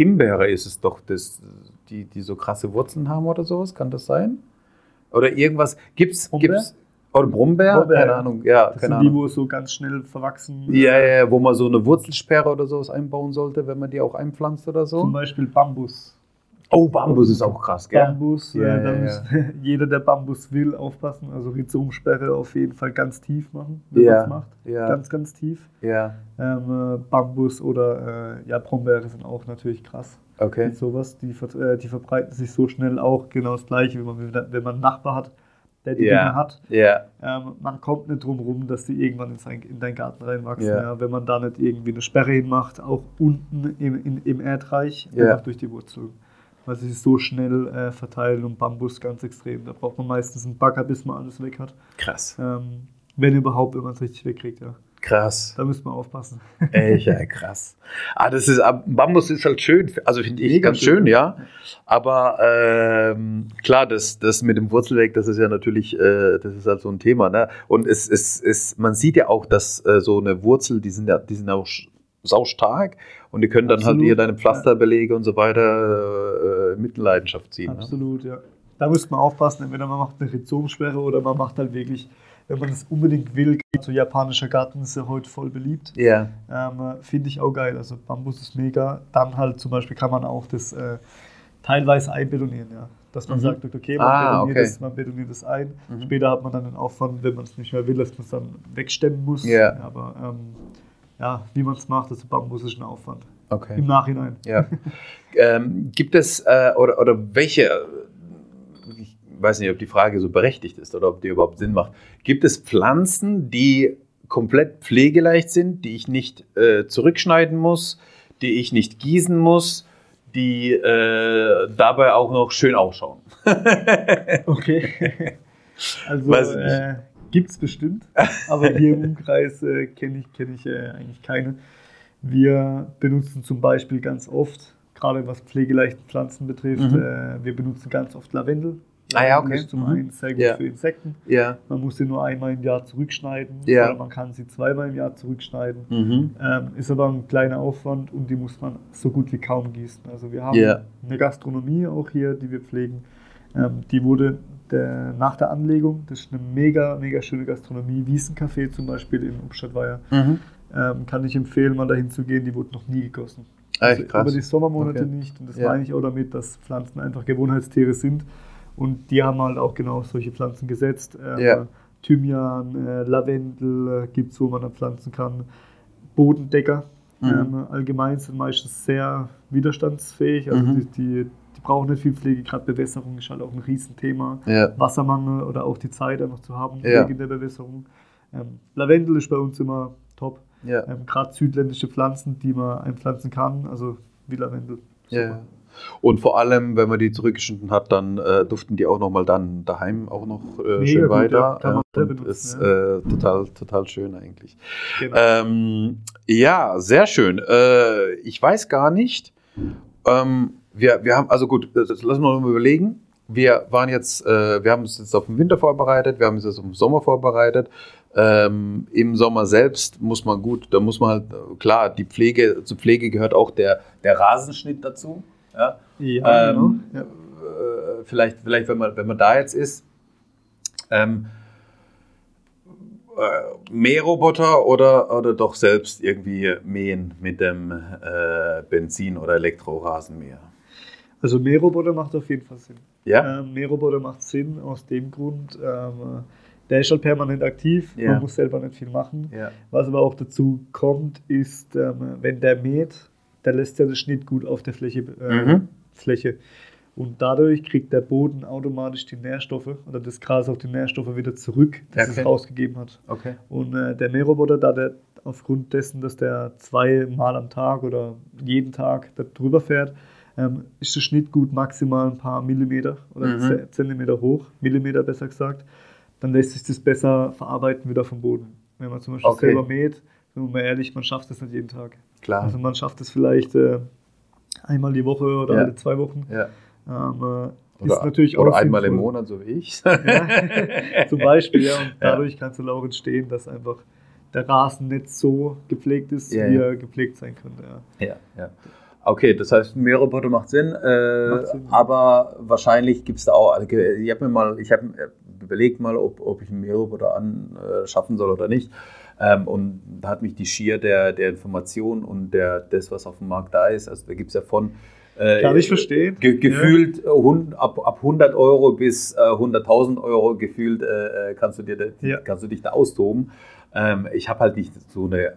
Himbeere 0.00 0.50
ist 0.50 0.64
es 0.64 0.80
doch, 0.80 1.00
das, 1.04 1.42
die, 1.90 2.04
die 2.06 2.22
so 2.22 2.34
krasse 2.34 2.72
Wurzeln 2.72 3.08
haben 3.10 3.26
oder 3.26 3.44
sowas. 3.44 3.74
Kann 3.74 3.90
das 3.90 4.06
sein? 4.06 4.38
Oder 5.10 5.36
irgendwas? 5.36 5.76
Gibt's, 5.94 6.30
gibt's 6.30 6.74
oder 7.12 7.26
Brombeer? 7.26 7.78
Brombeer? 7.80 7.98
Keine 7.98 8.14
Ahnung. 8.14 8.42
Ja, 8.42 8.70
das 8.70 8.80
keine 8.80 8.80
sind 8.80 8.92
Ahnung. 8.94 9.12
die, 9.12 9.18
wo 9.18 9.28
so 9.28 9.46
ganz 9.46 9.74
schnell 9.74 10.02
verwachsen. 10.04 10.72
Ja, 10.72 10.98
ja, 10.98 11.30
wo 11.30 11.38
man 11.38 11.54
so 11.54 11.66
eine 11.66 11.84
Wurzelsperre 11.84 12.48
oder 12.48 12.66
sowas 12.66 12.88
einbauen 12.88 13.34
sollte, 13.34 13.66
wenn 13.66 13.78
man 13.78 13.90
die 13.90 14.00
auch 14.00 14.14
einpflanzt 14.14 14.66
oder 14.68 14.86
so. 14.86 15.00
Zum 15.02 15.12
Beispiel 15.12 15.46
Bambus. 15.46 16.16
Oh, 16.72 16.88
Bambus 16.88 17.30
ist 17.30 17.42
auch 17.42 17.60
krass, 17.60 17.88
gell? 17.88 18.04
Bambus, 18.04 18.54
ja, 18.54 18.76
äh, 18.76 19.04
ja, 19.04 19.12
ja. 19.32 19.44
jeder, 19.62 19.86
der 19.86 19.98
Bambus 19.98 20.52
will, 20.52 20.76
aufpassen. 20.76 21.30
Also 21.32 21.50
Rhizomsperre 21.50 22.32
auf 22.32 22.54
jeden 22.54 22.74
Fall 22.74 22.92
ganz 22.92 23.20
tief 23.20 23.52
machen, 23.52 23.82
wenn 23.90 24.04
man 24.04 24.14
es 24.14 24.28
macht. 24.28 24.48
Ganz, 24.64 25.08
ganz 25.08 25.34
tief. 25.34 25.68
Ja. 25.80 26.14
Ähm, 26.38 26.94
äh, 26.94 26.98
Bambus 27.10 27.60
oder 27.60 28.38
äh, 28.46 28.48
ja, 28.48 28.58
Brombeere 28.60 29.08
sind 29.08 29.24
auch 29.24 29.46
natürlich 29.46 29.82
krass. 29.82 30.16
Okay. 30.38 30.66
Mit 30.66 30.76
sowas, 30.76 31.18
die, 31.18 31.30
äh, 31.30 31.76
die 31.76 31.88
verbreiten 31.88 32.32
sich 32.32 32.52
so 32.52 32.68
schnell 32.68 33.00
auch 33.00 33.28
genau 33.30 33.52
das 33.52 33.66
gleiche, 33.66 33.98
wie 33.98 34.04
man, 34.04 34.32
wenn 34.32 34.62
man 34.62 34.74
einen 34.74 34.80
Nachbar 34.80 35.16
hat, 35.16 35.32
der 35.84 35.96
die 35.96 36.04
yeah. 36.04 36.24
Dinge 36.24 36.34
hat. 36.36 36.62
Yeah. 36.70 37.06
Ähm, 37.20 37.56
man 37.60 37.80
kommt 37.80 38.08
nicht 38.08 38.22
drum 38.22 38.38
rum, 38.38 38.68
dass 38.68 38.84
die 38.84 39.02
irgendwann 39.02 39.32
in, 39.32 39.38
sein, 39.38 39.60
in 39.62 39.80
deinen 39.80 39.96
Garten 39.96 40.22
reinwachsen. 40.22 40.68
Yeah. 40.68 40.82
Ja, 40.82 41.00
wenn 41.00 41.10
man 41.10 41.26
da 41.26 41.40
nicht 41.40 41.58
irgendwie 41.58 41.90
eine 41.90 42.00
Sperre 42.00 42.30
hinmacht, 42.30 42.80
auch 42.80 43.02
unten 43.18 43.74
im, 43.80 44.04
in, 44.04 44.22
im 44.22 44.40
Erdreich, 44.40 45.08
einfach 45.12 45.40
durch 45.40 45.56
die 45.56 45.68
Wurzeln 45.68 46.10
weil 46.66 46.76
sie 46.76 46.88
sich 46.88 46.98
so 46.98 47.18
schnell 47.18 47.68
äh, 47.68 47.92
verteilen 47.92 48.44
und 48.44 48.58
Bambus 48.58 49.00
ganz 49.00 49.22
extrem. 49.22 49.64
Da 49.64 49.72
braucht 49.72 49.98
man 49.98 50.06
meistens 50.06 50.44
einen 50.44 50.58
Bagger, 50.58 50.84
bis 50.84 51.04
man 51.04 51.18
alles 51.18 51.42
weg 51.42 51.58
hat. 51.58 51.74
Krass. 51.96 52.36
Ähm, 52.38 52.88
wenn 53.16 53.34
überhaupt, 53.34 53.74
wenn 53.74 53.82
man 53.82 53.92
es 53.92 54.00
richtig 54.00 54.24
wegkriegt, 54.24 54.60
ja. 54.60 54.74
Krass. 55.00 55.54
Da 55.56 55.64
müsste 55.64 55.84
man 55.84 55.94
aufpassen. 55.94 56.40
Echt, 56.72 57.06
ja, 57.06 57.24
krass. 57.26 57.76
Ah, 58.14 58.30
das 58.30 58.48
ist, 58.48 58.60
Bambus 58.86 59.30
ist 59.30 59.44
halt 59.44 59.60
schön, 59.60 59.90
also 60.04 60.22
finde 60.22 60.42
ich 60.42 60.52
Mega 60.52 60.68
ganz 60.68 60.78
schön, 60.78 60.98
schön, 60.98 61.06
ja. 61.06 61.36
Aber 61.86 62.38
ähm, 62.40 63.48
klar, 63.64 63.86
das, 63.86 64.18
das 64.18 64.42
mit 64.42 64.56
dem 64.56 64.70
Wurzelweg, 64.70 65.14
das 65.14 65.26
ist 65.26 65.38
ja 65.38 65.48
natürlich, 65.48 65.98
äh, 65.98 66.38
das 66.38 66.54
ist 66.54 66.66
halt 66.66 66.80
so 66.80 66.90
ein 66.90 66.98
Thema, 66.98 67.30
ne? 67.30 67.48
Und 67.66 67.86
es, 67.86 68.08
es, 68.08 68.40
es, 68.40 68.78
man 68.78 68.94
sieht 68.94 69.16
ja 69.16 69.28
auch, 69.28 69.46
dass 69.46 69.84
äh, 69.86 70.00
so 70.00 70.20
eine 70.20 70.44
Wurzel, 70.44 70.80
die 70.80 70.90
sind 70.90 71.08
ja, 71.08 71.18
die 71.18 71.34
sind 71.34 71.48
auch 71.50 71.66
saustark 72.22 72.96
und 73.30 73.40
die 73.42 73.48
können 73.48 73.68
dann 73.68 73.78
halt 73.78 73.86
Absolut, 73.88 74.00
halt 74.02 74.08
eher 74.08 74.16
deine 74.16 74.34
Pflasterbelege 74.38 75.12
ja. 75.12 75.16
und 75.16 75.24
so 75.24 75.36
weiter 75.36 76.72
äh, 76.72 76.76
mit 76.76 76.98
in 76.98 77.04
Leidenschaft 77.04 77.52
ziehen. 77.52 77.72
Ne? 77.72 77.78
Absolut, 77.78 78.24
ne? 78.24 78.30
ja. 78.30 78.38
Da 78.78 78.88
muss 78.88 79.10
man 79.10 79.20
aufpassen, 79.20 79.64
entweder 79.64 79.86
man 79.86 79.98
macht 79.98 80.16
eine 80.20 80.32
Rhizomsperre 80.32 80.98
oder 80.98 81.20
man 81.20 81.36
macht 81.36 81.58
halt 81.58 81.72
wirklich, 81.74 82.08
wenn 82.48 82.58
man 82.58 82.70
es 82.70 82.86
unbedingt 82.88 83.36
will, 83.36 83.58
so 83.78 83.92
japanischer 83.92 84.48
Garten 84.48 84.82
ist 84.82 84.96
ja 84.96 85.06
heute 85.06 85.28
voll 85.28 85.50
beliebt. 85.50 85.92
Ja. 85.96 86.28
Ähm, 86.50 86.94
Finde 87.02 87.28
ich 87.28 87.40
auch 87.40 87.52
geil. 87.52 87.76
Also 87.76 87.96
Bambus 88.06 88.40
ist 88.40 88.56
mega. 88.56 89.02
Dann 89.12 89.36
halt 89.36 89.60
zum 89.60 89.70
Beispiel 89.70 89.96
kann 89.96 90.10
man 90.10 90.24
auch 90.24 90.46
das 90.46 90.72
äh, 90.72 90.98
teilweise 91.62 92.12
einbetonieren, 92.12 92.68
ja. 92.72 92.88
Dass 93.12 93.28
man 93.28 93.38
mhm. 93.38 93.42
sagt, 93.42 93.74
okay, 93.74 93.98
man, 93.98 94.06
ah, 94.06 94.44
betoniert 94.44 94.56
okay. 94.56 94.66
Das, 94.66 94.80
man 94.80 94.94
betoniert 94.94 95.30
das 95.30 95.44
ein. 95.44 95.74
Mhm. 95.88 96.02
Später 96.02 96.30
hat 96.30 96.42
man 96.42 96.52
dann 96.52 96.64
den 96.64 96.76
Aufwand, 96.76 97.22
wenn 97.22 97.34
man 97.34 97.44
es 97.44 97.58
nicht 97.58 97.72
mehr 97.72 97.86
will, 97.86 97.96
dass 97.96 98.12
man 98.16 98.24
es 98.24 98.30
dann 98.30 98.54
wegstemmen 98.72 99.24
muss. 99.24 99.44
Ja. 99.44 99.76
Aber 99.80 100.14
ähm, 100.22 100.54
ja, 101.20 101.44
wie 101.54 101.62
man 101.62 101.74
es 101.74 101.88
macht, 101.88 102.10
das 102.10 102.18
ist 102.18 102.32
ein 102.32 102.82
Aufwand. 102.82 103.24
Okay. 103.50 103.78
Im 103.78 103.86
Nachhinein. 103.86 104.36
Ja. 104.46 104.66
ähm, 105.36 105.90
gibt 105.94 106.14
es 106.14 106.40
äh, 106.40 106.72
oder, 106.76 106.98
oder 106.98 107.34
welche, 107.34 107.86
ich 108.98 109.18
weiß 109.38 109.60
nicht, 109.60 109.70
ob 109.70 109.78
die 109.78 109.86
Frage 109.86 110.20
so 110.20 110.30
berechtigt 110.30 110.78
ist 110.78 110.94
oder 110.94 111.08
ob 111.08 111.20
die 111.20 111.28
überhaupt 111.28 111.58
Sinn 111.58 111.72
macht, 111.72 111.92
gibt 112.24 112.44
es 112.44 112.56
Pflanzen, 112.56 113.50
die 113.50 113.96
komplett 114.28 114.80
pflegeleicht 114.80 115.50
sind, 115.50 115.84
die 115.84 115.94
ich 115.96 116.08
nicht 116.08 116.44
äh, 116.56 116.86
zurückschneiden 116.86 117.58
muss, 117.58 118.00
die 118.40 118.60
ich 118.60 118.72
nicht 118.72 118.98
gießen 119.00 119.36
muss, 119.36 119.86
die 120.34 120.72
äh, 120.72 121.68
dabei 121.76 122.12
auch 122.12 122.30
noch 122.30 122.52
schön 122.52 122.74
ausschauen? 122.74 123.18
okay. 124.46 125.36
Also, 126.06 126.58
äh, 126.58 126.96
Gibt 127.30 127.50
es 127.50 127.58
bestimmt, 127.58 128.04
aber 128.48 128.68
hier 128.70 128.94
im 128.94 129.04
Umkreis 129.10 129.62
äh, 129.62 129.86
kenne 129.86 130.18
ich, 130.18 130.32
kenn 130.32 130.54
ich 130.54 130.66
äh, 130.66 130.90
eigentlich 130.90 131.22
keine. 131.22 131.54
Wir 132.22 132.92
benutzen 133.00 133.42
zum 133.42 133.60
Beispiel 133.60 134.00
ganz 134.00 134.28
oft, 134.28 134.74
gerade 134.94 135.26
was 135.26 135.40
pflegeleichte 135.40 136.00
Pflanzen 136.08 136.46
betrifft, 136.46 136.92
mhm. 136.92 136.98
äh, 136.98 137.44
wir 137.44 137.56
benutzen 137.56 137.88
ganz 137.88 138.14
oft 138.14 138.32
Lavendel. 138.32 138.78
Ah 139.14 139.26
ja, 139.26 139.40
okay. 139.40 139.56
Ist 139.56 139.70
zum 139.70 139.80
mhm. 139.80 139.86
einen 139.86 140.10
sehr 140.10 140.30
gut 140.30 140.42
ja. 140.42 140.56
für 140.56 140.66
Insekten. 140.66 141.16
Ja. 141.26 141.58
Man 141.68 141.80
muss 141.80 141.96
sie 141.96 142.04
nur 142.04 142.24
einmal 142.24 142.52
im 142.52 142.62
Jahr 142.62 142.84
zurückschneiden 142.84 143.56
ja. 143.66 143.86
oder 143.86 143.98
man 143.98 144.08
kann 144.08 144.32
sie 144.32 144.46
zweimal 144.46 144.88
im 144.88 144.94
Jahr 144.94 145.16
zurückschneiden. 145.16 145.82
Mhm. 145.88 146.30
Ähm, 146.40 146.70
ist 146.76 146.90
aber 146.90 147.08
ein 147.08 147.26
kleiner 147.26 147.58
Aufwand 147.58 148.12
und 148.12 148.30
die 148.30 148.36
muss 148.36 148.60
man 148.60 148.76
so 148.92 149.10
gut 149.10 149.32
wie 149.32 149.38
kaum 149.38 149.72
gießen. 149.72 150.02
Also 150.12 150.32
wir 150.32 150.44
haben 150.44 150.56
ja. 150.56 150.82
eine 151.04 151.18
Gastronomie 151.18 151.86
auch 151.86 152.10
hier, 152.10 152.34
die 152.34 152.50
wir 152.50 152.60
pflegen. 152.60 153.04
Ähm, 153.54 153.80
die 153.90 154.02
wurde 154.02 154.38
der, 154.70 155.14
nach 155.18 155.36
der 155.36 155.50
Anlegung, 155.50 156.04
das 156.08 156.20
ist 156.20 156.32
eine 156.32 156.40
mega, 156.42 156.96
mega 157.00 157.20
schöne 157.22 157.44
Gastronomie, 157.44 158.04
Wiesencafé 158.06 158.70
zum 158.70 158.86
Beispiel 158.86 159.24
in 159.24 159.34
Obstadtweier, 159.44 160.00
mhm. 160.10 160.38
ähm, 160.74 161.06
kann 161.06 161.24
ich 161.24 161.34
empfehlen, 161.34 161.76
mal 161.76 161.86
dahin 161.86 162.10
zu 162.10 162.22
gehen, 162.22 162.44
die 162.44 162.54
wurde 162.54 162.70
noch 162.72 162.86
nie 162.86 163.02
gegossen. 163.02 163.46
Also 163.80 164.02
Echt, 164.02 164.14
über 164.14 164.30
die 164.30 164.42
Sommermonate 164.42 165.04
okay. 165.04 165.10
nicht 165.10 165.40
und 165.40 165.48
das 165.48 165.56
ja. 165.56 165.68
meine 165.68 165.82
ich 165.82 165.92
auch 165.92 166.02
damit, 166.02 166.34
dass 166.34 166.56
Pflanzen 166.58 167.00
einfach 167.00 167.24
Gewohnheitstiere 167.24 167.94
sind 167.94 168.24
und 168.76 169.10
die 169.10 169.22
haben 169.22 169.40
halt 169.40 169.58
auch 169.58 169.74
genau 169.74 170.02
solche 170.02 170.30
Pflanzen 170.32 170.68
gesetzt. 170.68 171.18
Ähm, 171.22 171.38
ja. 171.38 171.66
Thymian, 172.02 172.86
äh, 172.86 173.02
Lavendel 173.02 174.04
äh, 174.04 174.06
gibt 174.06 174.32
es, 174.32 174.40
wo 174.40 174.48
man 174.48 174.62
dann 174.62 174.72
pflanzen 174.72 175.12
kann. 175.12 175.44
Bodendecker 176.14 176.84
mhm. 177.20 177.28
ähm, 177.28 177.66
allgemein 177.70 178.18
sind 178.18 178.36
meistens 178.36 178.84
sehr 178.84 179.28
widerstandsfähig, 179.50 180.50
also 180.50 180.62
mhm. 180.62 180.74
die, 180.76 180.84
die, 181.24 181.30
die 181.60 181.66
brauchen 181.66 181.90
nicht 181.90 182.02
viel 182.02 182.14
Pflege, 182.14 182.42
gerade 182.42 182.64
Bewässerung 182.64 183.18
ist 183.18 183.28
halt 183.28 183.42
auch 183.42 183.52
ein 183.52 183.58
Riesenthema. 183.58 184.40
Ja. 184.46 184.72
Wassermangel 184.78 185.42
oder 185.42 185.64
auch 185.64 185.78
die 185.78 185.90
Zeit 185.90 186.22
einfach 186.22 186.40
zu 186.40 186.58
haben 186.58 186.80
ja. 186.80 187.06
wegen 187.06 187.18
der 187.18 187.26
Bewässerung. 187.26 187.86
Ähm, 188.32 188.60
Lavendel 188.74 189.16
ist 189.16 189.28
bei 189.28 189.36
uns 189.36 189.60
immer 189.60 189.94
top. 190.16 190.40
Ja. 190.62 190.86
Ähm, 190.86 191.06
gerade 191.06 191.32
südländische 191.32 191.88
Pflanzen, 191.88 192.38
die 192.38 192.52
man 192.52 192.78
einpflanzen 192.78 193.30
kann, 193.30 193.66
also 193.66 193.98
wie 194.26 194.36
Lavendel. 194.36 194.78
Ja. 195.08 195.40
Und 196.00 196.18
vor 196.20 196.38
allem, 196.38 196.76
wenn 196.76 196.88
man 196.88 196.98
die 196.98 197.12
zurückgeschnitten 197.12 197.70
hat, 197.70 197.92
dann 197.92 198.18
äh, 198.18 198.44
duften 198.44 198.76
die 198.76 198.86
auch 198.86 198.98
nochmal 198.98 199.24
dann 199.24 199.64
daheim 199.64 200.08
auch 200.08 200.26
noch 200.26 200.42
äh, 200.58 200.86
schön 200.86 201.02
gut, 201.02 201.10
weiter. 201.10 201.60
Ja, 201.62 201.80
äh, 202.02 202.04
benutzen, 202.04 202.26
ist 202.26 202.58
ja. 202.60 202.96
äh, 202.96 203.02
total, 203.02 203.46
total 203.48 203.86
schön 203.86 204.14
eigentlich. 204.14 204.56
Genau. 204.98 205.16
Ähm, 205.16 205.98
ja, 206.26 206.78
sehr 206.80 207.06
schön. 207.06 207.38
Äh, 207.38 208.14
ich 208.16 208.40
weiß 208.40 208.68
gar 208.68 208.90
nicht. 208.90 209.32
Ähm, 210.06 210.54
wir, 210.72 211.04
wir 211.04 211.16
haben, 211.16 211.30
also 211.30 211.46
gut, 211.46 211.70
das, 211.74 211.88
lassen 212.02 212.22
wir 212.22 212.40
mal 212.40 212.50
überlegen. 212.50 213.00
Wir 213.28 213.66
waren 213.70 213.88
jetzt, 213.88 214.26
äh, 214.26 214.62
wir 214.64 214.72
haben 214.72 214.82
uns 214.82 214.98
jetzt 214.98 215.14
auf 215.14 215.26
den 215.26 215.38
Winter 215.38 215.56
vorbereitet, 215.56 216.18
wir 216.18 216.26
haben 216.26 216.36
uns 216.36 216.44
jetzt 216.44 216.58
auf 216.58 216.64
den 216.64 216.74
Sommer 216.74 217.00
vorbereitet. 217.00 217.68
Ähm, 218.16 218.88
Im 218.90 219.14
Sommer 219.14 219.46
selbst 219.46 220.02
muss 220.02 220.24
man 220.24 220.42
gut, 220.42 220.66
da 220.70 220.80
muss 220.80 220.98
man 220.98 221.10
halt, 221.10 221.24
klar, 221.60 221.90
die 221.90 222.04
Pflege, 222.04 222.64
zur 222.64 222.76
Pflege 222.76 223.08
gehört 223.10 223.34
auch 223.34 223.52
der, 223.52 223.80
der 224.02 224.18
Rasenschnitt 224.18 224.84
dazu. 224.84 225.22
Ja, 225.54 225.78
ja, 226.00 226.52
genau. 226.52 226.66
ähm, 226.66 226.84
genau. 226.92 227.04
ja. 227.04 227.10
Vielleicht, 228.04 228.38
vielleicht 228.42 228.68
wenn, 228.68 228.78
man, 228.78 228.96
wenn 228.96 229.06
man 229.06 229.18
da 229.18 229.38
jetzt 229.38 229.54
ist, 229.54 229.84
ähm, 230.90 231.26
äh, 233.16 233.70
Mähroboter 233.70 234.66
oder, 234.66 235.16
oder 235.16 235.34
doch 235.34 235.54
selbst 235.54 236.02
irgendwie 236.02 236.56
mähen 236.64 237.14
mit 237.20 237.40
dem 237.40 237.70
äh, 237.70 238.62
Benzin- 238.68 239.18
oder 239.18 239.34
Elektrorasenmäher? 239.34 240.40
Also 241.22 241.38
Mähroboter 241.38 241.92
macht 241.92 242.14
auf 242.14 242.28
jeden 242.28 242.44
Fall 242.46 242.58
Sinn. 242.58 242.76
Ja? 243.04 243.40
Ähm, 243.40 243.52
Mähroboter 243.52 244.00
macht 244.00 244.22
Sinn 244.22 244.58
aus 244.60 244.86
dem 244.86 245.10
Grund, 245.10 245.58
ähm, 245.62 246.24
der 246.70 246.80
ist 246.80 246.90
halt 246.90 247.02
permanent 247.02 247.42
aktiv, 247.42 247.92
ja. 247.96 248.12
man 248.12 248.22
muss 248.22 248.36
selber 248.36 248.60
nicht 248.60 248.76
viel 248.76 248.88
machen. 248.88 249.30
Ja. 249.34 249.50
Was 249.72 249.88
aber 249.88 250.00
auch 250.00 250.14
dazu 250.14 250.64
kommt, 250.72 251.20
ist, 251.26 251.74
ähm, 251.74 252.18
wenn 252.20 252.40
der 252.40 252.62
mäht, 252.62 253.10
der 253.44 253.54
lässt 253.54 253.78
ja 253.80 253.86
das 253.86 253.98
Schnitt 253.98 254.24
gut 254.24 254.46
auf 254.46 254.62
der 254.62 254.72
Fläche. 254.72 255.04
Äh, 255.20 255.44
mhm. 255.44 255.68
Fläche. 255.94 256.36
Und 256.96 257.22
dadurch 257.22 257.62
kriegt 257.62 257.92
der 257.92 258.00
Boden 258.00 258.44
automatisch 258.44 259.06
die 259.06 259.16
Nährstoffe 259.16 259.76
oder 259.88 260.00
das 260.00 260.20
Gras 260.20 260.48
auch 260.48 260.56
die 260.56 260.68
Nährstoffe 260.68 261.16
wieder 261.16 261.34
zurück, 261.34 261.80
die 261.94 262.00
okay. 262.00 262.10
es 262.10 262.24
rausgegeben 262.24 262.76
hat. 262.76 263.00
Okay. 263.06 263.34
Und 263.48 263.74
äh, 263.74 263.96
der 263.96 264.10
Mähroboter, 264.10 264.58
da 264.58 264.72
der 264.72 264.94
aufgrund 265.24 265.72
dessen, 265.72 266.00
dass 266.00 266.16
der 266.16 266.52
zweimal 266.58 267.36
am 267.36 267.50
Tag 267.50 267.82
oder 267.82 268.16
jeden 268.44 268.72
Tag 268.72 269.10
da 269.16 269.22
drüber 269.22 269.60
fährt, 269.60 269.94
ähm, 270.40 270.64
ist 270.80 270.94
der 270.96 271.00
Schnitt 271.00 271.30
gut 271.30 271.52
maximal 271.52 272.06
ein 272.08 272.18
paar 272.18 272.42
Millimeter 272.42 272.98
oder 273.14 273.26
mhm. 273.26 273.66
Zentimeter 273.70 274.20
hoch, 274.20 274.46
Millimeter 274.60 275.02
besser 275.02 275.28
gesagt. 275.28 275.64
Dann 276.20 276.32
lässt 276.32 276.52
sich 276.52 276.62
das 276.62 276.80
besser 276.80 277.32
verarbeiten 277.32 277.90
wieder 277.90 278.04
vom 278.04 278.20
Boden. 278.20 278.56
Wenn 278.78 278.90
man 278.90 279.00
zum 279.00 279.14
Beispiel 279.14 279.30
okay. 279.30 279.46
selber 279.46 279.66
mäht, 279.66 280.02
sind 280.34 280.44
wir 280.44 280.50
mal 280.50 280.60
ehrlich, 280.60 280.94
man 280.94 281.04
schafft 281.04 281.30
das 281.30 281.40
nicht 281.40 281.52
jeden 281.52 281.68
Tag. 281.68 281.96
Klar. 282.22 282.44
Also 282.44 282.58
man 282.58 282.74
schafft 282.74 283.00
es 283.00 283.10
vielleicht 283.10 283.54
äh, 283.54 283.80
einmal 284.62 284.92
die 284.92 285.04
Woche 285.04 285.24
oder 285.24 285.54
ja. 285.54 285.60
alle 285.62 285.74
zwei 285.74 285.98
Wochen. 285.98 286.26
Ja. 286.30 286.48
Ähm, 286.88 287.22
äh, 287.22 287.50
oder, 287.82 288.38
oder 288.38 288.56
einmal 288.56 288.84
im 288.84 288.96
Monat, 288.96 289.26
so 289.26 289.40
wie 289.40 289.52
ich. 289.52 289.82
ja, 289.84 291.06
zum 291.08 291.18
Beispiel, 291.18 291.62
ja. 291.62 291.78
Und 291.78 291.94
dadurch 291.98 292.38
kann 292.38 292.50
es 292.50 292.60
auch 292.60 292.84
entstehen, 292.84 293.30
dass 293.30 293.48
einfach 293.48 293.76
der 294.34 294.46
Rasen 294.46 294.88
nicht 294.88 295.08
so 295.10 295.56
gepflegt 295.68 296.12
ist, 296.12 296.32
wie 296.32 296.36
er 296.36 296.76
gepflegt 296.76 297.16
sein 297.16 297.34
könnte. 297.34 297.64
Ja, 297.98 298.16
ja. 298.36 298.50
Okay, 299.02 299.34
das 299.34 299.50
heißt, 299.50 299.76
Mähroboter 299.76 300.28
macht 300.28 300.50
Sinn, 300.50 300.74
äh, 300.74 301.28
macht 301.28 301.46
Sinn 301.48 301.66
aber 301.70 302.36
wahrscheinlich 302.38 303.04
gibt 303.04 303.18
es 303.18 303.24
da 303.24 303.32
auch, 303.32 303.58
ich 303.58 304.10
habe 304.10 304.24
mir 304.24 304.30
mal, 304.30 304.60
ich 304.60 304.70
habe 304.70 304.92
überlegt 305.42 305.80
mal, 305.80 305.96
ob, 305.96 306.20
ob 306.20 306.42
ich 306.42 306.50
einen 306.50 306.60
Mähroboter 306.60 307.16
anschaffen 307.16 308.18
soll 308.18 308.30
oder 308.30 308.46
nicht. 308.46 308.70
Ähm, 309.18 309.48
und 309.48 309.82
da 310.00 310.08
hat 310.08 310.22
mich 310.22 310.34
die 310.34 310.46
Schier 310.46 310.78
der, 310.78 311.12
der 311.12 311.30
Information 311.30 312.04
und 312.04 312.30
der, 312.30 312.60
das, 312.60 312.90
was 312.90 313.06
auf 313.06 313.18
dem 313.18 313.28
Markt 313.28 313.54
da 313.54 313.68
ist, 313.68 313.88
also 313.88 314.06
da 314.06 314.14
gibt 314.14 314.28
es 314.28 314.34
ja 314.34 314.42
von 314.42 314.72
äh, 315.20 315.42
Kann 315.42 315.56
ich 315.56 315.68
verstehen. 315.68 316.16
Ge 316.18 316.38
gefühlt 316.38 317.04
ja. 317.04 317.12
Äh, 317.12 317.54
ab, 317.56 317.78
ab 317.84 317.96
100 317.96 318.34
Euro 318.34 318.72
bis 318.72 319.12
äh, 319.12 319.18
100.000 319.18 320.02
Euro 320.02 320.36
gefühlt 320.36 320.82
äh, 320.82 321.30
äh, 321.30 321.34
kannst, 321.34 321.58
du 321.58 321.62
dir 321.62 321.76
da, 321.76 321.84
ja. 322.00 322.18
kannst 322.18 322.42
du 322.42 322.48
dich 322.48 322.62
da 322.62 322.70
austoben. 322.70 323.32
Ähm, 323.74 324.08
ich 324.14 324.30
habe 324.30 324.40
halt 324.40 324.56
nicht 324.56 324.72
so 324.90 325.04
eine 325.04 325.34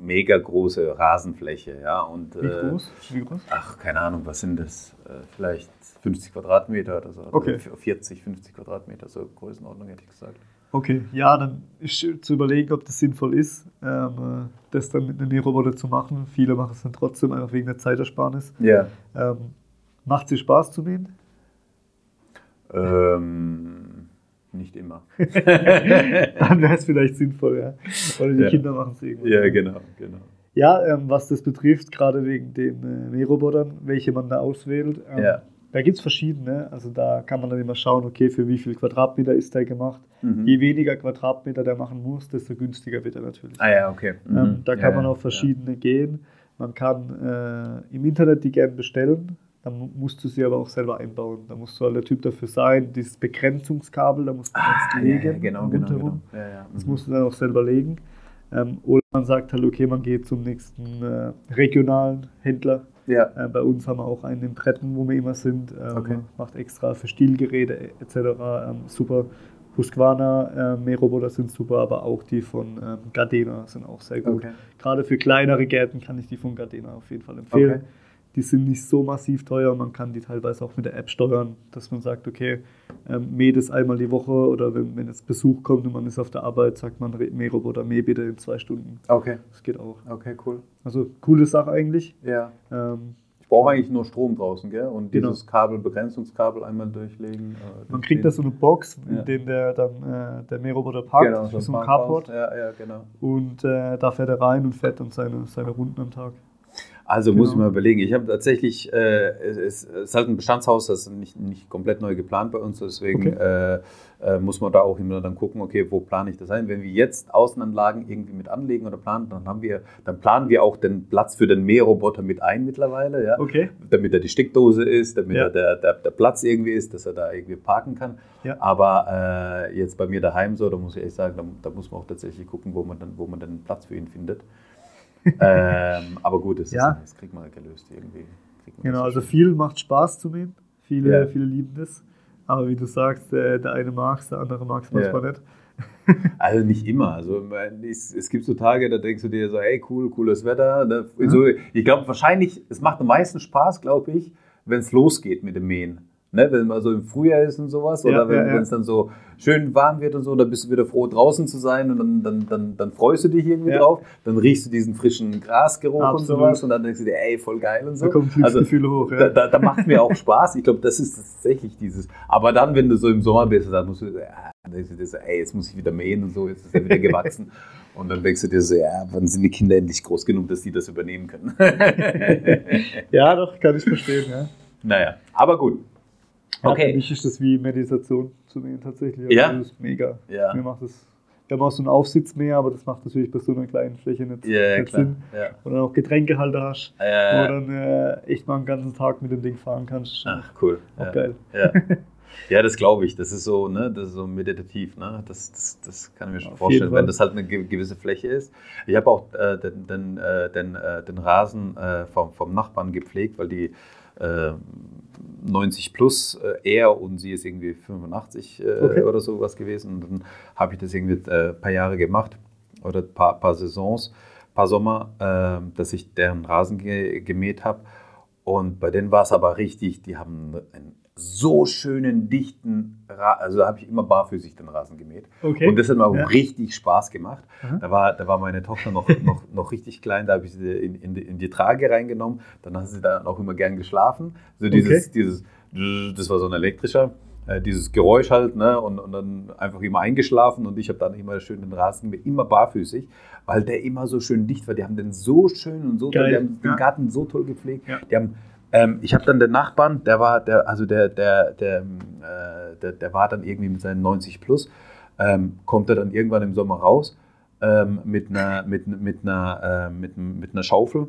mega 0.00 0.36
große 0.36 0.98
Rasenfläche. 0.98 1.78
Ja, 1.82 2.02
und, 2.02 2.34
Wie 2.34 2.46
äh, 2.46 2.68
groß? 2.68 2.92
Wie 3.10 3.24
groß? 3.24 3.40
Ach, 3.50 3.78
keine 3.78 4.00
Ahnung, 4.00 4.22
was 4.24 4.40
sind 4.40 4.58
das? 4.58 4.94
vielleicht 5.36 5.70
50 6.02 6.32
Quadratmeter 6.32 6.98
oder 6.98 7.12
so. 7.12 7.26
Okay. 7.32 7.58
40, 7.58 8.22
50 8.22 8.54
Quadratmeter, 8.54 9.08
so 9.08 9.28
Größenordnung 9.36 9.88
hätte 9.88 10.02
ich 10.02 10.08
gesagt. 10.08 10.36
Okay, 10.72 11.02
ja, 11.12 11.36
dann 11.36 11.62
ist 11.80 12.06
zu 12.22 12.34
überlegen, 12.34 12.72
ob 12.72 12.84
das 12.84 12.98
sinnvoll 12.98 13.34
ist, 13.34 13.66
ähm, 13.82 14.50
das 14.70 14.88
dann 14.88 15.06
mit 15.06 15.18
einem 15.18 15.28
Mähroboter 15.28 15.74
zu 15.74 15.88
machen. 15.88 16.26
Viele 16.32 16.54
machen 16.54 16.72
es 16.72 16.82
dann 16.82 16.92
trotzdem, 16.92 17.32
einfach 17.32 17.52
wegen 17.52 17.66
der 17.66 17.78
Zeitersparnis. 17.78 18.54
Ja. 18.60 18.86
Ähm, 19.16 19.54
macht 20.04 20.30
es 20.30 20.38
Spaß 20.38 20.70
zu 20.70 20.82
mähen? 20.82 21.16
Ähm, 22.72 23.79
nicht 24.52 24.76
immer. 24.76 25.02
dann 25.18 26.60
wäre 26.60 26.74
es 26.74 26.84
vielleicht 26.84 27.16
sinnvoll, 27.16 27.58
ja. 27.58 27.74
Oder 28.24 28.34
die 28.34 28.42
ja. 28.42 28.50
Kinder 28.50 28.72
machen 28.72 28.92
es 28.94 29.02
irgendwann. 29.02 29.32
Ja, 29.32 29.48
genau, 29.48 29.80
genau. 29.98 30.18
Ja, 30.54 30.84
ähm, 30.84 31.04
was 31.08 31.28
das 31.28 31.42
betrifft, 31.42 31.92
gerade 31.92 32.24
wegen 32.24 32.54
den 32.54 32.82
äh, 32.82 33.10
Mährobotern, 33.10 33.78
welche 33.84 34.12
man 34.12 34.28
da 34.28 34.40
auswählt. 34.40 35.00
Ähm, 35.10 35.22
ja. 35.22 35.42
Da 35.72 35.82
gibt 35.82 35.98
es 35.98 36.02
verschiedene. 36.02 36.70
Also 36.72 36.90
da 36.90 37.22
kann 37.22 37.40
man 37.40 37.50
dann 37.50 37.60
immer 37.60 37.76
schauen, 37.76 38.04
okay, 38.04 38.30
für 38.30 38.48
wie 38.48 38.58
viel 38.58 38.74
Quadratmeter 38.74 39.32
ist 39.32 39.54
der 39.54 39.64
gemacht. 39.64 40.00
Mhm. 40.22 40.46
Je 40.46 40.58
weniger 40.58 40.96
Quadratmeter 40.96 41.62
der 41.62 41.76
machen 41.76 42.02
muss, 42.02 42.28
desto 42.28 42.56
günstiger 42.56 43.04
wird 43.04 43.14
er 43.14 43.22
natürlich. 43.22 43.60
Ah 43.60 43.70
ja, 43.70 43.90
okay. 43.90 44.14
Ähm, 44.28 44.32
mhm. 44.32 44.38
Ähm, 44.38 44.62
da 44.64 44.74
kann 44.74 44.90
ja, 44.90 44.96
man 44.96 45.06
auf 45.06 45.20
verschiedene 45.20 45.76
gehen. 45.76 46.24
Man 46.58 46.74
kann 46.74 47.84
äh, 47.90 47.94
im 47.94 48.04
Internet 48.04 48.42
die 48.44 48.50
gerne 48.50 48.72
bestellen. 48.72 49.36
Dann 49.62 49.90
musst 49.94 50.22
du 50.24 50.28
sie 50.28 50.42
aber 50.44 50.56
auch 50.56 50.68
selber 50.68 50.98
einbauen. 50.98 51.40
Da 51.48 51.54
musst 51.54 51.78
du 51.78 51.84
halt 51.84 51.96
der 51.96 52.02
Typ 52.02 52.22
dafür 52.22 52.48
sein. 52.48 52.92
Dieses 52.92 53.16
Begrenzungskabel, 53.16 54.24
da 54.24 54.32
musst 54.32 54.56
du 54.56 54.60
ah, 54.60 54.74
das 54.94 55.02
legen. 55.02 55.22
Ja, 55.22 55.32
genau, 55.32 55.68
genau, 55.68 55.86
genau. 55.86 56.20
Das 56.72 56.86
musst 56.86 57.06
du 57.06 57.12
dann 57.12 57.24
auch 57.24 57.32
selber 57.32 57.62
legen. 57.62 57.96
Ähm, 58.52 58.78
oder 58.84 59.02
man 59.12 59.24
sagt 59.26 59.52
halt, 59.52 59.64
okay, 59.64 59.86
man 59.86 60.02
geht 60.02 60.26
zum 60.26 60.42
nächsten 60.42 61.02
äh, 61.02 61.32
regionalen 61.54 62.28
Händler 62.40 62.86
ja. 63.10 63.30
Äh, 63.36 63.48
bei 63.48 63.60
uns 63.60 63.86
haben 63.88 63.98
wir 63.98 64.04
auch 64.04 64.24
einen 64.24 64.42
in 64.42 64.54
Bretten, 64.54 64.96
wo 64.96 65.08
wir 65.08 65.16
immer 65.16 65.34
sind. 65.34 65.72
Ähm, 65.72 65.96
okay. 65.96 66.18
Macht 66.38 66.54
extra 66.54 66.94
für 66.94 67.08
Stilgeräte 67.08 67.90
etc. 68.00 68.16
Ähm, 68.16 68.82
super. 68.86 69.26
Husqvarna 69.76 70.74
äh, 70.74 70.76
Mähroboter 70.76 71.30
sind 71.30 71.50
super, 71.50 71.78
aber 71.78 72.04
auch 72.04 72.22
die 72.24 72.42
von 72.42 72.78
ähm, 72.82 72.98
Gardena 73.12 73.66
sind 73.66 73.84
auch 73.86 74.00
sehr 74.00 74.20
gut. 74.20 74.44
Okay. 74.44 74.52
Gerade 74.78 75.04
für 75.04 75.16
kleinere 75.16 75.66
Gärten 75.66 76.00
kann 76.00 76.18
ich 76.18 76.26
die 76.26 76.36
von 76.36 76.54
Gardena 76.54 76.92
auf 76.92 77.10
jeden 77.10 77.22
Fall 77.22 77.38
empfehlen. 77.38 77.70
Okay. 77.70 77.84
Die 78.36 78.42
sind 78.42 78.64
nicht 78.64 78.86
so 78.86 79.02
massiv 79.02 79.44
teuer, 79.44 79.74
man 79.74 79.92
kann 79.92 80.12
die 80.12 80.20
teilweise 80.20 80.64
auch 80.64 80.76
mit 80.76 80.86
der 80.86 80.96
App 80.96 81.10
steuern, 81.10 81.56
dass 81.72 81.90
man 81.90 82.00
sagt, 82.00 82.28
okay, 82.28 82.60
ähm, 83.08 83.36
mäh 83.36 83.52
das 83.52 83.70
einmal 83.70 83.98
die 83.98 84.10
Woche 84.10 84.30
oder 84.30 84.74
wenn, 84.74 84.96
wenn 84.96 85.06
jetzt 85.08 85.26
Besuch 85.26 85.62
kommt 85.62 85.86
und 85.86 85.92
man 85.92 86.06
ist 86.06 86.18
auf 86.18 86.30
der 86.30 86.44
Arbeit, 86.44 86.78
sagt 86.78 87.00
man 87.00 87.16
Mähroboter, 87.32 87.84
mäh 87.84 88.02
bitte 88.02 88.22
in 88.22 88.38
zwei 88.38 88.58
Stunden. 88.58 89.00
Okay. 89.08 89.38
Das 89.50 89.62
geht 89.62 89.78
auch. 89.80 89.96
Okay, 90.08 90.36
cool. 90.46 90.60
Also 90.84 91.10
coole 91.20 91.46
Sache 91.46 91.70
eigentlich. 91.70 92.14
Ja. 92.22 92.52
Ähm, 92.70 93.16
ich 93.40 93.48
brauche 93.48 93.70
eigentlich 93.70 93.90
nur 93.90 94.04
Strom 94.04 94.36
draußen, 94.36 94.70
gell? 94.70 94.86
Und 94.86 95.10
genau. 95.10 95.30
dieses 95.30 95.44
Kabel, 95.44 95.78
Begrenzungskabel 95.78 96.62
einmal 96.62 96.86
durchlegen. 96.86 97.56
Äh, 97.56 97.90
man 97.90 98.00
kriegt 98.00 98.24
da 98.24 98.30
so 98.30 98.42
eine 98.42 98.52
Box, 98.52 98.96
in 99.08 99.16
ja. 99.16 99.22
der 99.22 99.38
der 99.40 99.72
dann 99.72 99.90
äh, 99.90 100.44
der 100.48 100.58
Mähroboter 100.60 101.02
parkt, 101.02 101.26
genau, 101.26 101.46
so, 101.46 101.58
so 101.58 101.76
ein 101.76 101.84
Carport. 101.84 102.28
Ja, 102.28 102.56
ja, 102.56 102.70
genau. 102.78 103.00
Und 103.20 103.64
äh, 103.64 103.98
da 103.98 104.12
fährt 104.12 104.28
er 104.28 104.40
rein 104.40 104.64
und 104.64 104.76
fährt 104.76 105.00
dann 105.00 105.10
seine, 105.10 105.46
seine 105.46 105.70
Runden 105.70 106.00
am 106.00 106.12
Tag. 106.12 106.32
Also 107.10 107.32
genau. 107.32 107.42
muss 107.42 107.48
ich 107.48 107.54
genau. 107.54 107.64
mal 107.64 107.70
überlegen. 107.72 107.98
Ich 107.98 108.12
habe 108.12 108.26
tatsächlich, 108.26 108.92
äh, 108.92 109.30
es, 109.42 109.82
ist 109.82 110.14
halt 110.14 110.28
ein 110.28 110.36
Bestandshaus, 110.36 110.86
das 110.86 111.00
ist 111.00 111.10
nicht, 111.10 111.38
nicht 111.40 111.68
komplett 111.68 112.00
neu 112.00 112.14
geplant 112.14 112.52
bei 112.52 112.58
uns, 112.58 112.78
deswegen 112.78 113.32
okay. 113.34 113.80
äh, 114.20 114.34
äh, 114.34 114.38
muss 114.38 114.60
man 114.60 114.70
da 114.70 114.82
auch 114.82 114.96
immer 115.00 115.20
dann 115.20 115.34
gucken, 115.34 115.60
okay, 115.60 115.90
wo 115.90 115.98
plane 115.98 116.30
ich 116.30 116.36
das 116.36 116.52
ein? 116.52 116.68
Wenn 116.68 116.82
wir 116.82 116.90
jetzt 116.90 117.34
Außenanlagen 117.34 118.08
irgendwie 118.08 118.32
mit 118.32 118.48
anlegen 118.48 118.86
oder 118.86 118.96
planen, 118.96 119.28
dann 119.28 119.48
haben 119.48 119.60
wir, 119.60 119.82
dann 120.04 120.20
planen 120.20 120.48
wir 120.50 120.62
auch 120.62 120.76
den 120.76 121.08
Platz 121.08 121.34
für 121.34 121.48
den 121.48 121.64
Mähroboter 121.64 122.22
mit 122.22 122.42
ein 122.42 122.64
mittlerweile, 122.64 123.24
ja. 123.24 123.40
Okay. 123.40 123.70
Damit 123.90 124.14
er 124.14 124.20
die 124.20 124.28
Steckdose 124.28 124.84
ist, 124.84 125.16
damit 125.16 125.36
ja. 125.36 125.44
er 125.44 125.50
der, 125.50 125.76
der, 125.76 125.94
der, 125.94 126.10
Platz 126.10 126.44
irgendwie 126.44 126.74
ist, 126.74 126.94
dass 126.94 127.06
er 127.06 127.14
da 127.14 127.32
irgendwie 127.32 127.56
parken 127.56 127.96
kann. 127.96 128.18
Ja. 128.44 128.56
Aber 128.60 129.68
äh, 129.68 129.76
jetzt 129.76 129.98
bei 129.98 130.06
mir 130.06 130.20
daheim 130.20 130.56
so, 130.56 130.70
da 130.70 130.76
muss 130.76 130.96
ich 130.96 131.02
echt 131.02 131.16
sagen, 131.16 131.34
da, 131.36 131.44
da, 131.68 131.74
muss 131.74 131.90
man 131.90 132.02
auch 132.02 132.06
tatsächlich 132.06 132.46
gucken, 132.46 132.72
wo 132.72 132.84
man 132.84 133.00
dann, 133.00 133.14
wo 133.16 133.26
man 133.26 133.40
den 133.40 133.64
Platz 133.64 133.86
für 133.86 133.96
ihn 133.96 134.06
findet 134.06 134.42
ähm, 135.40 136.18
aber 136.22 136.40
gut, 136.40 136.60
das, 136.60 136.70
ja. 136.70 136.92
ist, 136.92 137.02
das 137.02 137.14
kriegt 137.16 137.34
man 137.34 137.50
gelöst 137.50 137.86
irgendwie. 137.90 138.24
Genau, 138.82 139.02
also 139.02 139.20
viel 139.20 139.54
macht 139.54 139.78
Spaß 139.78 140.18
zu 140.18 140.30
mähen. 140.30 140.54
Viele, 140.82 141.20
ja. 141.20 141.26
viele 141.26 141.44
lieben 141.44 141.74
das. 141.74 142.02
Aber 142.46 142.66
wie 142.66 142.76
du 142.76 142.86
sagst, 142.86 143.30
der, 143.30 143.58
der 143.58 143.74
eine 143.74 143.92
mag 143.92 144.18
es, 144.18 144.28
der 144.28 144.38
andere 144.38 144.64
mag 144.64 144.84
es 144.84 144.92
manchmal 144.92 145.22
ja. 145.22 145.30
nicht. 145.30 145.42
Also 146.38 146.64
nicht 146.64 146.86
immer. 146.86 147.14
Also 147.14 147.48
es, 147.88 148.28
gibt 148.28 148.44
so 148.44 148.54
Tage, 148.54 148.90
da 148.90 148.98
denkst 148.98 149.22
du 149.22 149.28
dir 149.28 149.48
so, 149.48 149.60
hey 149.60 149.80
cool, 149.88 150.10
cooles 150.10 150.44
Wetter. 150.44 151.06
So, 151.18 151.46
ich 151.46 151.84
glaube 151.84 152.08
wahrscheinlich, 152.08 152.64
es 152.68 152.80
macht 152.80 153.00
am 153.00 153.06
meisten 153.06 153.38
Spaß, 153.38 153.80
glaube 153.80 154.10
ich, 154.12 154.32
wenn 154.64 154.80
es 154.80 154.92
losgeht 154.92 155.44
mit 155.44 155.54
dem 155.54 155.66
Mähen. 155.66 156.09
Ne, 156.32 156.46
wenn 156.52 156.68
man 156.68 156.80
so 156.80 156.92
im 156.92 157.02
Frühjahr 157.02 157.42
ist 157.42 157.58
und 157.58 157.70
sowas, 157.70 158.04
oder 158.04 158.18
ja, 158.18 158.28
wenn 158.28 158.46
ja, 158.46 158.58
es 158.58 158.70
dann 158.70 158.84
so 158.84 159.10
schön 159.36 159.74
warm 159.74 160.00
wird 160.00 160.14
und 160.14 160.22
so, 160.22 160.36
dann 160.36 160.48
bist 160.48 160.64
du 160.64 160.70
wieder 160.70 160.86
froh, 160.86 161.08
draußen 161.08 161.48
zu 161.48 161.58
sein 161.58 161.90
und 161.90 161.98
dann, 161.98 162.22
dann, 162.22 162.46
dann, 162.48 162.76
dann 162.76 162.92
freust 162.92 163.24
du 163.24 163.28
dich 163.28 163.46
irgendwie 163.46 163.72
drauf. 163.72 164.00
Dann 164.24 164.38
riechst 164.38 164.66
du 164.66 164.70
diesen 164.70 164.94
frischen 164.94 165.40
Grasgeruch 165.40 166.02
Absolut. 166.02 166.20
und 166.20 166.26
sowas 166.26 166.62
und 166.62 166.70
dann 166.70 166.84
denkst 166.84 167.00
du 167.00 167.04
dir, 167.04 167.18
ey, 167.18 167.36
voll 167.36 167.58
geil 167.58 167.88
und 167.88 167.96
so. 167.96 168.06
Da 168.06 168.12
kommt 168.12 168.32
also, 168.44 168.60
hoch. 168.60 169.10
Da, 169.10 169.28
da, 169.28 169.48
da 169.48 169.58
macht 169.58 169.88
mir 169.88 170.00
auch 170.00 170.14
Spaß. 170.14 170.54
Ich 170.56 170.62
glaube, 170.62 170.78
das 170.80 171.00
ist 171.00 171.16
tatsächlich 171.16 171.76
dieses. 171.78 172.06
Aber 172.28 172.52
dann, 172.52 172.76
wenn 172.76 172.88
du 172.88 172.96
so 172.96 173.08
im 173.08 173.22
Sommer 173.22 173.46
bist, 173.46 173.72
dann 173.72 173.86
musst 173.86 174.02
du, 174.02 174.06
ja, 174.06 174.52
dann 174.62 174.72
denkst 174.72 174.90
du 174.90 174.96
dir 174.96 175.06
so, 175.06 175.16
ey, 175.16 175.38
jetzt 175.38 175.54
muss 175.54 175.70
ich 175.70 175.76
wieder 175.76 175.90
mähen 175.90 176.22
und 176.22 176.34
so, 176.34 176.48
jetzt 176.48 176.66
ist 176.66 176.74
er 176.74 176.84
wieder 176.84 176.98
gewachsen. 176.98 177.50
Und 177.92 178.08
dann 178.08 178.22
denkst 178.22 178.42
du 178.42 178.46
dir 178.46 178.62
so, 178.62 178.76
ja, 178.76 179.04
wann 179.10 179.26
sind 179.26 179.42
die 179.42 179.50
Kinder 179.50 179.76
endlich 179.76 180.02
groß 180.04 180.24
genug, 180.24 180.48
dass 180.48 180.62
die 180.62 180.70
das 180.70 180.88
übernehmen 180.88 181.26
können? 181.26 181.56
ja, 183.10 183.34
doch, 183.34 183.58
kann 183.58 183.76
ich 183.76 183.82
verstehen, 183.82 184.26
ja. 184.30 184.48
Naja, 184.82 185.16
aber 185.32 185.58
gut. 185.58 185.84
Okay. 186.62 186.82
Ja, 186.82 186.88
für 186.90 186.96
mich 186.96 187.10
ist 187.10 187.24
das 187.24 187.40
wie 187.40 187.58
Meditation 187.58 188.32
zu 188.46 188.60
mir 188.60 188.78
tatsächlich. 188.80 189.26
Also 189.26 189.36
ja. 189.36 189.52
Das 189.52 189.66
ist 189.66 189.80
mega. 189.80 190.18
Ja. 190.28 190.54
Mir 190.54 190.62
macht 190.62 190.82
das. 190.82 191.06
Wir 191.48 191.56
haben 191.56 191.62
auch 191.62 191.72
so 191.72 191.82
einen 191.82 191.88
Aufsitz 191.88 192.36
mehr, 192.36 192.58
aber 192.58 192.70
das 192.70 192.86
macht 192.86 193.04
natürlich 193.04 193.28
bei 193.28 193.40
so 193.40 193.50
einer 193.52 193.66
kleinen 193.66 193.96
Fläche 193.96 194.22
nicht, 194.22 194.46
ja, 194.46 194.78
nicht 194.78 194.92
Sinn. 194.92 195.16
Ja. 195.34 195.48
Und 195.64 195.72
dann 195.72 195.80
auch 195.80 195.92
Getränkehalter 195.92 196.62
hast, 196.62 196.94
ja, 197.00 197.06
ja, 197.06 197.42
wo 197.42 197.52
dann 197.52 197.70
äh, 197.70 198.20
echt 198.26 198.46
mal 198.46 198.54
einen 198.54 198.66
ganzen 198.66 198.94
Tag 198.94 199.20
mit 199.20 199.32
dem 199.32 199.42
Ding 199.42 199.56
fahren 199.56 199.84
kannst. 199.84 200.24
Ach, 200.28 200.52
cool. 200.62 200.78
Auch 200.96 201.06
ja. 201.06 201.10
geil. 201.10 201.34
Ja, 201.52 201.72
das 202.62 202.76
glaube 202.76 203.04
ich. 203.04 203.16
Das 203.16 203.32
ist 203.32 203.42
so, 203.42 203.66
ne, 203.66 203.90
das 203.90 204.10
ist 204.10 204.14
so 204.14 204.28
meditativ. 204.28 204.96
Ne? 204.96 205.24
Das, 205.26 205.50
das, 205.50 205.80
das 205.84 206.14
kann 206.14 206.28
ich 206.28 206.34
mir 206.34 206.40
schon 206.40 206.56
vorstellen, 206.56 206.92
wenn 206.92 207.08
das 207.08 207.18
halt 207.18 207.32
eine 207.32 207.44
gewisse 207.44 207.96
Fläche 207.96 208.28
ist. 208.28 208.52
Ich 208.86 208.94
habe 208.94 209.10
auch 209.10 209.24
äh, 209.34 209.58
den, 209.58 209.88
den, 209.88 210.18
äh, 210.18 210.50
den, 210.50 210.76
äh, 210.76 211.02
den 211.02 211.18
Rasen 211.18 211.76
äh, 211.76 212.06
vom, 212.06 212.32
vom 212.32 212.54
Nachbarn 212.54 212.92
gepflegt, 212.92 213.38
weil 213.38 213.48
die 213.48 213.72
90 215.42 215.92
plus 215.92 216.34
äh, 216.34 216.76
er 216.76 217.00
und 217.00 217.18
sie 217.18 217.32
ist 217.32 217.44
irgendwie 217.44 217.74
85 217.74 218.62
äh, 218.62 218.80
okay. 218.80 219.02
oder 219.02 219.20
sowas 219.20 219.56
gewesen. 219.56 219.94
Und 219.94 220.00
dann 220.02 220.24
habe 220.54 220.74
ich 220.74 220.80
das 220.80 220.94
irgendwie 220.94 221.30
ein 221.30 221.50
äh, 221.50 221.52
paar 221.52 221.72
Jahre 221.72 221.96
gemacht 221.96 222.36
oder 222.82 223.00
ein 223.00 223.12
paar, 223.12 223.40
paar 223.40 223.54
Saisons, 223.54 224.12
ein 224.50 224.54
paar 224.54 224.66
Sommer, 224.66 225.10
äh, 225.18 225.76
dass 225.76 225.92
ich 225.92 226.14
deren 226.14 226.44
Rasen 226.44 226.78
ge 226.78 227.20
gemäht 227.20 227.64
habe. 227.64 227.80
Und 228.44 228.80
bei 228.80 228.90
denen 228.90 229.10
war 229.10 229.22
es 229.22 229.32
aber 229.32 229.56
richtig, 229.56 230.02
die 230.02 230.16
haben 230.16 230.54
einen 230.72 230.99
so 231.20 231.66
schönen, 231.66 232.28
dichten, 232.28 233.04
Ra 233.08 233.34
also 233.34 233.58
da 233.58 233.66
habe 233.66 233.78
ich 233.78 233.88
immer 233.88 234.02
barfüßig 234.02 234.56
den 234.56 234.68
Rasen 234.68 234.96
gemäht. 234.96 235.26
Okay. 235.42 235.68
Und 235.68 235.76
das 235.76 235.88
hat 235.88 235.96
mir 235.96 236.06
auch 236.06 236.14
ja. 236.14 236.26
richtig 236.26 236.74
Spaß 236.74 237.10
gemacht. 237.10 237.44
Da 237.80 237.90
war, 237.90 238.14
da 238.14 238.26
war 238.26 238.38
meine 238.38 238.62
Tochter 238.62 238.90
noch, 238.90 239.08
noch, 239.22 239.42
noch 239.52 239.72
richtig 239.72 240.02
klein, 240.02 240.26
da 240.26 240.34
habe 240.34 240.46
ich 240.46 240.52
sie 240.52 240.70
in, 240.70 240.94
in, 240.94 241.14
die, 241.14 241.22
in, 241.22 241.38
die, 241.38 241.50
Trage 241.50 241.90
reingenommen. 241.90 242.40
Dann 242.62 242.76
hat 242.76 242.88
sie 242.88 243.00
da 243.00 243.22
auch 243.24 243.38
immer 243.38 243.54
gern 243.54 243.76
geschlafen. 243.76 244.36
So 244.58 244.68
dieses, 244.68 245.08
okay. 245.08 245.12
dieses 245.14 245.44
das 245.72 246.28
war 246.28 246.38
so 246.38 246.46
ein 246.46 246.52
elektrischer, 246.52 247.12
äh, 247.46 247.60
dieses 247.60 247.92
Geräusch 247.92 248.30
halt, 248.30 248.56
ne? 248.56 248.80
Und, 248.80 248.98
und 248.98 249.12
dann 249.12 249.50
einfach 249.56 249.80
immer 249.82 250.00
eingeschlafen 250.00 250.66
und 250.66 250.78
ich 250.78 250.88
habe 250.88 250.98
dann 250.98 251.14
immer 251.14 251.38
schön 251.40 251.60
den 251.60 251.72
Rasen 251.72 252.10
gemäht, 252.10 252.26
immer 252.26 252.44
barfüßig, 252.44 253.06
weil 253.46 253.62
der 253.62 253.82
immer 253.82 254.06
so 254.06 254.20
schön 254.20 254.46
dicht 254.46 254.66
war. 254.66 254.74
Die 254.74 254.84
haben 254.84 254.96
den 254.96 255.12
so 255.12 255.48
schön 255.48 255.82
und 255.82 255.98
so 255.98 256.10
Geil. 256.10 256.22
toll, 256.22 256.30
die 256.30 256.36
haben 256.36 256.60
ja. 256.62 256.70
den 256.70 256.76
Garten 256.76 257.10
so 257.10 257.24
toll 257.24 257.44
gepflegt. 257.44 257.88
Ja. 257.88 258.00
Die 258.10 258.16
haben 258.16 258.34
ähm, 258.72 258.98
ich 259.02 259.14
habe 259.14 259.24
dann 259.24 259.40
den 259.40 259.50
Nachbarn, 259.50 260.04
der 260.04 260.20
war, 260.20 260.40
der, 260.40 260.68
also 260.68 260.86
der, 260.86 261.08
der, 261.08 261.52
der, 261.52 261.78
äh, 261.80 262.76
der, 262.80 262.92
der, 262.92 263.12
war 263.12 263.28
dann 263.28 263.42
irgendwie 263.42 263.68
mit 263.68 263.80
seinen 263.80 264.02
90 264.02 264.40
plus, 264.40 264.70
ähm, 265.18 265.58
kommt 265.66 265.88
er 265.90 265.96
dann 265.96 266.12
irgendwann 266.12 266.42
im 266.42 266.54
Sommer 266.54 266.76
raus 266.76 267.16
ähm, 267.60 268.00
mit, 268.04 268.30
einer, 268.30 268.62
mit, 268.62 268.86
mit, 268.86 269.18
einer, 269.22 269.88
äh, 269.88 269.90
mit, 269.90 270.16
mit 270.16 270.52
einer 270.52 270.62
Schaufel. 270.62 271.08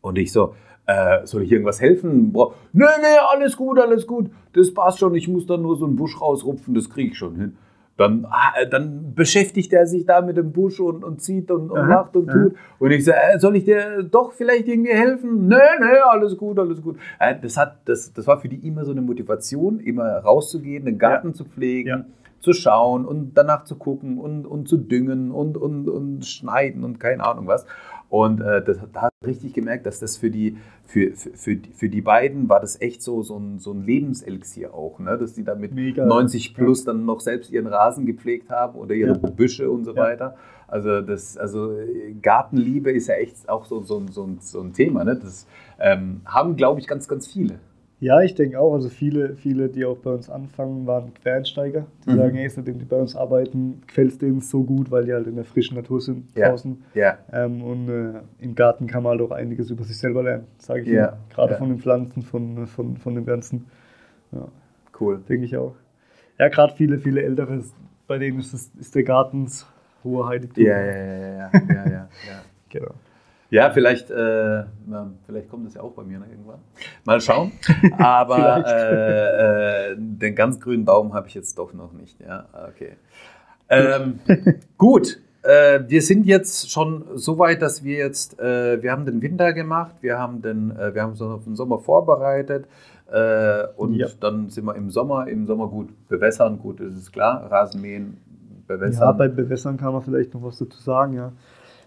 Und 0.00 0.18
ich 0.18 0.32
so, 0.32 0.54
äh, 0.86 1.26
soll 1.26 1.42
ich 1.42 1.52
irgendwas 1.52 1.80
helfen? 1.80 2.32
Boah, 2.32 2.54
nee, 2.72 2.84
nee, 3.00 3.18
alles 3.32 3.56
gut, 3.56 3.78
alles 3.78 4.06
gut. 4.06 4.30
Das 4.52 4.72
passt 4.72 4.98
schon. 4.98 5.14
Ich 5.14 5.28
muss 5.28 5.46
dann 5.46 5.62
nur 5.62 5.76
so 5.76 5.86
einen 5.86 5.96
Busch 5.96 6.20
rausrupfen, 6.20 6.74
das 6.74 6.90
kriege 6.90 7.10
ich 7.10 7.18
schon 7.18 7.36
hin. 7.36 7.56
Dann, 7.96 8.26
ah, 8.28 8.64
dann 8.68 9.14
beschäftigt 9.14 9.72
er 9.72 9.86
sich 9.86 10.04
da 10.04 10.20
mit 10.20 10.36
dem 10.36 10.50
Busch 10.50 10.80
und, 10.80 11.04
und 11.04 11.22
zieht 11.22 11.50
und, 11.52 11.70
und 11.70 11.88
macht 11.88 12.16
und 12.16 12.28
tut. 12.28 12.54
Und 12.80 12.90
ich 12.90 13.04
sage, 13.04 13.18
äh, 13.34 13.38
soll 13.38 13.54
ich 13.56 13.64
dir 13.64 14.02
doch 14.02 14.32
vielleicht 14.32 14.66
irgendwie 14.66 14.92
helfen? 14.92 15.46
Nee, 15.46 15.56
nee, 15.78 15.98
alles 16.10 16.36
gut, 16.36 16.58
alles 16.58 16.82
gut. 16.82 16.96
Äh, 17.20 17.36
das, 17.40 17.56
hat, 17.56 17.76
das, 17.84 18.12
das 18.12 18.26
war 18.26 18.40
für 18.40 18.48
die 18.48 18.66
immer 18.66 18.84
so 18.84 18.90
eine 18.90 19.00
Motivation, 19.00 19.78
immer 19.78 20.18
rauszugehen, 20.18 20.84
den 20.84 20.98
Garten 20.98 21.28
ja. 21.28 21.34
zu 21.34 21.44
pflegen. 21.44 21.88
Ja 21.88 22.04
zu 22.44 22.52
schauen 22.52 23.06
und 23.06 23.32
danach 23.38 23.64
zu 23.64 23.74
gucken 23.74 24.18
und, 24.18 24.44
und 24.44 24.68
zu 24.68 24.76
düngen 24.76 25.30
und, 25.30 25.56
und, 25.56 25.88
und 25.88 26.26
schneiden 26.26 26.84
und 26.84 27.00
keine 27.00 27.24
Ahnung 27.24 27.46
was. 27.46 27.64
Und 28.08 28.40
äh, 28.40 28.62
das, 28.62 28.78
da 28.92 29.02
hat 29.02 29.12
richtig 29.26 29.54
gemerkt, 29.54 29.86
dass 29.86 29.98
das 29.98 30.16
für 30.16 30.30
die, 30.30 30.56
für, 30.84 31.12
für, 31.12 31.30
für, 31.30 31.56
die, 31.56 31.72
für 31.72 31.88
die 31.88 32.00
beiden 32.00 32.48
war 32.48 32.60
das 32.60 32.80
echt 32.80 33.02
so, 33.02 33.22
so, 33.22 33.36
ein, 33.38 33.58
so 33.58 33.72
ein 33.72 33.82
Lebenselixier 33.82 34.72
auch, 34.72 34.98
ne? 34.98 35.18
dass 35.18 35.34
die 35.34 35.42
da 35.42 35.54
mit 35.54 35.74
Mega. 35.74 36.04
90 36.04 36.54
plus 36.54 36.84
dann 36.84 37.04
noch 37.06 37.20
selbst 37.20 37.50
ihren 37.50 37.66
Rasen 37.66 38.06
gepflegt 38.06 38.50
haben 38.50 38.78
oder 38.78 38.94
ihre 38.94 39.18
ja. 39.20 39.30
Büsche 39.30 39.70
und 39.70 39.84
so 39.84 39.96
weiter. 39.96 40.36
Also, 40.68 41.00
das, 41.02 41.36
also 41.36 41.76
Gartenliebe 42.22 42.90
ist 42.90 43.08
ja 43.08 43.14
echt 43.14 43.48
auch 43.48 43.64
so, 43.64 43.82
so, 43.82 44.02
so, 44.10 44.28
so 44.40 44.60
ein 44.60 44.72
Thema. 44.72 45.04
Ne? 45.04 45.16
Das 45.16 45.46
ähm, 45.78 46.20
haben, 46.24 46.56
glaube 46.56 46.80
ich, 46.80 46.86
ganz, 46.86 47.08
ganz 47.08 47.26
viele. 47.26 47.58
Ja, 48.00 48.20
ich 48.20 48.34
denke 48.34 48.58
auch. 48.58 48.74
Also 48.74 48.88
viele, 48.88 49.36
viele, 49.36 49.68
die 49.68 49.84
auch 49.84 49.96
bei 49.98 50.10
uns 50.10 50.28
anfangen, 50.28 50.86
waren 50.86 51.14
Quereinsteiger. 51.14 51.86
Die 52.04 52.10
mhm. 52.10 52.16
sagen, 52.16 52.34
hey, 52.36 52.48
seitdem 52.48 52.78
die 52.78 52.84
bei 52.84 52.96
uns 52.96 53.16
arbeiten, 53.16 53.82
gefällt 53.86 54.10
es 54.10 54.18
denen 54.18 54.40
so 54.40 54.62
gut, 54.62 54.90
weil 54.90 55.04
die 55.04 55.12
halt 55.12 55.26
in 55.26 55.36
der 55.36 55.44
frischen 55.44 55.76
Natur 55.76 56.00
sind 56.00 56.26
ja. 56.36 56.50
draußen. 56.50 56.82
Ja. 56.94 57.18
Ähm, 57.32 57.62
und 57.62 57.88
äh, 57.88 58.20
im 58.40 58.54
Garten 58.54 58.86
kann 58.86 59.02
man 59.02 59.18
halt 59.18 59.22
auch 59.22 59.34
einiges 59.34 59.70
über 59.70 59.84
sich 59.84 59.96
selber 59.96 60.22
lernen, 60.22 60.46
sage 60.58 60.82
ich 60.82 60.88
ja. 60.88 61.16
Gerade 61.30 61.52
ja. 61.52 61.58
von 61.58 61.68
den 61.68 61.78
Pflanzen, 61.78 62.22
von, 62.22 62.66
von, 62.66 62.96
von 62.96 63.14
dem 63.14 63.24
Ganzen. 63.24 63.66
Ja. 64.32 64.48
Cool. 65.00 65.22
Denke 65.28 65.44
ich 65.46 65.56
auch. 65.56 65.74
Ja, 66.38 66.48
gerade 66.48 66.74
viele, 66.74 66.98
viele 66.98 67.22
Ältere, 67.22 67.62
bei 68.06 68.18
denen 68.18 68.38
ist, 68.38 68.52
das, 68.52 68.70
ist 68.78 68.94
der 68.94 69.04
Garten 69.04 69.48
hohe 70.02 70.26
Heiligtum. 70.26 70.64
Ja, 70.64 70.78
ja, 70.78 70.94
ja, 70.94 71.04
ja, 71.04 71.34
ja, 71.36 71.50
ja, 71.68 71.86
ja. 71.86 72.08
genau. 72.68 72.94
Ja, 73.54 73.70
vielleicht, 73.70 74.10
äh, 74.10 74.64
vielleicht 75.26 75.48
kommt 75.48 75.64
das 75.68 75.74
ja 75.74 75.82
auch 75.82 75.92
bei 75.92 76.02
mir 76.02 76.18
noch 76.18 76.26
irgendwann. 76.26 76.58
Mal 77.04 77.20
schauen. 77.20 77.52
Aber 77.98 78.66
äh, 78.66 79.92
äh, 79.92 79.96
den 79.96 80.34
ganz 80.34 80.58
grünen 80.58 80.84
Baum 80.84 81.14
habe 81.14 81.28
ich 81.28 81.34
jetzt 81.34 81.56
doch 81.56 81.72
noch 81.72 81.92
nicht. 81.92 82.20
Ja, 82.20 82.48
okay. 82.68 82.96
Ähm, 83.68 84.18
gut. 84.76 85.20
Äh, 85.44 85.84
wir 85.86 86.02
sind 86.02 86.26
jetzt 86.26 86.72
schon 86.72 87.04
so 87.14 87.38
weit, 87.38 87.62
dass 87.62 87.84
wir 87.84 87.96
jetzt, 87.96 88.40
äh, 88.40 88.82
wir 88.82 88.90
haben 88.90 89.06
den 89.06 89.22
Winter 89.22 89.52
gemacht, 89.52 89.94
wir 90.00 90.18
haben 90.18 90.42
den, 90.42 90.76
äh, 90.76 90.92
wir 90.92 91.02
haben 91.02 91.14
so 91.14 91.36
den 91.36 91.54
Sommer 91.54 91.78
vorbereitet 91.78 92.66
und 93.76 93.94
ja. 93.94 94.08
dann 94.18 94.48
sind 94.48 94.64
wir 94.64 94.74
im 94.74 94.90
Sommer, 94.90 95.28
im 95.28 95.46
Sommer 95.46 95.68
gut 95.68 95.90
bewässern, 96.08 96.58
gut, 96.58 96.80
ist 96.80 97.12
klar, 97.12 97.48
Rasenmähen, 97.48 98.16
bewässern. 98.66 99.02
Ja, 99.02 99.12
beim 99.12 99.36
Bewässern 99.36 99.76
kann 99.76 99.92
man 99.92 100.02
vielleicht 100.02 100.34
noch 100.34 100.42
was 100.42 100.58
dazu 100.58 100.80
sagen, 100.80 101.12
ja. 101.12 101.32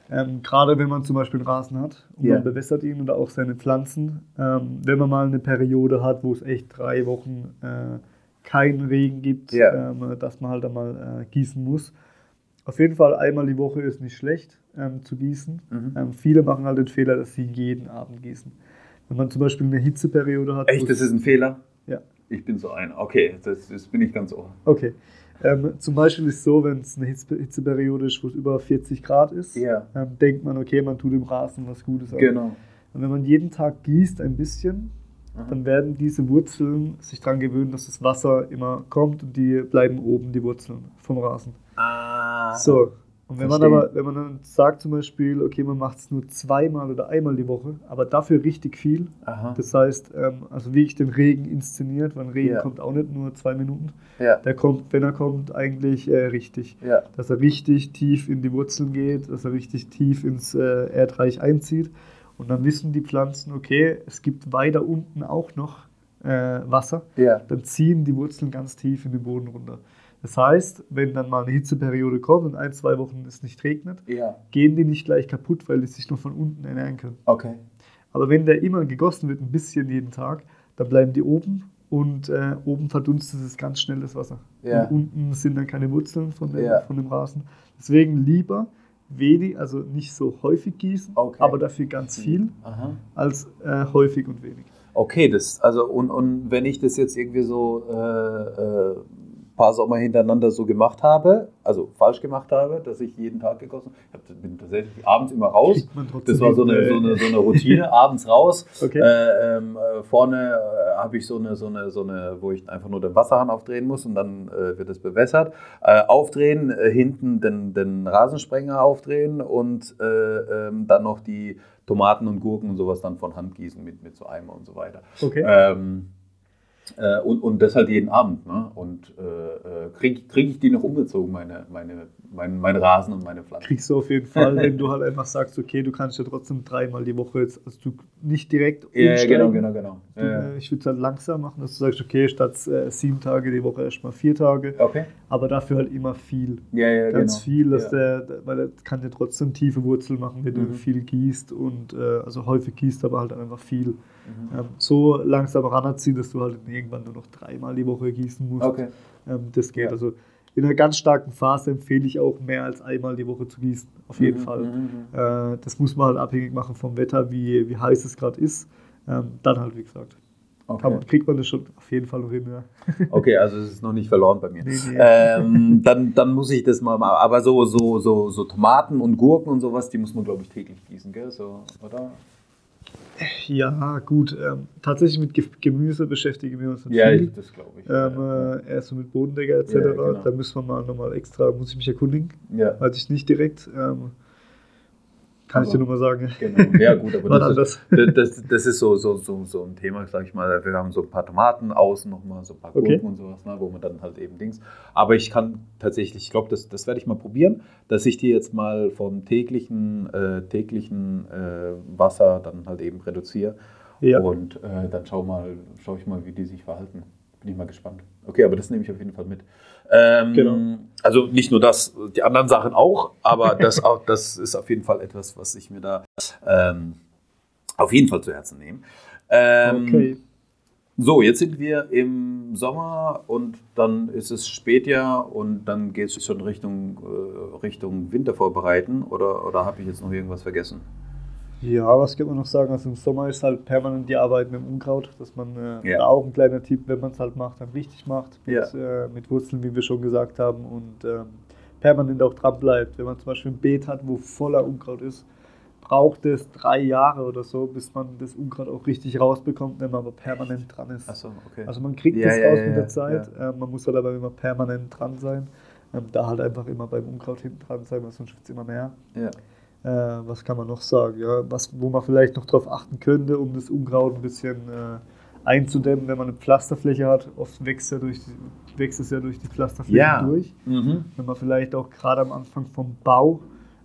Ähm, 0.09 0.41
Gerade 0.41 0.77
wenn 0.77 0.89
man 0.89 1.03
zum 1.03 1.15
Beispiel 1.15 1.39
einen 1.39 1.47
Rasen 1.47 1.79
hat 1.79 2.07
und 2.15 2.25
yeah. 2.25 2.35
man 2.35 2.43
bewässert 2.43 2.83
ihn 2.83 3.01
oder 3.01 3.15
auch 3.15 3.29
seine 3.29 3.55
Pflanzen. 3.55 4.21
Ähm, 4.37 4.79
wenn 4.83 4.97
man 4.97 5.09
mal 5.09 5.27
eine 5.27 5.39
Periode 5.39 6.03
hat, 6.03 6.23
wo 6.23 6.31
es 6.33 6.41
echt 6.41 6.77
drei 6.77 7.05
Wochen 7.05 7.55
äh, 7.61 7.99
keinen 8.43 8.87
Regen 8.87 9.21
gibt, 9.21 9.53
yeah. 9.53 9.91
ähm, 9.91 10.17
dass 10.19 10.39
man 10.39 10.51
halt 10.51 10.65
einmal 10.65 11.21
äh, 11.21 11.25
gießen 11.25 11.61
muss. 11.61 11.93
Auf 12.63 12.79
jeden 12.79 12.95
Fall 12.95 13.15
einmal 13.15 13.45
die 13.47 13.57
Woche 13.57 13.81
ist 13.81 14.01
nicht 14.01 14.15
schlecht 14.15 14.59
ähm, 14.77 15.03
zu 15.03 15.15
gießen. 15.15 15.61
Mhm. 15.69 15.93
Ähm, 15.95 16.13
viele 16.13 16.43
machen 16.43 16.65
halt 16.65 16.77
den 16.77 16.87
Fehler, 16.87 17.15
dass 17.15 17.33
sie 17.33 17.43
jeden 17.43 17.87
Abend 17.87 18.23
gießen. 18.23 18.51
Wenn 19.09 19.17
man 19.17 19.29
zum 19.29 19.41
Beispiel 19.41 19.67
eine 19.67 19.77
Hitzeperiode 19.77 20.55
hat. 20.55 20.69
Echt, 20.69 20.89
das 20.89 21.01
ist 21.01 21.11
ein 21.11 21.19
Fehler? 21.19 21.61
Ja. 21.85 22.01
Ich 22.29 22.43
bin 22.43 22.57
so 22.57 22.71
ein. 22.71 22.91
Okay, 22.93 23.37
das, 23.41 23.69
das 23.69 23.87
bin 23.87 24.01
ich 24.01 24.11
ganz 24.11 24.33
ohr. 24.33 24.53
Okay. 24.65 24.93
Ähm, 25.43 25.73
zum 25.79 25.95
Beispiel 25.95 26.27
ist 26.27 26.35
es 26.35 26.43
so, 26.43 26.63
wenn 26.63 26.81
es 26.81 26.97
eine 26.97 27.07
Hitze 27.07 27.35
Hitzeperiode 27.35 28.07
ist, 28.07 28.23
wo 28.23 28.27
es 28.27 28.33
über 28.33 28.59
40 28.59 29.03
Grad 29.03 29.31
ist, 29.31 29.55
ja. 29.55 29.85
ähm, 29.95 30.17
denkt 30.19 30.43
man, 30.43 30.57
okay, 30.57 30.81
man 30.81 30.97
tut 30.97 31.13
im 31.13 31.23
Rasen 31.23 31.67
was 31.67 31.83
Gutes. 31.83 32.13
An. 32.13 32.19
Genau. 32.19 32.55
Und 32.93 33.01
wenn 33.01 33.09
man 33.09 33.25
jeden 33.25 33.51
Tag 33.51 33.83
gießt 33.83 34.21
ein 34.21 34.35
bisschen, 34.35 34.91
Aha. 35.35 35.45
dann 35.49 35.65
werden 35.65 35.97
diese 35.97 36.27
Wurzeln 36.29 36.95
sich 36.99 37.19
daran 37.19 37.39
gewöhnen, 37.39 37.71
dass 37.71 37.85
das 37.85 38.01
Wasser 38.01 38.49
immer 38.49 38.85
kommt 38.89 39.23
und 39.23 39.38
die 39.38 39.61
bleiben 39.61 39.99
oben, 39.99 40.31
die 40.31 40.41
Wurzeln 40.41 40.85
vom 40.97 41.19
Rasen. 41.19 41.53
Ah. 41.75 42.55
So, 42.55 42.93
und 43.28 43.39
wenn 43.39 43.49
man 43.49 43.61
aber, 43.61 43.93
wenn 43.93 44.05
man 44.05 44.15
dann 44.15 44.39
sagt 44.41 44.82
zum 44.82 44.91
Beispiel, 44.91 45.41
okay, 45.41 45.61
man 45.61 45.78
macht 45.78 45.97
es 45.97 46.11
nur 46.11 46.25
zweimal 46.30 46.89
oder 46.89 47.09
einmal 47.09 47.36
die 47.36 47.47
Woche, 47.47 47.75
aber 47.89 48.05
dafür 48.05 48.41
richtig 48.41 48.78
viel, 48.78 49.07
Aha. 49.25 49.53
das 49.57 49.73
heißt, 49.73 50.13
ähm, 50.15 50.47
also 50.49 50.73
wie 50.73 50.84
ich 50.84 50.95
den 50.95 51.09
Regen 51.09 51.43
inszeniert, 51.43 52.15
weil 52.15 52.30
Regen 52.30 52.53
ja. 52.53 52.61
kommt 52.61 52.80
auch 52.80 52.93
nicht 52.93 53.13
nur 53.13 53.34
zwei 53.36 53.53
Minuten, 53.53 53.91
ja. 54.17 54.38
der 54.38 54.53
kommt, 54.53 54.93
wenn 54.93 55.03
er 55.03 55.11
kommt, 55.11 55.53
eigentlich 55.53 56.09
äh, 56.09 56.28
richtig. 56.28 56.78
Ja. 56.82 57.03
Dass 57.17 57.30
er 57.30 57.41
richtig 57.41 57.91
tief 57.91 58.30
in 58.30 58.41
die 58.41 58.53
Wurzeln 58.53 58.93
geht, 58.93 59.30
dass 59.30 59.43
er 59.43 59.51
richtig 59.51 59.88
tief 59.89 60.23
ins 60.23 60.55
äh, 60.55 60.89
Erdreich 60.89 61.41
einzieht 61.41 61.91
und 62.38 62.49
dann 62.49 62.63
wissen 62.63 62.93
die 62.93 63.01
Pflanzen, 63.01 63.51
okay, 63.51 63.97
es 64.05 64.21
gibt 64.21 64.53
weiter 64.53 64.88
unten 64.88 65.23
auch 65.23 65.53
noch 65.57 65.80
äh, 66.23 66.30
Wasser, 66.30 67.03
dann 67.49 67.65
ziehen 67.65 68.05
die 68.05 68.15
Wurzeln 68.15 68.51
ganz 68.51 68.78
tief 68.78 69.05
in 69.05 69.11
den 69.11 69.23
Boden 69.23 69.49
runter. 69.49 69.80
Das 70.22 70.36
heißt, 70.36 70.84
wenn 70.89 71.13
dann 71.13 71.30
mal 71.30 71.43
eine 71.43 71.51
Hitzeperiode 71.51 72.20
kommt 72.20 72.45
und 72.45 72.55
ein, 72.55 72.74
zwei 72.74 72.97
Wochen 72.97 73.24
es 73.28 73.43
nicht 73.43 73.63
regnet, 73.63 74.01
ja. 74.07 74.36
gehen 74.51 74.76
die 74.76 74.84
nicht 74.84 75.05
gleich 75.05 75.28
kaputt, 75.28 75.70
weil 75.70 75.82
die 75.82 75.88
sich 75.88 76.09
nur 76.09 76.18
von 76.18 76.34
unten 76.34 76.65
ernähren 76.65 76.97
können. 76.97 77.18
Okay. 77.26 77.53
Aber 78.11 78.30
wenn 78.30 78.45
der 78.45 78.63
immer 78.63 78.86
gegossen 78.86 79.30
wird, 79.30 79.41
ein 79.41 79.51
bisschen 79.51 79.89
jeden 79.89 80.11
Tag, 80.11 80.43
dann 80.76 80.89
bleiben 80.89 81.13
die 81.13 81.22
oben 81.22 81.70
und 81.89 82.30
äh, 82.30 82.55
oben 82.65 82.89
verdunstet 82.89 83.41
es 83.41 83.57
ganz 83.57 83.80
schnell 83.80 83.99
das 83.99 84.15
Wasser. 84.15 84.39
Ja. 84.63 84.86
Und 84.86 84.91
unten 84.91 85.34
sind 85.34 85.55
dann 85.55 85.68
keine 85.68 85.91
Wurzeln 85.91 86.32
von 86.32 86.51
dem, 86.51 86.63
ja. 86.63 86.82
von 86.82 86.95
dem 86.95 87.07
Rasen. 87.07 87.43
Deswegen 87.78 88.26
lieber 88.26 88.68
wenig, 89.09 89.57
also 89.57 89.80
nicht 89.80 90.13
so 90.13 90.39
häufig 90.41 90.78
gießen, 90.78 91.13
okay. 91.15 91.38
aber 91.39 91.57
dafür 91.57 91.86
ganz 91.86 92.18
viel, 92.18 92.49
Aha. 92.63 92.95
als 93.15 93.47
äh, 93.63 93.86
häufig 93.93 94.28
und 94.28 94.43
wenig. 94.43 94.65
Okay, 94.93 95.30
das, 95.30 95.61
also 95.61 95.86
und, 95.86 96.09
und 96.09 96.49
wenn 96.49 96.65
ich 96.65 96.80
das 96.80 96.97
jetzt 96.97 97.15
irgendwie 97.15 97.43
so 97.43 97.84
äh, 97.89 97.95
äh 97.95 98.95
paar 99.57 99.73
Sommer 99.73 99.97
hintereinander 99.97 100.51
so 100.51 100.65
gemacht 100.65 101.03
habe, 101.03 101.49
also 101.63 101.89
falsch 101.97 102.21
gemacht 102.21 102.51
habe, 102.51 102.79
dass 102.85 103.01
ich 103.01 103.17
jeden 103.17 103.39
Tag 103.39 103.59
gegossen 103.59 103.91
habe. 104.13 104.23
Ich 104.29 104.35
bin 104.41 104.57
tatsächlich 104.57 105.05
abends 105.05 105.33
immer 105.33 105.47
raus. 105.47 105.87
Das 106.25 106.39
war 106.39 106.53
so 106.53 106.63
eine, 106.63 106.87
so 106.87 106.95
eine, 106.95 107.17
so 107.17 107.25
eine 107.25 107.37
Routine, 107.37 107.91
abends 107.93 108.27
raus. 108.27 108.65
Okay. 108.81 108.99
Äh, 108.99 109.57
ähm, 109.57 109.75
äh, 109.75 110.03
vorne 110.03 110.53
äh, 110.53 110.97
habe 110.97 111.17
ich 111.17 111.25
so 111.25 111.37
eine, 111.37 111.55
so, 111.55 111.67
eine, 111.67 111.89
so 111.89 112.03
eine, 112.03 112.37
wo 112.39 112.51
ich 112.51 112.69
einfach 112.69 112.87
nur 112.87 113.01
den 113.01 113.15
Wasserhahn 113.15 113.49
aufdrehen 113.49 113.87
muss 113.87 114.05
und 114.05 114.15
dann 114.15 114.47
äh, 114.47 114.77
wird 114.77 114.89
es 114.89 114.99
bewässert. 114.99 115.53
Äh, 115.81 116.03
aufdrehen, 116.07 116.69
äh, 116.69 116.91
hinten 116.91 117.41
den, 117.41 117.73
den 117.73 118.07
Rasensprenger 118.07 118.81
aufdrehen 118.81 119.41
und 119.41 119.95
ähm, 119.99 120.85
dann 120.87 121.03
noch 121.03 121.19
die 121.19 121.59
Tomaten 121.87 122.27
und 122.27 122.41
Gurken 122.41 122.69
und 122.69 122.77
sowas 122.77 123.01
dann 123.01 123.17
von 123.17 123.35
Hand 123.35 123.55
gießen 123.55 123.83
mit, 123.83 124.03
mit 124.03 124.15
so 124.15 124.27
Eimer 124.27 124.53
und 124.53 124.65
so 124.65 124.75
weiter. 124.75 125.01
Okay. 125.21 125.43
Ähm, 125.47 126.09
äh, 126.95 127.19
und, 127.19 127.41
und 127.43 127.61
das 127.61 127.75
halt 127.75 127.89
jeden 127.89 128.09
Abend. 128.09 128.45
Ne? 128.47 128.71
Und 128.75 129.13
äh, 129.17 129.21
äh 129.23 129.89
kriege 129.97 130.21
krieg 130.27 130.49
ich 130.49 130.59
die 130.59 130.69
noch 130.69 130.83
umgezogen, 130.83 131.31
meine, 131.31 131.65
meine, 131.69 132.07
mein, 132.32 132.59
mein 132.59 132.75
Rasen 132.75 133.13
und 133.13 133.23
meine 133.23 133.43
Pflanzen? 133.43 133.67
Kriegst 133.67 133.89
du 133.89 133.97
auf 133.97 134.09
jeden 134.09 134.25
Fall, 134.25 134.55
wenn 134.57 134.78
du 134.78 134.89
halt 134.89 135.03
einfach 135.03 135.25
sagst, 135.25 135.57
okay, 135.57 135.84
du 135.84 135.91
kannst 135.91 136.17
ja 136.17 136.25
trotzdem 136.25 136.63
dreimal 136.63 137.03
die 137.03 137.15
Woche 137.15 137.39
jetzt, 137.39 137.61
also 137.65 137.78
du 137.84 137.93
nicht 138.21 138.51
direkt 138.51 138.86
umsteigen. 138.86 139.17
Ja, 139.17 139.25
genau, 139.25 139.51
genau, 139.51 139.73
genau. 139.73 140.01
Du, 140.15 140.21
ja. 140.21 140.41
Äh, 140.41 140.57
ich 140.57 140.71
würde 140.71 140.80
es 140.80 140.86
halt 140.86 140.99
langsam 140.99 141.41
machen, 141.41 141.61
dass 141.61 141.78
du 141.78 141.86
sagst, 141.86 142.01
okay, 142.01 142.28
statt 142.28 142.55
äh, 142.67 142.89
sieben 142.91 143.19
Tage 143.19 143.51
die 143.51 143.63
Woche 143.63 143.84
erstmal 143.84 144.11
vier 144.11 144.36
Tage. 144.36 144.75
Okay. 144.78 145.05
Aber 145.30 145.47
dafür 145.47 145.78
halt 145.78 145.93
immer 145.93 146.13
viel. 146.13 146.57
Ja, 146.71 146.88
ja, 146.88 147.11
Ganz 147.11 147.43
genau. 147.43 147.43
viel, 147.43 147.69
dass 147.69 147.91
ja. 147.91 148.19
der, 148.19 148.41
weil 148.45 148.59
er 148.59 148.69
kann 148.84 149.01
ja 149.01 149.09
trotzdem 149.09 149.53
tiefe 149.53 149.84
Wurzeln 149.84 150.19
machen, 150.19 150.43
wenn 150.43 150.53
mhm. 150.53 150.67
du 150.67 150.73
viel 150.73 151.01
gießt 151.01 151.51
und 151.51 151.93
äh, 151.93 152.19
also 152.25 152.45
häufig 152.45 152.75
gießt, 152.75 153.03
aber 153.05 153.19
halt 153.19 153.34
einfach 153.34 153.59
viel. 153.59 153.88
Mhm. 154.28 154.59
Ähm, 154.59 154.65
so 154.78 155.17
langsam 155.17 155.65
ranziehen, 155.65 156.15
dass 156.15 156.32
du 156.32 156.41
halt 156.41 156.57
irgendwann 156.67 157.03
nur 157.03 157.13
noch 157.13 157.28
dreimal 157.28 157.75
die 157.75 157.86
Woche 157.86 158.11
gießen 158.11 158.47
musst. 158.47 158.65
Okay. 158.65 158.88
Ähm, 159.28 159.49
das 159.53 159.71
geht. 159.71 159.86
Ja. 159.86 159.91
Also 159.91 160.13
in 160.57 160.65
einer 160.65 160.73
ganz 160.73 160.97
starken 160.97 161.31
Phase 161.31 161.69
empfehle 161.69 162.07
ich 162.07 162.19
auch 162.19 162.39
mehr 162.39 162.63
als 162.63 162.81
einmal 162.81 163.15
die 163.15 163.27
Woche 163.27 163.47
zu 163.47 163.61
gießen. 163.61 163.87
Auf 164.07 164.19
jeden 164.19 164.39
mhm. 164.39 164.43
Fall. 164.43 164.63
Mhm, 164.63 164.89
mhm. 165.13 165.53
Äh, 165.53 165.57
das 165.63 165.77
muss 165.77 165.95
man 165.95 166.07
halt 166.07 166.17
abhängig 166.17 166.51
machen 166.51 166.73
vom 166.73 166.97
Wetter, 166.97 167.29
wie, 167.29 167.69
wie 167.69 167.77
heiß 167.77 168.03
es 168.05 168.17
gerade 168.17 168.41
ist. 168.41 168.67
Ähm, 169.07 169.33
dann 169.43 169.59
halt, 169.59 169.77
wie 169.77 169.83
gesagt. 169.83 170.17
Okay. 170.65 170.89
Man, 170.89 171.05
kriegt 171.05 171.27
man 171.27 171.37
das 171.37 171.47
schon 171.47 171.67
auf 171.75 171.91
jeden 171.91 172.07
Fall 172.07 172.21
noch 172.21 172.31
hin. 172.31 172.47
Ja. 172.49 172.63
Okay, 173.11 173.37
also 173.37 173.57
es 173.57 173.71
ist 173.71 173.83
noch 173.83 173.93
nicht 173.93 174.09
verloren 174.09 174.39
bei 174.41 174.49
mir. 174.49 174.63
Nee, 174.63 174.79
nee. 174.89 174.97
Ähm, 174.99 175.81
dann, 175.83 176.15
dann 176.15 176.33
muss 176.33 176.49
ich 176.49 176.63
das 176.63 176.81
mal 176.81 176.97
machen. 176.97 177.17
Aber 177.19 177.39
so, 177.41 177.63
so, 177.65 177.99
so, 177.99 178.31
so 178.31 178.43
Tomaten 178.45 178.99
und 178.99 179.15
Gurken 179.15 179.51
und 179.51 179.59
sowas, 179.59 179.91
die 179.91 179.99
muss 179.99 180.15
man, 180.15 180.23
glaube 180.23 180.41
ich, 180.41 180.49
täglich 180.49 180.83
gießen, 180.85 181.11
gell? 181.13 181.29
So, 181.29 181.61
oder? 181.85 182.09
Ja, 183.47 183.99
gut. 183.99 184.37
Ähm, 184.39 184.67
tatsächlich 184.81 185.19
mit 185.19 185.61
Gemüse 185.61 186.05
beschäftigen 186.05 186.59
wir 186.59 186.69
uns 186.69 186.85
ja, 186.89 187.09
viel. 187.09 187.25
Ja, 187.25 187.31
das 187.35 187.53
glaube 187.53 187.79
ich. 187.79 187.89
Ähm, 187.89 188.67
äh, 188.67 188.71
erst 188.71 188.89
so 188.89 188.95
mit 188.95 189.11
Bodendecker 189.11 189.59
etc. 189.59 189.73
Ja, 189.73 189.79
genau. 189.91 190.13
Da 190.13 190.31
müssen 190.31 190.55
wir 190.55 190.61
mal 190.61 190.85
nochmal 190.85 191.13
extra, 191.13 191.51
muss 191.51 191.71
ich 191.71 191.77
mich 191.77 191.87
erkundigen. 191.87 192.29
Ja. 192.55 192.79
Weiß 192.79 192.95
ich 192.95 193.09
nicht 193.09 193.27
direkt. 193.27 193.69
Ähm, 193.75 194.11
kann 195.47 195.61
aber, 195.61 195.67
ich 195.67 195.71
dir 195.71 195.79
nur 195.79 195.87
mal 195.87 195.97
sagen. 195.97 196.29
Genau, 196.39 196.77
ja 196.77 196.95
gut, 196.95 197.15
aber 197.15 197.39
das, 197.53 197.57
ist, 197.57 197.81
das, 197.89 198.43
das, 198.47 198.65
ist 198.65 198.79
so, 198.79 198.95
so, 198.95 199.15
so, 199.17 199.45
so 199.45 199.63
ein 199.63 199.75
Thema, 199.75 200.05
sag 200.07 200.25
ich 200.25 200.33
mal. 200.33 200.63
Wir 200.63 200.73
haben 200.73 200.91
so 200.91 201.01
ein 201.01 201.09
paar 201.09 201.25
Tomaten 201.25 201.71
außen 201.71 202.09
nochmal, 202.11 202.43
so 202.43 202.53
ein 202.53 202.59
paar 202.59 202.71
Gurken 202.71 202.95
okay. 202.95 203.05
und 203.05 203.15
sowas, 203.15 203.45
ne, 203.45 203.55
wo 203.59 203.69
man 203.69 203.81
dann 203.81 204.01
halt 204.01 204.17
eben 204.17 204.37
Dings. 204.37 204.59
Aber 204.93 205.15
ich 205.15 205.31
kann 205.31 205.65
tatsächlich, 205.79 206.23
ich 206.23 206.31
glaube, 206.31 206.49
das, 206.49 206.67
das 206.69 206.87
werde 206.87 206.99
ich 206.99 207.07
mal 207.07 207.15
probieren, 207.15 207.61
dass 207.87 208.05
ich 208.05 208.17
die 208.17 208.29
jetzt 208.29 208.53
mal 208.53 208.91
vom 208.91 209.25
täglichen, 209.25 210.13
äh, 210.13 210.41
täglichen 210.43 211.27
äh, 211.31 211.73
Wasser 211.97 212.41
dann 212.43 212.65
halt 212.67 212.81
eben 212.81 212.99
reduziere. 213.01 213.55
Ja. 213.99 214.19
Und 214.19 214.57
äh, 214.63 214.89
dann 214.89 215.05
schau 215.05 215.23
mal, 215.23 215.57
schaue 215.79 215.97
ich 215.97 216.05
mal, 216.05 216.25
wie 216.25 216.31
die 216.31 216.45
sich 216.45 216.63
verhalten. 216.63 217.03
Bin 217.41 217.51
ich 217.51 217.57
mal 217.57 217.67
gespannt. 217.67 218.01
Okay, 218.25 218.43
aber 218.43 218.55
das 218.55 218.69
nehme 218.69 218.83
ich 218.83 218.91
auf 218.91 218.97
jeden 218.97 219.13
Fall 219.13 219.25
mit. 219.25 219.41
Ähm, 219.91 220.33
genau. 220.33 220.77
Also 221.03 221.27
nicht 221.27 221.51
nur 221.51 221.59
das, 221.59 221.95
die 222.15 222.23
anderen 222.23 222.47
Sachen 222.47 222.73
auch, 222.73 223.11
aber 223.21 223.55
das, 223.55 223.83
auch, 223.83 224.05
das 224.05 224.38
ist 224.38 224.55
auf 224.55 224.69
jeden 224.69 224.83
Fall 224.83 225.01
etwas, 225.01 225.38
was 225.38 225.55
ich 225.55 225.69
mir 225.69 225.81
da 225.81 226.03
ähm, 226.45 226.95
auf 227.77 227.93
jeden 227.93 228.07
Fall 228.07 228.21
zu 228.21 228.33
Herzen 228.33 228.57
nehme. 228.57 228.79
Ähm, 229.29 229.85
okay. 229.88 230.17
So, 230.99 231.21
jetzt 231.21 231.38
sind 231.38 231.59
wir 231.59 231.89
im 231.91 232.55
Sommer 232.55 233.23
und 233.27 233.59
dann 233.75 234.09
ist 234.09 234.31
es 234.31 234.47
Spätjahr 234.49 235.31
und 235.31 235.65
dann 235.65 235.93
geht 235.93 236.09
es 236.09 236.25
schon 236.25 236.41
Richtung, 236.41 236.97
äh, 237.03 237.57
Richtung 237.57 238.11
Winter 238.11 238.33
vorbereiten 238.33 239.03
oder, 239.03 239.45
oder 239.45 239.63
habe 239.63 239.81
ich 239.81 239.88
jetzt 239.88 240.01
noch 240.01 240.11
irgendwas 240.11 240.41
vergessen? 240.41 240.81
Ja, 241.61 241.87
was 241.97 242.15
kann 242.15 242.27
man 242.27 242.35
noch 242.35 242.45
sagen? 242.45 242.71
Also 242.71 242.89
im 242.89 242.95
Sommer 242.95 243.29
ist 243.29 243.41
halt 243.41 243.65
permanent 243.65 244.07
die 244.07 244.15
Arbeit 244.15 244.51
mit 244.51 244.61
dem 244.61 244.67
Unkraut, 244.67 245.09
dass 245.17 245.35
man 245.35 245.81
äh, 245.83 245.89
ja. 245.91 246.05
auch 246.05 246.23
ein 246.23 246.33
kleiner 246.33 246.61
Tipp, 246.61 246.83
wenn 246.85 246.99
man 246.99 247.11
es 247.11 247.19
halt 247.19 247.35
macht, 247.35 247.61
dann 247.61 247.69
richtig 247.69 248.05
macht, 248.05 248.39
mit, 248.45 248.55
ja. 248.55 249.05
äh, 249.05 249.07
mit, 249.07 249.31
Wurzeln, 249.31 249.63
wie 249.63 249.73
wir 249.73 249.81
schon 249.81 250.01
gesagt 250.01 250.37
haben, 250.37 250.65
und 250.65 251.03
ähm, 251.03 251.25
permanent 251.79 252.21
auch 252.21 252.35
dran 252.35 252.59
bleibt. 252.59 252.97
Wenn 252.97 253.05
man 253.05 253.17
zum 253.17 253.25
Beispiel 253.25 253.51
ein 253.51 253.57
Beet 253.57 253.87
hat, 253.87 254.01
wo 254.03 254.17
voller 254.17 254.63
Unkraut 254.63 255.01
ist, 255.01 255.25
braucht 255.81 256.25
es 256.25 256.51
drei 256.51 256.79
Jahre 256.79 257.23
oder 257.23 257.43
so, 257.43 257.65
bis 257.65 257.93
man 257.93 258.17
das 258.19 258.35
Unkraut 258.35 258.67
auch 258.67 258.85
richtig 258.85 259.19
rausbekommt, 259.19 259.79
wenn 259.79 259.89
man 259.89 260.01
aber 260.01 260.11
permanent 260.11 260.65
dran 260.75 260.91
ist. 260.91 261.07
So, 261.15 261.31
okay. 261.51 261.65
Also 261.65 261.81
man 261.81 261.95
kriegt 261.95 262.17
ja, 262.17 262.27
das 262.27 262.37
raus 262.37 262.59
mit 262.67 262.75
der 262.75 262.87
Zeit, 262.87 263.31
äh, 263.39 263.51
man 263.57 263.71
muss 263.71 263.87
halt 263.87 263.95
aber 263.95 264.13
immer 264.13 264.29
permanent 264.29 264.97
dran 264.97 265.17
sein. 265.17 265.47
Ähm, 265.93 266.03
da 266.11 266.27
halt 266.27 266.41
einfach 266.41 266.67
immer 266.67 266.85
beim 266.85 267.07
Unkraut 267.07 267.39
hinten 267.39 267.59
dran 267.65 267.85
sein, 267.85 268.03
weil 268.03 268.11
sonst 268.11 268.33
wird 268.33 268.43
es 268.43 268.49
immer 268.49 268.65
mehr. 268.65 268.91
Ja. 269.15 269.31
Äh, 269.88 270.27
was 270.27 270.43
kann 270.43 270.57
man 270.57 270.67
noch 270.67 270.81
sagen? 270.81 271.17
Ja, 271.17 271.49
was, 271.49 271.69
wo 271.79 271.89
man 271.89 272.01
vielleicht 272.01 272.35
noch 272.35 272.45
darauf 272.45 272.69
achten 272.69 272.99
könnte, 272.99 273.38
um 273.39 273.53
das 273.53 273.69
Unkraut 273.69 274.15
ein 274.15 274.21
bisschen 274.21 274.67
äh, 274.67 274.99
einzudämmen, 275.45 276.09
wenn 276.09 276.17
man 276.17 276.27
eine 276.27 276.35
Pflasterfläche 276.35 277.07
hat. 277.07 277.29
Oft 277.38 277.63
wächst, 277.63 277.93
ja 277.93 277.97
durch 277.97 278.19
die, 278.19 278.77
wächst 278.77 278.99
es 278.99 279.11
ja 279.11 279.21
durch 279.21 279.39
die 279.39 279.47
Pflasterfläche 279.47 279.97
ja. 279.97 280.21
durch. 280.21 280.53
Mhm. 280.65 281.05
Wenn 281.15 281.25
man 281.25 281.38
vielleicht 281.38 281.73
auch 281.73 281.89
gerade 281.89 282.19
am 282.19 282.33
Anfang 282.33 282.65
vom 282.65 282.97
Bau 283.01 283.39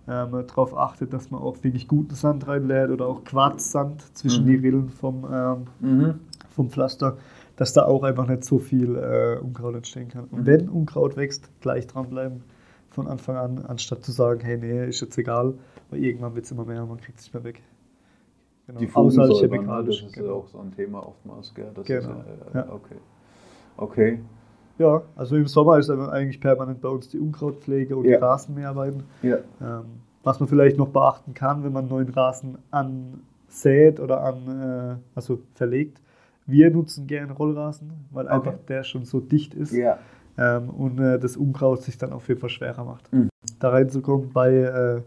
ähm, 0.05 0.43
darauf 0.45 0.75
achtet, 0.75 1.13
dass 1.13 1.31
man 1.31 1.41
auch 1.41 1.55
wirklich 1.63 1.87
guten 1.87 2.15
Sand 2.15 2.49
reinlädt 2.49 2.89
oder 2.89 3.07
auch 3.07 3.23
Quarzsand 3.23 4.01
zwischen 4.13 4.43
mhm. 4.43 4.47
die 4.47 4.55
Rillen 4.55 4.89
vom, 4.89 5.25
ähm, 5.31 5.65
mhm. 5.79 6.13
vom 6.49 6.69
Pflaster, 6.69 7.15
dass 7.55 7.71
da 7.71 7.85
auch 7.85 8.03
einfach 8.03 8.27
nicht 8.27 8.43
so 8.43 8.59
viel 8.59 8.97
äh, 8.97 9.37
Unkraut 9.41 9.75
entstehen 9.75 10.09
kann. 10.09 10.25
Und 10.25 10.41
mhm. 10.41 10.45
wenn 10.47 10.67
Unkraut 10.67 11.15
wächst, 11.15 11.49
gleich 11.61 11.87
dranbleiben 11.87 12.43
von 12.89 13.07
Anfang 13.07 13.37
an, 13.37 13.65
anstatt 13.65 14.03
zu 14.03 14.11
sagen, 14.11 14.41
hey, 14.41 14.57
nee, 14.57 14.85
ist 14.85 14.99
jetzt 14.99 15.17
egal, 15.17 15.53
weil 15.89 16.03
irgendwann 16.03 16.35
wird 16.35 16.45
es 16.45 16.51
immer 16.51 16.65
mehr 16.65 16.83
und 16.83 16.89
man 16.89 16.99
kriegt 16.99 17.19
es 17.19 17.25
nicht 17.25 17.33
mehr 17.33 17.43
weg. 17.43 17.61
Genau. 18.67 18.79
Die 18.79 18.85
ne? 18.85 19.83
das 19.85 20.01
ist 20.01 20.13
genau. 20.13 20.33
auch 20.35 20.47
so 20.47 20.59
ein 20.59 20.71
Thema 20.71 21.05
oftmals, 21.05 21.53
gell? 21.53 21.71
Das 21.73 21.85
genau. 21.85 21.99
Ist, 21.99 22.53
äh, 22.53 22.57
ja. 22.57 22.69
Okay. 22.71 22.95
Okay. 23.75 24.19
Ja, 24.77 25.01
also 25.15 25.35
im 25.35 25.47
Sommer 25.47 25.77
ist 25.77 25.89
eigentlich 25.89 26.39
permanent 26.39 26.81
bei 26.81 26.89
uns 26.89 27.09
die 27.09 27.19
Unkrautpflege 27.19 27.95
und 27.95 28.05
ja. 28.05 28.17
die 28.17 28.23
Rasenmäharbeiten. 28.23 29.03
Ja. 29.21 29.37
Ähm, 29.61 29.85
was 30.23 30.39
man 30.39 30.47
vielleicht 30.47 30.77
noch 30.77 30.87
beachten 30.87 31.33
kann, 31.33 31.63
wenn 31.63 31.73
man 31.73 31.87
neuen 31.87 32.09
Rasen 32.09 32.57
ansät 32.71 33.99
oder 33.99 34.23
an, 34.23 34.97
äh, 34.97 35.15
also 35.15 35.39
verlegt. 35.55 36.01
Wir 36.45 36.71
nutzen 36.71 37.07
gerne 37.07 37.33
Rollrasen, 37.33 37.91
weil 38.11 38.25
okay. 38.25 38.33
einfach 38.33 38.55
der 38.67 38.83
schon 38.83 39.05
so 39.05 39.19
dicht 39.19 39.53
ist. 39.53 39.73
Ja 39.73 39.99
ähm, 40.37 40.69
und 40.69 40.99
äh, 40.99 41.19
das 41.19 41.37
Unkraut 41.37 41.83
sich 41.83 41.97
dann 41.97 42.13
auf 42.13 42.27
jeden 42.27 42.39
Fall 42.39 42.49
schwerer 42.49 42.83
macht. 42.83 43.11
Mhm. 43.13 43.29
Da 43.59 43.69
reinzukommen 43.69 44.31
bei, 44.31 44.51
äh, 44.51 45.01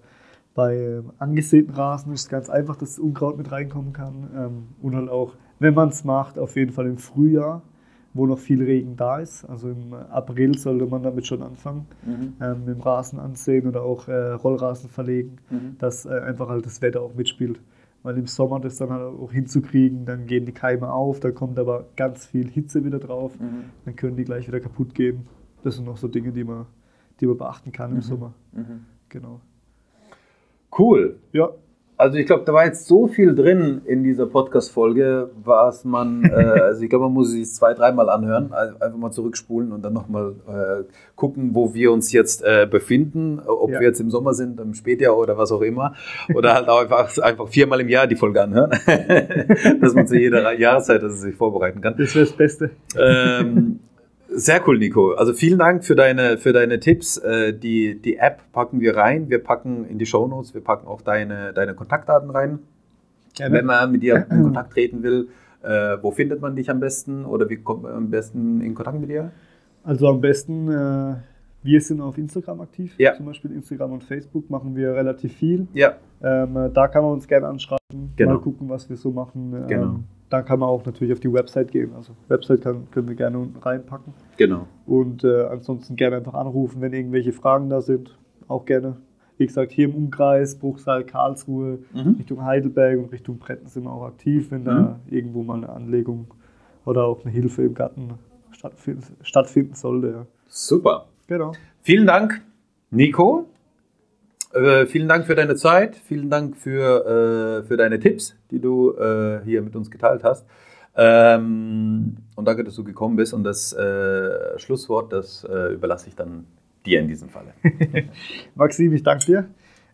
bei 0.57 1.03
angesäten 1.19 1.75
Rasen 1.75 2.13
ist 2.13 2.23
es 2.23 2.29
ganz 2.29 2.51
einfach, 2.51 2.75
dass 2.77 2.97
das 2.97 2.99
Unkraut 2.99 3.37
mit 3.37 3.53
reinkommen 3.53 3.93
kann. 3.93 4.31
Ähm, 4.35 4.63
und 4.83 4.97
halt 4.97 5.11
auch, 5.11 5.35
wenn 5.61 5.75
man 5.75 5.91
es 5.91 6.03
macht, 6.03 6.39
auf 6.39 6.57
jeden 6.57 6.73
Fall 6.73 6.87
im 6.87 6.97
Frühjahr, 6.97 7.63
wo 8.15 8.27
noch 8.27 8.39
viel 8.39 8.65
Regen 8.65 8.97
da 8.97 9.19
ist. 9.19 9.45
Also 9.45 9.69
im 9.69 9.93
April 9.93 10.57
sollte 10.57 10.87
man 10.87 11.03
damit 11.03 11.27
schon 11.27 11.43
anfangen, 11.43 11.87
mhm. 12.05 12.33
ähm, 12.41 12.65
mit 12.65 12.75
dem 12.75 12.81
Rasen 12.81 13.21
ansehen 13.21 13.69
oder 13.69 13.83
auch 13.83 14.09
äh, 14.09 14.33
Rollrasen 14.33 14.89
verlegen, 14.89 15.37
mhm. 15.51 15.77
dass 15.79 16.07
äh, 16.07 16.19
einfach 16.21 16.49
halt 16.49 16.65
das 16.65 16.83
Wetter 16.83 17.03
auch 17.03 17.15
mitspielt 17.15 17.61
weil 18.03 18.19
im 18.19 18.29
Sommer 18.29 18.61
das 18.61 18.77
dann 18.77 18.91
halt 18.91 19.03
auch 19.03 19.33
hinzukriegen, 19.33 20.05
dann 20.05 20.27
gehen 20.27 20.47
die 20.47 20.53
Keime 20.53 20.93
auf, 20.93 21.19
da 21.19 21.33
kommt 21.33 21.59
aber 21.59 21.87
ganz 21.97 22.25
viel 22.25 22.49
Hitze 22.49 22.85
wieder 22.85 23.01
drauf, 23.01 23.37
mhm. 23.41 23.65
dann 23.85 23.97
können 23.97 24.17
die 24.17 24.23
gleich 24.23 24.47
wieder 24.47 24.61
kaputt 24.61 24.95
gehen. 24.95 25.27
Das 25.65 25.75
sind 25.75 25.87
noch 25.87 25.97
so 25.97 26.07
Dinge, 26.07 26.31
die 26.31 26.45
man, 26.45 26.67
die 27.19 27.27
man 27.27 27.37
beachten 27.37 27.73
kann 27.73 27.91
im 27.91 27.97
mhm. 27.97 28.03
Sommer. 28.03 28.35
Mhm. 28.53 28.85
Genau. 29.09 29.41
Cool. 30.79 31.17
Ja. 31.33 31.51
Also 31.99 32.19
ich 32.19 32.27
glaube, 32.27 32.45
da 32.45 32.53
war 32.53 32.67
jetzt 32.67 32.87
so 32.87 33.07
viel 33.07 33.35
drin 33.35 33.81
in 33.87 34.03
dieser 34.05 34.27
Podcast-Folge, 34.27 35.31
was 35.43 35.87
man, 35.87 36.25
äh, 36.25 36.35
also 36.61 36.83
ich 36.83 36.91
glaube, 36.91 37.07
man 37.07 37.15
muss 37.15 37.31
sich 37.31 37.51
zwei, 37.51 37.73
dreimal 37.73 38.11
anhören, 38.11 38.53
also 38.53 38.79
einfach 38.81 38.99
mal 38.99 39.11
zurückspulen 39.11 39.73
und 39.73 39.83
dann 39.83 39.95
nochmal 39.95 40.35
äh, 40.47 40.85
gucken, 41.15 41.55
wo 41.55 41.73
wir 41.73 41.93
uns 41.93 42.13
jetzt 42.13 42.45
äh, 42.45 42.69
befinden, 42.71 43.41
ob 43.47 43.71
ja. 43.71 43.81
wir 43.81 43.89
jetzt 43.89 44.01
im 44.01 44.11
Sommer 44.11 44.35
sind, 44.35 44.61
im 44.61 44.75
Spätjahr 44.75 45.17
oder 45.17 45.39
was 45.39 45.53
auch 45.53 45.63
immer. 45.63 45.95
Oder 46.35 46.53
halt 46.53 46.69
auch 46.69 46.83
einfach, 46.83 47.17
einfach 47.19 47.49
viermal 47.49 47.81
im 47.81 47.89
Jahr 47.89 48.07
die 48.07 48.17
Folge 48.17 48.43
anhören, 48.43 48.71
dass 49.81 49.95
man 49.95 50.07
zu 50.07 50.19
jeder 50.19 50.53
Jahreszeit 50.53 51.03
dass 51.03 51.19
sich 51.21 51.35
vorbereiten 51.35 51.81
kann. 51.81 51.95
Das 51.97 52.15
wäre 52.15 52.27
das 52.27 52.37
Beste. 52.37 52.71
Ähm, 52.99 53.81
sehr 54.29 54.67
cool, 54.67 54.79
Nico. 54.79 55.13
Also 55.13 55.33
vielen 55.33 55.59
Dank 55.59 55.85
für 55.85 55.95
deine, 55.95 56.39
für 56.39 56.53
deine 56.53 56.81
Tipps. 56.81 57.17
Äh, 57.19 57.53
die, 57.55 58.01
die 58.01 58.17
App 58.17 58.41
packen 58.53 58.81
wir 58.81 58.97
rein. 58.97 59.31
Wir 59.31 59.43
packen 59.43 59.85
in 59.87 59.99
die 59.99 60.07
Show 60.07 60.27
Notes, 60.27 60.55
wir 60.55 60.63
packen 60.63 60.87
auch 60.87 61.03
deine, 61.03 61.53
deine 61.53 61.75
Kontaktdaten 61.75 62.31
rein. 62.31 62.61
Ja, 63.37 63.51
Wenn 63.53 63.67
man 63.67 63.93
mit 63.93 64.03
dir 64.03 64.27
in 64.31 64.43
Kontakt 64.43 64.73
treten 64.73 65.03
will, 65.03 65.29
äh, 65.63 65.97
wo 66.03 66.11
findet 66.11 66.41
man 66.41 66.57
dich 66.57 66.71
am 66.71 66.81
besten 66.81 67.25
oder 67.25 67.49
wie 67.49 67.57
kommt 67.57 67.83
man 67.83 67.93
am 67.93 68.11
besten 68.11 68.61
in 68.61 68.75
Kontakt 68.75 69.01
mit 69.01 69.11
dir? 69.11 69.33
Also 69.83 70.09
am 70.09 70.21
besten, 70.21 70.69
äh, 70.71 71.15
wir 71.63 71.81
sind 71.81 72.01
auf 72.01 72.19
Instagram 72.19 72.61
aktiv. 72.61 72.95
Ja. 72.99 73.15
Zum 73.15 73.27
Beispiel 73.27 73.53
Instagram 73.53 73.93
und 73.93 74.05
Facebook 74.05 74.51
machen 74.51 74.75
wir 74.77 74.95
relativ 74.95 75.35
viel. 75.35 75.69
Ja. 75.75 75.95
Ähm, 76.23 76.57
äh, 76.57 76.71
da 76.71 76.89
kann 76.89 77.03
man 77.03 77.13
uns 77.13 77.29
gerne 77.29 77.49
anschreiben, 77.49 78.13
genau. 78.17 78.35
mal 78.35 78.41
gucken, 78.41 78.69
was 78.69 78.89
wir 78.89 78.97
so 78.97 79.11
machen. 79.11 79.67
Ähm, 79.69 80.05
genau 80.29 80.31
da 80.31 80.43
kann 80.43 80.59
man 80.59 80.69
auch 80.69 80.85
natürlich 80.85 81.13
auf 81.13 81.21
die 81.21 81.33
Website 81.33 81.71
gehen. 81.71 81.93
Also 81.95 82.13
Website 82.29 82.63
kann, 82.63 82.91
können 82.91 83.09
wir 83.09 83.15
gerne 83.15 83.39
unten 83.39 83.59
reinpacken. 83.59 84.13
Genau. 84.37 84.67
Und 84.87 85.25
äh, 85.25 85.45
ansonsten 85.45 85.97
gerne 85.97 86.17
einfach 86.17 86.35
anrufen, 86.35 86.81
wenn 86.81 86.93
irgendwelche 86.93 87.33
Fragen 87.33 87.71
da 87.71 87.81
sind. 87.81 88.17
Auch 88.49 88.65
gerne. 88.65 88.97
Wie 89.39 89.47
gesagt, 89.47 89.73
hier 89.73 89.89
im 89.89 89.95
Umkreis, 89.95 90.59
Bruchsal, 90.59 91.05
Karlsruhe, 91.05 91.81
mhm. 91.93 92.17
Richtung 92.19 92.45
Heidelberg 92.45 92.99
und 92.99 93.13
Richtung 93.13 93.39
Bretten 93.39 93.69
sind 93.69 93.85
wir 93.85 93.93
auch 93.93 94.07
aktiv, 94.07 94.51
wenn 94.51 94.63
mhm. 94.63 94.65
da 94.65 95.01
irgendwo 95.11 95.43
mal 95.43 95.59
eine 95.59 95.69
Anlegung 95.69 96.29
oder 96.85 97.05
auch 97.05 97.23
eine 97.25 97.33
Hilfe 97.33 97.63
im 97.63 97.75
Garten 97.75 98.15
stattfinden, 98.51 99.03
stattfinden 99.23 99.75
sollte. 99.75 100.09
Ja. 100.09 100.27
Super. 100.49 101.07
Genau. 101.27 101.53
Vielen 101.83 102.07
Dank, 102.07 102.43
Nico. 102.91 103.47
Äh, 104.53 104.87
vielen 104.87 105.09
Dank 105.09 105.27
für 105.27 105.35
deine 105.35 105.57
Zeit, 105.57 105.97
vielen 105.97 106.31
Dank 106.31 106.57
für, 106.57 107.63
äh, 107.63 107.67
für 107.67 107.77
deine 107.77 107.99
Tipps, 107.99 108.37
die 108.51 108.61
du 108.61 108.93
äh, 108.93 109.41
hier 109.45 109.63
mit 109.63 109.77
uns 109.77 109.91
geteilt 109.91 110.25
hast. 110.25 110.47
Ähm, 110.97 112.17
und 112.37 112.49
danke, 112.49 112.65
dass 112.65 112.75
du 112.75 112.85
gekommen 112.85 113.17
bist. 113.17 113.35
Und 113.35 113.45
das 113.45 113.73
äh, 113.73 114.59
Schlusswort, 114.59 115.13
das 115.13 115.45
äh, 115.45 115.75
überlasse 115.75 116.09
ich 116.09 116.17
dann 116.17 116.47
dir 116.87 117.01
in 117.01 117.09
diesem 117.09 117.29
Falle. 117.29 117.53
Maxim, 118.55 118.93
ich 118.93 119.03
danke 119.03 119.27
dir. 119.27 119.49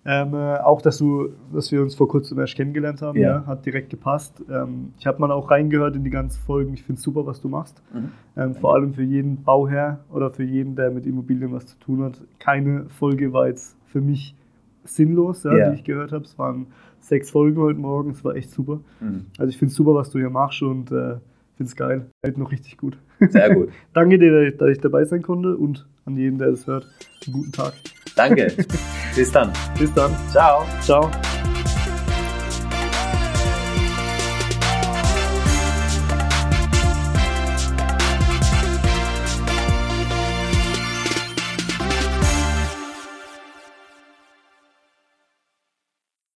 Ähm, 0.04 0.34
äh, 0.34 0.56
auch, 0.58 0.82
dass, 0.82 0.98
du, 0.98 1.30
dass 1.52 1.70
wir 1.70 1.80
uns 1.80 1.94
vor 1.94 2.08
kurzem 2.08 2.38
erst 2.40 2.56
kennengelernt 2.56 3.02
haben, 3.02 3.18
ja. 3.18 3.38
ja 3.38 3.46
hat 3.46 3.64
direkt 3.64 3.90
gepasst. 3.90 4.42
Ähm, 4.50 4.94
ich 4.98 5.06
habe 5.06 5.20
mal 5.20 5.30
auch 5.30 5.50
reingehört 5.50 5.94
in 5.94 6.02
die 6.02 6.10
ganzen 6.10 6.40
Folgen. 6.42 6.74
Ich 6.74 6.82
finde 6.82 6.98
es 6.98 7.04
super, 7.04 7.24
was 7.24 7.40
du 7.40 7.48
machst. 7.48 7.80
Mhm. 7.92 8.10
Ähm, 8.36 8.54
vor 8.56 8.74
allem 8.74 8.94
für 8.94 9.04
jeden 9.04 9.44
Bauherr 9.44 10.00
oder 10.10 10.30
für 10.30 10.42
jeden, 10.42 10.74
der 10.74 10.90
mit 10.90 11.06
Immobilien 11.06 11.52
was 11.52 11.66
zu 11.66 11.78
tun 11.78 12.02
hat. 12.02 12.20
Keine 12.40 12.86
Folge 12.88 13.32
war 13.32 13.46
jetzt 13.46 13.76
für 13.86 14.00
mich 14.00 14.34
sinnlos, 14.84 15.44
ja, 15.44 15.56
ja. 15.56 15.70
die 15.70 15.76
ich 15.76 15.84
gehört 15.84 16.12
habe. 16.12 16.24
Es 16.24 16.38
waren 16.38 16.66
sechs 17.00 17.30
Folgen 17.30 17.60
heute 17.60 17.78
Morgen, 17.78 18.10
es 18.10 18.24
war 18.24 18.34
echt 18.34 18.50
super. 18.50 18.80
Mhm. 19.00 19.26
Also 19.38 19.50
ich 19.50 19.58
finde 19.58 19.70
es 19.70 19.76
super, 19.76 19.94
was 19.94 20.10
du 20.10 20.18
hier 20.18 20.30
machst 20.30 20.62
und 20.62 20.90
äh, 20.90 21.16
finde 21.56 21.70
es 21.70 21.76
geil. 21.76 22.06
Hält 22.22 22.38
noch 22.38 22.50
richtig 22.50 22.76
gut. 22.78 22.98
Sehr 23.20 23.54
gut. 23.54 23.70
Danke 23.92 24.18
dir, 24.18 24.52
dass 24.52 24.70
ich 24.70 24.80
dabei 24.80 25.04
sein 25.04 25.22
konnte 25.22 25.56
und 25.56 25.86
an 26.04 26.16
jeden, 26.16 26.38
der 26.38 26.48
es 26.48 26.66
hört, 26.66 26.86
einen 27.26 27.32
guten 27.34 27.52
Tag. 27.52 27.74
Danke. 28.16 28.52
Bis 29.16 29.30
dann. 29.32 29.52
Bis 29.78 29.92
dann. 29.94 30.12
Ciao. 30.30 30.64
Ciao. 30.80 31.10